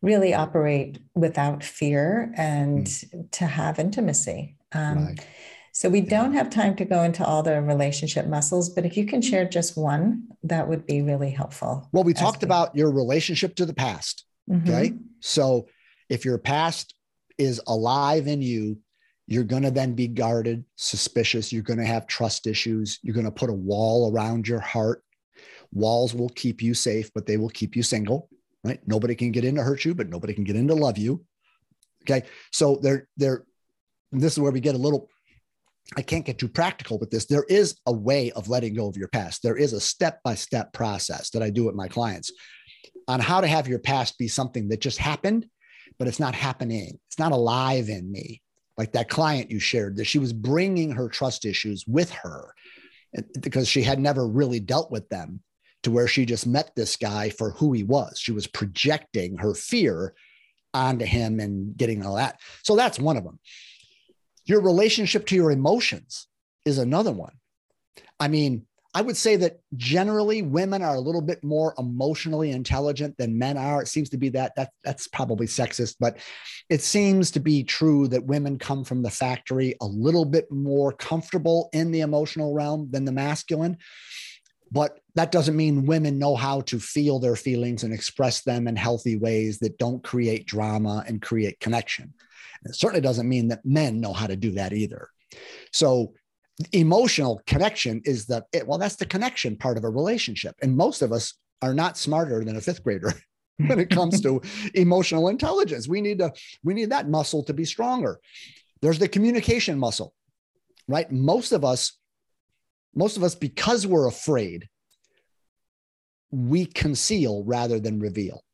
really 0.02 0.34
operate 0.34 0.98
without 1.14 1.64
fear 1.64 2.32
and 2.36 2.86
mm. 2.86 3.30
to 3.32 3.46
have 3.46 3.78
intimacy. 3.78 4.56
Um, 4.72 5.06
right. 5.06 5.26
So 5.76 5.88
we 5.88 6.02
don't 6.02 6.34
have 6.34 6.50
time 6.50 6.76
to 6.76 6.84
go 6.84 7.02
into 7.02 7.26
all 7.26 7.42
the 7.42 7.60
relationship 7.60 8.28
muscles, 8.28 8.68
but 8.68 8.86
if 8.86 8.96
you 8.96 9.06
can 9.06 9.20
share 9.20 9.44
just 9.44 9.76
one, 9.76 10.28
that 10.44 10.68
would 10.68 10.86
be 10.86 11.02
really 11.02 11.30
helpful. 11.30 11.88
Well, 11.90 12.04
we 12.04 12.14
talked 12.14 12.42
we... 12.42 12.46
about 12.46 12.76
your 12.76 12.92
relationship 12.92 13.56
to 13.56 13.66
the 13.66 13.74
past. 13.74 14.24
Mm-hmm. 14.48 14.70
Okay. 14.70 14.92
So 15.18 15.66
if 16.08 16.24
your 16.24 16.38
past 16.38 16.94
is 17.38 17.60
alive 17.66 18.28
in 18.28 18.40
you, 18.40 18.78
you're 19.26 19.42
going 19.42 19.64
to 19.64 19.72
then 19.72 19.94
be 19.94 20.06
guarded, 20.06 20.64
suspicious. 20.76 21.52
You're 21.52 21.64
going 21.64 21.80
to 21.80 21.84
have 21.84 22.06
trust 22.06 22.46
issues. 22.46 23.00
You're 23.02 23.14
going 23.14 23.26
to 23.26 23.32
put 23.32 23.50
a 23.50 23.54
wall 23.54 24.12
around 24.12 24.46
your 24.46 24.60
heart. 24.60 25.02
Walls 25.72 26.14
will 26.14 26.28
keep 26.28 26.62
you 26.62 26.74
safe, 26.74 27.10
but 27.12 27.26
they 27.26 27.36
will 27.36 27.48
keep 27.48 27.74
you 27.74 27.82
single, 27.82 28.28
right? 28.62 28.78
Nobody 28.86 29.16
can 29.16 29.32
get 29.32 29.44
in 29.44 29.56
to 29.56 29.64
hurt 29.64 29.84
you, 29.84 29.92
but 29.92 30.08
nobody 30.08 30.34
can 30.34 30.44
get 30.44 30.54
in 30.54 30.68
to 30.68 30.74
love 30.74 30.98
you. 30.98 31.24
Okay. 32.02 32.28
So 32.52 32.78
they're, 32.80 33.08
they're, 33.16 33.44
this 34.12 34.34
is 34.34 34.38
where 34.38 34.52
we 34.52 34.60
get 34.60 34.76
a 34.76 34.78
little 34.78 35.08
I 35.96 36.02
can't 36.02 36.24
get 36.24 36.38
too 36.38 36.48
practical 36.48 36.98
with 36.98 37.10
this. 37.10 37.26
There 37.26 37.44
is 37.44 37.76
a 37.86 37.92
way 37.92 38.30
of 38.32 38.48
letting 38.48 38.74
go 38.74 38.88
of 38.88 38.96
your 38.96 39.08
past. 39.08 39.42
There 39.42 39.56
is 39.56 39.72
a 39.72 39.80
step 39.80 40.20
by 40.22 40.34
step 40.34 40.72
process 40.72 41.30
that 41.30 41.42
I 41.42 41.50
do 41.50 41.64
with 41.64 41.74
my 41.74 41.88
clients 41.88 42.32
on 43.06 43.20
how 43.20 43.40
to 43.40 43.46
have 43.46 43.68
your 43.68 43.78
past 43.78 44.18
be 44.18 44.28
something 44.28 44.68
that 44.68 44.80
just 44.80 44.98
happened, 44.98 45.46
but 45.98 46.08
it's 46.08 46.20
not 46.20 46.34
happening. 46.34 46.98
It's 47.08 47.18
not 47.18 47.32
alive 47.32 47.88
in 47.88 48.10
me. 48.10 48.40
Like 48.78 48.92
that 48.92 49.10
client 49.10 49.50
you 49.50 49.60
shared, 49.60 49.96
that 49.96 50.06
she 50.06 50.18
was 50.18 50.32
bringing 50.32 50.90
her 50.92 51.08
trust 51.08 51.44
issues 51.44 51.84
with 51.86 52.10
her 52.10 52.54
eh, 53.16 53.22
because 53.40 53.68
she 53.68 53.82
had 53.82 54.00
never 54.00 54.26
really 54.26 54.60
dealt 54.60 54.90
with 54.90 55.08
them 55.10 55.40
to 55.84 55.90
where 55.90 56.08
she 56.08 56.24
just 56.24 56.46
met 56.46 56.74
this 56.74 56.96
guy 56.96 57.28
for 57.28 57.50
who 57.50 57.72
he 57.72 57.84
was. 57.84 58.18
She 58.18 58.32
was 58.32 58.46
projecting 58.46 59.36
her 59.36 59.54
fear 59.54 60.14
onto 60.72 61.04
him 61.04 61.38
and 61.38 61.76
getting 61.76 62.04
all 62.04 62.16
that. 62.16 62.40
So 62.62 62.74
that's 62.74 62.98
one 62.98 63.16
of 63.16 63.22
them. 63.22 63.38
Your 64.46 64.60
relationship 64.60 65.26
to 65.26 65.34
your 65.34 65.50
emotions 65.50 66.28
is 66.64 66.78
another 66.78 67.12
one. 67.12 67.34
I 68.20 68.28
mean, 68.28 68.66
I 68.96 69.02
would 69.02 69.16
say 69.16 69.34
that 69.36 69.58
generally 69.76 70.42
women 70.42 70.80
are 70.82 70.94
a 70.94 71.00
little 71.00 71.20
bit 71.20 71.42
more 71.42 71.74
emotionally 71.78 72.52
intelligent 72.52 73.16
than 73.18 73.36
men 73.36 73.56
are. 73.56 73.82
It 73.82 73.88
seems 73.88 74.08
to 74.10 74.16
be 74.16 74.28
that 74.30 74.54
that 74.54 74.70
that's 74.84 75.08
probably 75.08 75.46
sexist, 75.46 75.96
but 75.98 76.18
it 76.70 76.80
seems 76.80 77.32
to 77.32 77.40
be 77.40 77.64
true 77.64 78.06
that 78.08 78.24
women 78.24 78.56
come 78.56 78.84
from 78.84 79.02
the 79.02 79.10
factory 79.10 79.74
a 79.80 79.86
little 79.86 80.24
bit 80.24 80.50
more 80.52 80.92
comfortable 80.92 81.70
in 81.72 81.90
the 81.90 82.02
emotional 82.02 82.54
realm 82.54 82.88
than 82.92 83.04
the 83.04 83.10
masculine. 83.10 83.78
But 84.70 85.00
that 85.16 85.32
doesn't 85.32 85.56
mean 85.56 85.86
women 85.86 86.18
know 86.18 86.36
how 86.36 86.60
to 86.62 86.78
feel 86.78 87.18
their 87.18 87.36
feelings 87.36 87.82
and 87.82 87.92
express 87.92 88.42
them 88.42 88.68
in 88.68 88.76
healthy 88.76 89.16
ways 89.16 89.58
that 89.58 89.78
don't 89.78 90.04
create 90.04 90.46
drama 90.46 91.04
and 91.06 91.20
create 91.20 91.58
connection. 91.58 92.14
It 92.64 92.74
certainly 92.74 93.00
doesn't 93.00 93.28
mean 93.28 93.48
that 93.48 93.64
men 93.64 94.00
know 94.00 94.12
how 94.12 94.26
to 94.26 94.36
do 94.36 94.52
that 94.52 94.72
either. 94.72 95.08
So 95.72 96.14
emotional 96.72 97.40
connection 97.46 98.00
is 98.04 98.26
the 98.26 98.44
well 98.64 98.78
that's 98.78 98.96
the 98.96 99.06
connection 99.06 99.56
part 99.56 99.76
of 99.76 99.84
a 99.84 99.90
relationship. 99.90 100.54
And 100.62 100.76
most 100.76 101.02
of 101.02 101.12
us 101.12 101.34
are 101.62 101.74
not 101.74 101.98
smarter 101.98 102.44
than 102.44 102.56
a 102.56 102.60
fifth 102.60 102.82
grader 102.82 103.12
when 103.58 103.78
it 103.78 103.90
comes 103.90 104.20
to 104.22 104.40
emotional 104.74 105.28
intelligence. 105.28 105.88
We 105.88 106.00
need 106.00 106.18
to 106.18 106.32
we 106.62 106.74
need 106.74 106.90
that 106.90 107.08
muscle 107.08 107.42
to 107.44 107.54
be 107.54 107.64
stronger. 107.64 108.20
There's 108.80 108.98
the 108.98 109.08
communication 109.08 109.78
muscle 109.78 110.14
right? 110.88 111.10
Most 111.10 111.52
of 111.52 111.64
us 111.64 111.98
most 112.96 113.16
of 113.16 113.24
us 113.24 113.34
because 113.34 113.86
we're 113.86 114.06
afraid 114.06 114.68
we 116.30 116.64
conceal 116.64 117.42
rather 117.44 117.80
than 117.80 117.98
reveal. 117.98 118.44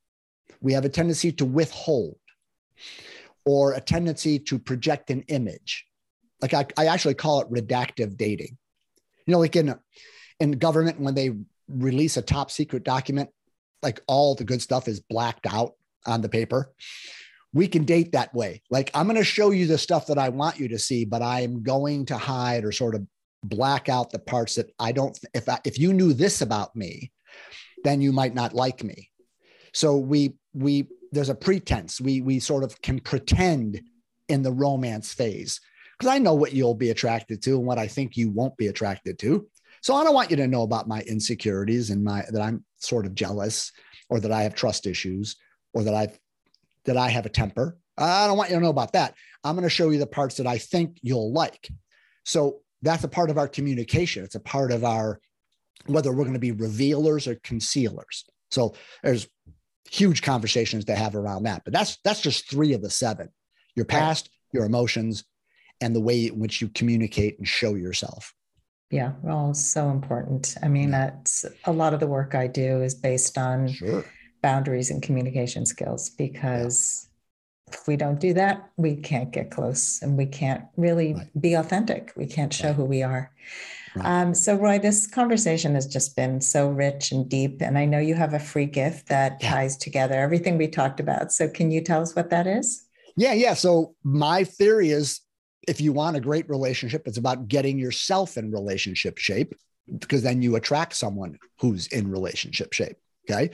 We 0.62 0.72
have 0.72 0.86
a 0.86 0.88
tendency 0.88 1.32
to 1.32 1.44
withhold 1.44 2.16
or 3.44 3.72
a 3.72 3.80
tendency 3.80 4.38
to 4.38 4.58
project 4.58 5.10
an 5.10 5.22
image. 5.28 5.86
Like 6.40 6.54
I, 6.54 6.66
I 6.76 6.86
actually 6.86 7.14
call 7.14 7.40
it 7.40 7.50
redactive 7.50 8.16
dating. 8.16 8.56
You 9.26 9.32
know, 9.32 9.38
like 9.38 9.56
in 9.56 9.74
in 10.38 10.52
government 10.52 11.00
when 11.00 11.14
they 11.14 11.32
release 11.68 12.16
a 12.16 12.22
top 12.22 12.50
secret 12.50 12.82
document, 12.82 13.30
like 13.82 14.00
all 14.06 14.34
the 14.34 14.44
good 14.44 14.62
stuff 14.62 14.88
is 14.88 15.00
blacked 15.00 15.46
out 15.46 15.72
on 16.06 16.20
the 16.20 16.28
paper. 16.28 16.72
We 17.52 17.68
can 17.68 17.84
date 17.84 18.12
that 18.12 18.34
way. 18.34 18.62
Like 18.70 18.90
I'm 18.94 19.06
going 19.06 19.16
to 19.16 19.24
show 19.24 19.50
you 19.50 19.66
the 19.66 19.78
stuff 19.78 20.06
that 20.06 20.18
I 20.18 20.28
want 20.28 20.58
you 20.58 20.68
to 20.68 20.78
see, 20.78 21.04
but 21.04 21.22
I 21.22 21.40
am 21.40 21.62
going 21.62 22.06
to 22.06 22.16
hide 22.16 22.64
or 22.64 22.72
sort 22.72 22.94
of 22.94 23.06
black 23.42 23.88
out 23.88 24.10
the 24.10 24.18
parts 24.18 24.54
that 24.54 24.72
I 24.78 24.92
don't. 24.92 25.18
If 25.34 25.48
I, 25.48 25.58
if 25.64 25.78
you 25.78 25.92
knew 25.92 26.12
this 26.12 26.42
about 26.42 26.74
me, 26.76 27.12
then 27.84 28.00
you 28.00 28.12
might 28.12 28.34
not 28.34 28.54
like 28.54 28.84
me. 28.84 29.10
So 29.72 29.96
we 29.96 30.34
we 30.52 30.88
there's 31.12 31.28
a 31.28 31.34
pretense. 31.34 32.00
We 32.00 32.20
we 32.20 32.38
sort 32.38 32.64
of 32.64 32.80
can 32.82 33.00
pretend 33.00 33.82
in 34.28 34.42
the 34.42 34.52
romance 34.52 35.12
phase 35.12 35.60
because 35.98 36.12
I 36.12 36.18
know 36.18 36.34
what 36.34 36.52
you'll 36.52 36.74
be 36.74 36.90
attracted 36.90 37.42
to 37.42 37.56
and 37.56 37.66
what 37.66 37.78
I 37.78 37.86
think 37.86 38.16
you 38.16 38.30
won't 38.30 38.56
be 38.56 38.68
attracted 38.68 39.18
to. 39.20 39.46
So 39.82 39.94
I 39.94 40.04
don't 40.04 40.14
want 40.14 40.30
you 40.30 40.36
to 40.36 40.46
know 40.46 40.62
about 40.62 40.88
my 40.88 41.00
insecurities 41.02 41.90
and 41.90 42.04
my 42.04 42.24
that 42.30 42.40
I'm 42.40 42.64
sort 42.78 43.06
of 43.06 43.14
jealous 43.14 43.72
or 44.08 44.20
that 44.20 44.32
I 44.32 44.42
have 44.42 44.54
trust 44.54 44.86
issues 44.86 45.36
or 45.72 45.84
that 45.84 45.94
I've 45.94 46.18
that 46.84 46.96
I 46.96 47.08
have 47.08 47.26
a 47.26 47.30
temper. 47.30 47.76
I 47.98 48.26
don't 48.26 48.38
want 48.38 48.50
you 48.50 48.56
to 48.56 48.62
know 48.62 48.70
about 48.70 48.94
that. 48.94 49.14
I'm 49.44 49.54
going 49.54 49.64
to 49.64 49.70
show 49.70 49.90
you 49.90 49.98
the 49.98 50.06
parts 50.06 50.36
that 50.36 50.46
I 50.46 50.58
think 50.58 50.98
you'll 51.02 51.32
like. 51.32 51.68
So 52.24 52.60
that's 52.82 53.04
a 53.04 53.08
part 53.08 53.30
of 53.30 53.36
our 53.36 53.48
communication. 53.48 54.24
It's 54.24 54.34
a 54.34 54.40
part 54.40 54.72
of 54.72 54.84
our 54.84 55.20
whether 55.86 56.10
we're 56.10 56.24
going 56.24 56.34
to 56.34 56.38
be 56.38 56.52
revealers 56.52 57.26
or 57.26 57.36
concealers. 57.36 58.24
So 58.50 58.74
there's 59.02 59.28
huge 59.90 60.22
conversations 60.22 60.84
to 60.86 60.94
have 60.94 61.16
around 61.16 61.42
that. 61.42 61.62
But 61.64 61.72
that's 61.72 61.98
that's 62.04 62.20
just 62.20 62.48
three 62.48 62.72
of 62.72 62.82
the 62.82 62.90
seven: 62.90 63.28
your 63.74 63.84
past, 63.84 64.30
your 64.52 64.64
emotions, 64.64 65.24
and 65.80 65.94
the 65.94 66.00
way 66.00 66.26
in 66.26 66.38
which 66.38 66.60
you 66.60 66.68
communicate 66.68 67.38
and 67.38 67.46
show 67.46 67.74
yourself. 67.74 68.34
Yeah, 68.90 69.12
well, 69.22 69.54
so 69.54 69.90
important. 69.90 70.56
I 70.62 70.68
mean, 70.68 70.84
mm-hmm. 70.84 70.92
that's 70.92 71.44
a 71.64 71.72
lot 71.72 71.94
of 71.94 72.00
the 72.00 72.08
work 72.08 72.34
I 72.34 72.46
do 72.46 72.82
is 72.82 72.94
based 72.94 73.38
on 73.38 73.68
sure. 73.68 74.04
boundaries 74.42 74.90
and 74.90 75.02
communication 75.02 75.64
skills 75.64 76.10
because 76.10 77.08
yeah. 77.68 77.74
if 77.74 77.86
we 77.86 77.96
don't 77.96 78.18
do 78.18 78.34
that, 78.34 78.68
we 78.76 78.96
can't 78.96 79.30
get 79.30 79.52
close 79.52 80.02
and 80.02 80.16
we 80.16 80.26
can't 80.26 80.64
really 80.76 81.14
right. 81.14 81.40
be 81.40 81.54
authentic. 81.54 82.12
We 82.16 82.26
can't 82.26 82.52
show 82.52 82.68
right. 82.68 82.76
who 82.76 82.84
we 82.84 83.04
are. 83.04 83.30
Um, 84.02 84.34
so, 84.34 84.54
Roy, 84.54 84.78
this 84.78 85.06
conversation 85.06 85.74
has 85.74 85.86
just 85.86 86.16
been 86.16 86.40
so 86.40 86.68
rich 86.68 87.12
and 87.12 87.28
deep. 87.28 87.60
And 87.60 87.76
I 87.76 87.84
know 87.84 87.98
you 87.98 88.14
have 88.14 88.34
a 88.34 88.38
free 88.38 88.66
gift 88.66 89.08
that 89.08 89.38
yeah. 89.40 89.50
ties 89.50 89.76
together 89.76 90.14
everything 90.14 90.58
we 90.58 90.68
talked 90.68 91.00
about. 91.00 91.32
So, 91.32 91.48
can 91.48 91.70
you 91.70 91.80
tell 91.80 92.02
us 92.02 92.14
what 92.14 92.30
that 92.30 92.46
is? 92.46 92.86
Yeah, 93.16 93.32
yeah. 93.32 93.54
So, 93.54 93.94
my 94.04 94.44
theory 94.44 94.90
is 94.90 95.20
if 95.66 95.80
you 95.80 95.92
want 95.92 96.16
a 96.16 96.20
great 96.20 96.48
relationship, 96.48 97.02
it's 97.06 97.18
about 97.18 97.48
getting 97.48 97.78
yourself 97.78 98.36
in 98.36 98.50
relationship 98.50 99.18
shape 99.18 99.54
because 99.98 100.22
then 100.22 100.40
you 100.40 100.56
attract 100.56 100.94
someone 100.94 101.36
who's 101.58 101.86
in 101.88 102.10
relationship 102.10 102.72
shape. 102.72 102.96
Okay. 103.28 103.50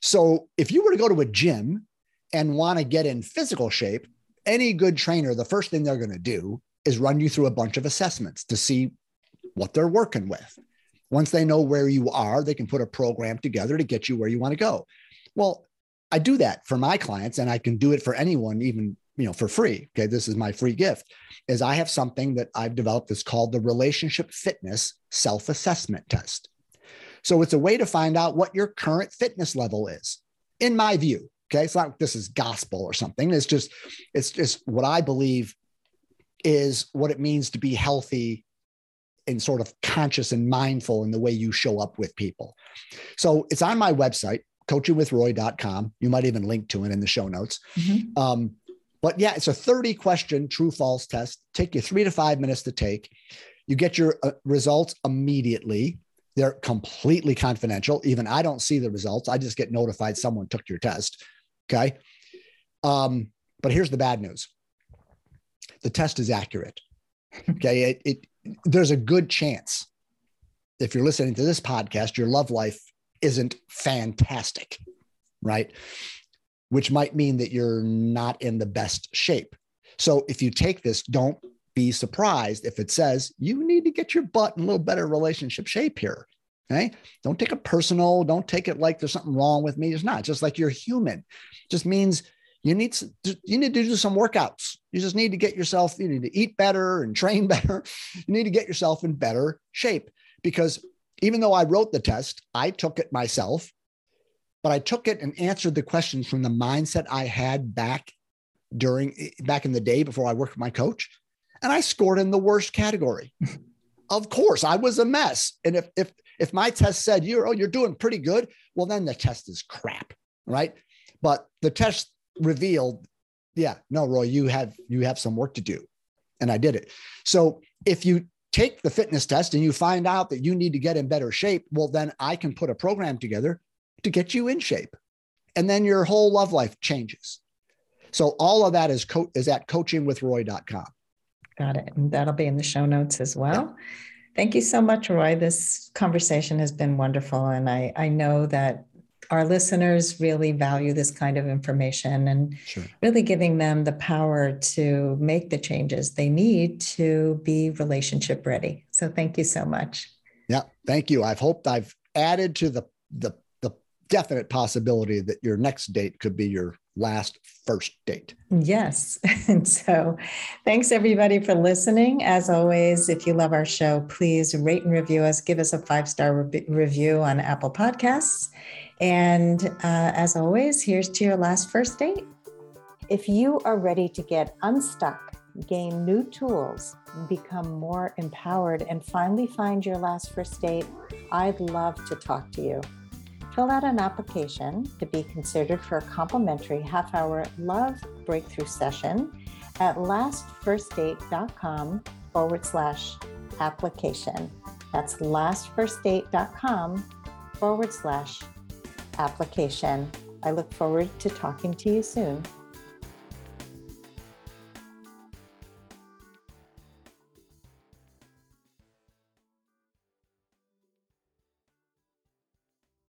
So, 0.00 0.48
if 0.56 0.70
you 0.70 0.84
were 0.84 0.92
to 0.92 0.96
go 0.96 1.08
to 1.08 1.20
a 1.20 1.26
gym 1.26 1.86
and 2.32 2.54
want 2.54 2.78
to 2.78 2.84
get 2.84 3.06
in 3.06 3.22
physical 3.22 3.70
shape, 3.70 4.06
any 4.44 4.72
good 4.72 4.96
trainer, 4.96 5.34
the 5.34 5.44
first 5.44 5.70
thing 5.70 5.82
they're 5.82 5.96
going 5.96 6.12
to 6.12 6.18
do 6.18 6.60
is 6.84 6.98
run 6.98 7.18
you 7.20 7.28
through 7.28 7.46
a 7.46 7.50
bunch 7.50 7.76
of 7.76 7.84
assessments 7.84 8.44
to 8.44 8.56
see 8.56 8.92
what 9.56 9.74
they're 9.74 9.88
working 9.88 10.28
with. 10.28 10.58
Once 11.10 11.30
they 11.30 11.44
know 11.44 11.60
where 11.60 11.88
you 11.88 12.10
are, 12.10 12.44
they 12.44 12.54
can 12.54 12.66
put 12.66 12.80
a 12.80 12.86
program 12.86 13.38
together 13.38 13.76
to 13.76 13.84
get 13.84 14.08
you 14.08 14.16
where 14.16 14.28
you 14.28 14.38
want 14.38 14.52
to 14.52 14.56
go. 14.56 14.86
Well, 15.34 15.66
I 16.12 16.18
do 16.18 16.36
that 16.38 16.66
for 16.66 16.76
my 16.76 16.96
clients 16.96 17.38
and 17.38 17.50
I 17.50 17.58
can 17.58 17.76
do 17.78 17.92
it 17.92 18.02
for 18.02 18.14
anyone, 18.14 18.62
even 18.62 18.96
you 19.16 19.24
know, 19.24 19.32
for 19.32 19.48
free. 19.48 19.88
Okay. 19.96 20.06
This 20.06 20.28
is 20.28 20.36
my 20.36 20.52
free 20.52 20.74
gift 20.74 21.12
is 21.48 21.62
I 21.62 21.74
have 21.74 21.88
something 21.88 22.34
that 22.34 22.48
I've 22.54 22.74
developed 22.74 23.08
that's 23.08 23.22
called 23.22 23.52
the 23.52 23.60
relationship 23.60 24.30
fitness 24.30 24.94
self-assessment 25.10 26.08
test. 26.08 26.48
So 27.22 27.42
it's 27.42 27.54
a 27.54 27.58
way 27.58 27.76
to 27.76 27.86
find 27.86 28.16
out 28.16 28.36
what 28.36 28.54
your 28.54 28.68
current 28.68 29.12
fitness 29.12 29.56
level 29.56 29.88
is, 29.88 30.20
in 30.60 30.76
my 30.76 30.96
view. 30.96 31.30
Okay. 31.50 31.64
It's 31.64 31.74
not 31.74 31.98
this 31.98 32.14
is 32.14 32.28
gospel 32.28 32.82
or 32.82 32.92
something. 32.92 33.32
It's 33.32 33.46
just, 33.46 33.72
it's 34.12 34.30
just 34.30 34.62
what 34.66 34.84
I 34.84 35.00
believe 35.00 35.54
is 36.44 36.86
what 36.92 37.10
it 37.10 37.20
means 37.20 37.50
to 37.50 37.58
be 37.58 37.74
healthy 37.74 38.44
and 39.26 39.42
sort 39.42 39.60
of 39.60 39.72
conscious 39.82 40.32
and 40.32 40.48
mindful 40.48 41.04
in 41.04 41.10
the 41.10 41.18
way 41.18 41.30
you 41.30 41.52
show 41.52 41.80
up 41.80 41.98
with 41.98 42.14
people. 42.16 42.54
So 43.16 43.46
it's 43.50 43.62
on 43.62 43.78
my 43.78 43.92
website, 43.92 44.40
coachingwithroy.com. 44.68 45.92
You 46.00 46.10
might 46.10 46.24
even 46.24 46.42
link 46.42 46.68
to 46.68 46.84
it 46.84 46.92
in 46.92 47.00
the 47.00 47.06
show 47.06 47.28
notes. 47.28 47.60
Mm-hmm. 47.76 48.18
Um, 48.20 48.56
but 49.02 49.20
yeah, 49.20 49.34
it's 49.34 49.48
a 49.48 49.54
30 49.54 49.94
question 49.94 50.48
true 50.48 50.70
false 50.70 51.06
test. 51.06 51.40
Take 51.54 51.74
you 51.74 51.80
three 51.80 52.04
to 52.04 52.10
five 52.10 52.40
minutes 52.40 52.62
to 52.62 52.72
take. 52.72 53.10
You 53.66 53.76
get 53.76 53.98
your 53.98 54.16
uh, 54.22 54.32
results 54.44 54.94
immediately. 55.04 55.98
They're 56.34 56.52
completely 56.52 57.34
confidential. 57.34 58.00
Even 58.04 58.26
I 58.26 58.42
don't 58.42 58.60
see 58.60 58.78
the 58.78 58.90
results. 58.90 59.28
I 59.28 59.38
just 59.38 59.56
get 59.56 59.72
notified 59.72 60.16
someone 60.16 60.48
took 60.48 60.68
your 60.68 60.78
test. 60.78 61.24
Okay. 61.70 61.96
Um, 62.82 63.28
but 63.62 63.72
here's 63.72 63.90
the 63.90 63.96
bad 63.96 64.20
news 64.20 64.48
the 65.82 65.90
test 65.90 66.18
is 66.18 66.30
accurate. 66.30 66.80
Okay. 67.50 67.90
It, 67.90 68.02
it, 68.04 68.26
there's 68.64 68.90
a 68.90 68.96
good 68.96 69.28
chance 69.28 69.86
if 70.78 70.94
you're 70.94 71.04
listening 71.04 71.34
to 71.34 71.42
this 71.42 71.60
podcast, 71.60 72.16
your 72.16 72.26
love 72.26 72.50
life 72.50 72.80
isn't 73.22 73.54
fantastic, 73.68 74.78
right? 75.42 75.72
which 76.68 76.90
might 76.90 77.14
mean 77.14 77.36
that 77.38 77.52
you're 77.52 77.82
not 77.82 78.40
in 78.42 78.58
the 78.58 78.66
best 78.66 79.14
shape. 79.14 79.54
So 79.98 80.24
if 80.28 80.42
you 80.42 80.50
take 80.50 80.82
this, 80.82 81.02
don't 81.02 81.38
be 81.74 81.92
surprised 81.92 82.64
if 82.64 82.78
it 82.78 82.90
says 82.90 83.32
you 83.38 83.66
need 83.66 83.84
to 83.84 83.90
get 83.90 84.14
your 84.14 84.24
butt 84.24 84.56
in 84.56 84.62
a 84.62 84.66
little 84.66 84.78
better 84.78 85.06
relationship 85.06 85.66
shape 85.66 85.98
here. 85.98 86.26
Okay. 86.70 86.90
Don't 87.22 87.38
take 87.38 87.52
it 87.52 87.62
personal. 87.62 88.24
Don't 88.24 88.48
take 88.48 88.66
it 88.66 88.80
like 88.80 88.98
there's 88.98 89.12
something 89.12 89.36
wrong 89.36 89.62
with 89.62 89.78
me. 89.78 89.94
It's 89.94 90.02
not 90.02 90.24
just 90.24 90.42
like 90.42 90.58
you're 90.58 90.68
human. 90.68 91.18
It 91.18 91.70
just 91.70 91.86
means 91.86 92.24
you 92.66 92.74
need 92.74 92.94
to, 92.94 93.38
you 93.44 93.58
need 93.58 93.74
to 93.74 93.82
do 93.84 93.94
some 93.94 94.16
workouts. 94.16 94.78
You 94.90 95.00
just 95.00 95.14
need 95.14 95.30
to 95.30 95.36
get 95.36 95.54
yourself, 95.54 96.00
you 96.00 96.08
need 96.08 96.22
to 96.22 96.36
eat 96.36 96.56
better 96.56 97.04
and 97.04 97.14
train 97.14 97.46
better. 97.54 97.84
You 98.16 98.34
need 98.34 98.42
to 98.42 98.50
get 98.50 98.66
yourself 98.66 99.04
in 99.04 99.12
better 99.12 99.60
shape 99.70 100.10
because 100.42 100.84
even 101.22 101.40
though 101.40 101.52
I 101.52 101.62
wrote 101.62 101.92
the 101.92 102.00
test, 102.00 102.42
I 102.52 102.70
took 102.70 102.98
it 102.98 103.12
myself, 103.12 103.70
but 104.64 104.72
I 104.72 104.80
took 104.80 105.06
it 105.06 105.20
and 105.20 105.38
answered 105.38 105.76
the 105.76 105.82
questions 105.84 106.26
from 106.26 106.42
the 106.42 106.48
mindset 106.48 107.06
I 107.08 107.26
had 107.26 107.72
back 107.72 108.10
during 108.76 109.14
eh, 109.16 109.28
back 109.44 109.64
in 109.64 109.70
the 109.70 109.80
day 109.80 110.02
before 110.02 110.26
I 110.26 110.32
worked 110.32 110.54
with 110.54 110.58
my 110.58 110.70
coach. 110.70 111.08
And 111.62 111.70
I 111.70 111.80
scored 111.80 112.18
in 112.18 112.32
the 112.32 112.38
worst 112.38 112.72
category. 112.72 113.32
of 114.10 114.28
course, 114.28 114.64
I 114.64 114.74
was 114.74 114.98
a 114.98 115.04
mess. 115.04 115.52
And 115.64 115.76
if 115.76 115.88
if 115.96 116.12
if 116.40 116.52
my 116.52 116.70
test 116.70 117.04
said 117.04 117.24
you're 117.24 117.46
oh, 117.46 117.52
you're 117.52 117.68
doing 117.68 117.94
pretty 117.94 118.18
good, 118.18 118.48
well, 118.74 118.86
then 118.86 119.04
the 119.04 119.14
test 119.14 119.48
is 119.48 119.62
crap, 119.62 120.12
right? 120.46 120.74
But 121.22 121.46
the 121.62 121.70
test 121.70 122.10
revealed, 122.40 123.06
yeah, 123.54 123.76
no, 123.90 124.06
Roy, 124.06 124.22
you 124.22 124.48
have 124.48 124.76
you 124.88 125.02
have 125.02 125.18
some 125.18 125.36
work 125.36 125.54
to 125.54 125.60
do. 125.60 125.86
And 126.40 126.50
I 126.52 126.58
did 126.58 126.76
it. 126.76 126.92
So 127.24 127.60
if 127.86 128.04
you 128.04 128.26
take 128.52 128.82
the 128.82 128.90
fitness 128.90 129.26
test 129.26 129.54
and 129.54 129.62
you 129.62 129.72
find 129.72 130.06
out 130.06 130.30
that 130.30 130.44
you 130.44 130.54
need 130.54 130.72
to 130.72 130.78
get 130.78 130.96
in 130.96 131.08
better 131.08 131.32
shape, 131.32 131.64
well, 131.70 131.88
then 131.88 132.12
I 132.18 132.36
can 132.36 132.54
put 132.54 132.70
a 132.70 132.74
program 132.74 133.18
together 133.18 133.60
to 134.02 134.10
get 134.10 134.34
you 134.34 134.48
in 134.48 134.60
shape. 134.60 134.94
And 135.56 135.68
then 135.68 135.84
your 135.84 136.04
whole 136.04 136.30
love 136.30 136.52
life 136.52 136.78
changes. 136.80 137.40
So 138.12 138.30
all 138.38 138.64
of 138.64 138.72
that 138.74 138.90
is 138.90 139.04
co- 139.04 139.30
is 139.34 139.48
at 139.48 139.66
coachingwithroy.com. 139.66 140.86
Got 141.58 141.76
it. 141.76 141.92
And 141.96 142.12
that'll 142.12 142.34
be 142.34 142.46
in 142.46 142.56
the 142.56 142.62
show 142.62 142.86
notes 142.86 143.20
as 143.20 143.34
well. 143.34 143.74
Yeah. 143.76 143.84
Thank 144.36 144.54
you 144.54 144.60
so 144.60 144.82
much, 144.82 145.08
Roy. 145.08 145.34
This 145.34 145.90
conversation 145.94 146.58
has 146.58 146.70
been 146.70 146.98
wonderful. 146.98 147.46
And 147.46 147.70
I, 147.70 147.92
I 147.96 148.08
know 148.08 148.44
that 148.46 148.84
our 149.30 149.44
listeners 149.44 150.20
really 150.20 150.52
value 150.52 150.92
this 150.92 151.10
kind 151.10 151.36
of 151.36 151.46
information 151.46 152.28
and 152.28 152.56
sure. 152.64 152.84
really 153.02 153.22
giving 153.22 153.58
them 153.58 153.84
the 153.84 153.92
power 153.92 154.52
to 154.52 155.16
make 155.20 155.50
the 155.50 155.58
changes 155.58 156.14
they 156.14 156.28
need 156.28 156.80
to 156.80 157.40
be 157.42 157.70
relationship 157.70 158.46
ready. 158.46 158.84
So 158.90 159.08
thank 159.08 159.38
you 159.38 159.44
so 159.44 159.64
much. 159.64 160.10
Yeah, 160.48 160.62
thank 160.86 161.10
you. 161.10 161.24
I've 161.24 161.40
hoped 161.40 161.66
I've 161.66 161.94
added 162.14 162.56
to 162.56 162.70
the 162.70 162.82
the 163.10 163.32
the 163.62 163.72
definite 164.08 164.48
possibility 164.48 165.20
that 165.20 165.38
your 165.42 165.56
next 165.56 165.92
date 165.92 166.18
could 166.20 166.36
be 166.36 166.48
your 166.48 166.76
last 166.96 167.38
first 167.66 167.92
date. 168.06 168.34
Yes. 168.50 169.18
And 169.48 169.68
so 169.68 170.16
thanks 170.64 170.90
everybody 170.90 171.38
for 171.38 171.54
listening. 171.54 172.24
As 172.24 172.50
always, 172.50 173.08
if 173.08 173.28
you 173.28 173.34
love 173.34 173.52
our 173.52 173.64
show, 173.64 174.00
please 174.08 174.56
rate 174.56 174.82
and 174.82 174.90
review 174.90 175.22
us. 175.22 175.40
Give 175.40 175.60
us 175.60 175.72
a 175.72 175.78
five 175.78 176.08
star 176.08 176.42
re- 176.42 176.64
review 176.68 177.22
on 177.22 177.38
Apple 177.38 177.70
Podcasts. 177.70 178.48
And 179.00 179.66
uh, 179.84 180.12
as 180.14 180.36
always, 180.36 180.82
here's 180.82 181.08
to 181.10 181.24
your 181.24 181.36
last 181.36 181.70
first 181.70 181.98
date. 181.98 182.24
If 183.08 183.28
you 183.28 183.60
are 183.64 183.78
ready 183.78 184.08
to 184.08 184.22
get 184.22 184.56
unstuck, 184.62 185.36
gain 185.68 186.04
new 186.04 186.24
tools, 186.24 186.96
become 187.28 187.70
more 187.72 188.14
empowered, 188.16 188.82
and 188.88 189.04
finally 189.04 189.46
find 189.46 189.86
your 189.86 189.96
last 189.96 190.32
first 190.32 190.60
date, 190.60 190.86
I'd 191.30 191.60
love 191.60 192.04
to 192.06 192.16
talk 192.16 192.50
to 192.52 192.62
you. 192.62 192.80
Fill 193.54 193.70
out 193.70 193.84
an 193.84 194.00
application 194.00 194.90
to 194.98 195.06
be 195.06 195.22
considered 195.22 195.80
for 195.80 195.98
a 195.98 196.02
complimentary 196.02 196.82
half 196.82 197.14
hour 197.14 197.46
love 197.58 197.94
breakthrough 198.26 198.66
session 198.66 199.30
at 199.80 199.96
lastfirstdate.com 199.96 202.02
forward 202.32 202.66
slash 202.66 203.14
application. 203.60 204.50
That's 204.92 205.14
lastfirstdate.com 205.16 207.04
forward 207.58 207.92
slash 207.92 208.40
application. 209.18 210.10
I 210.42 210.50
look 210.50 210.72
forward 210.72 211.08
to 211.20 211.30
talking 211.30 211.74
to 211.74 211.90
you 211.90 212.02
soon. 212.02 212.42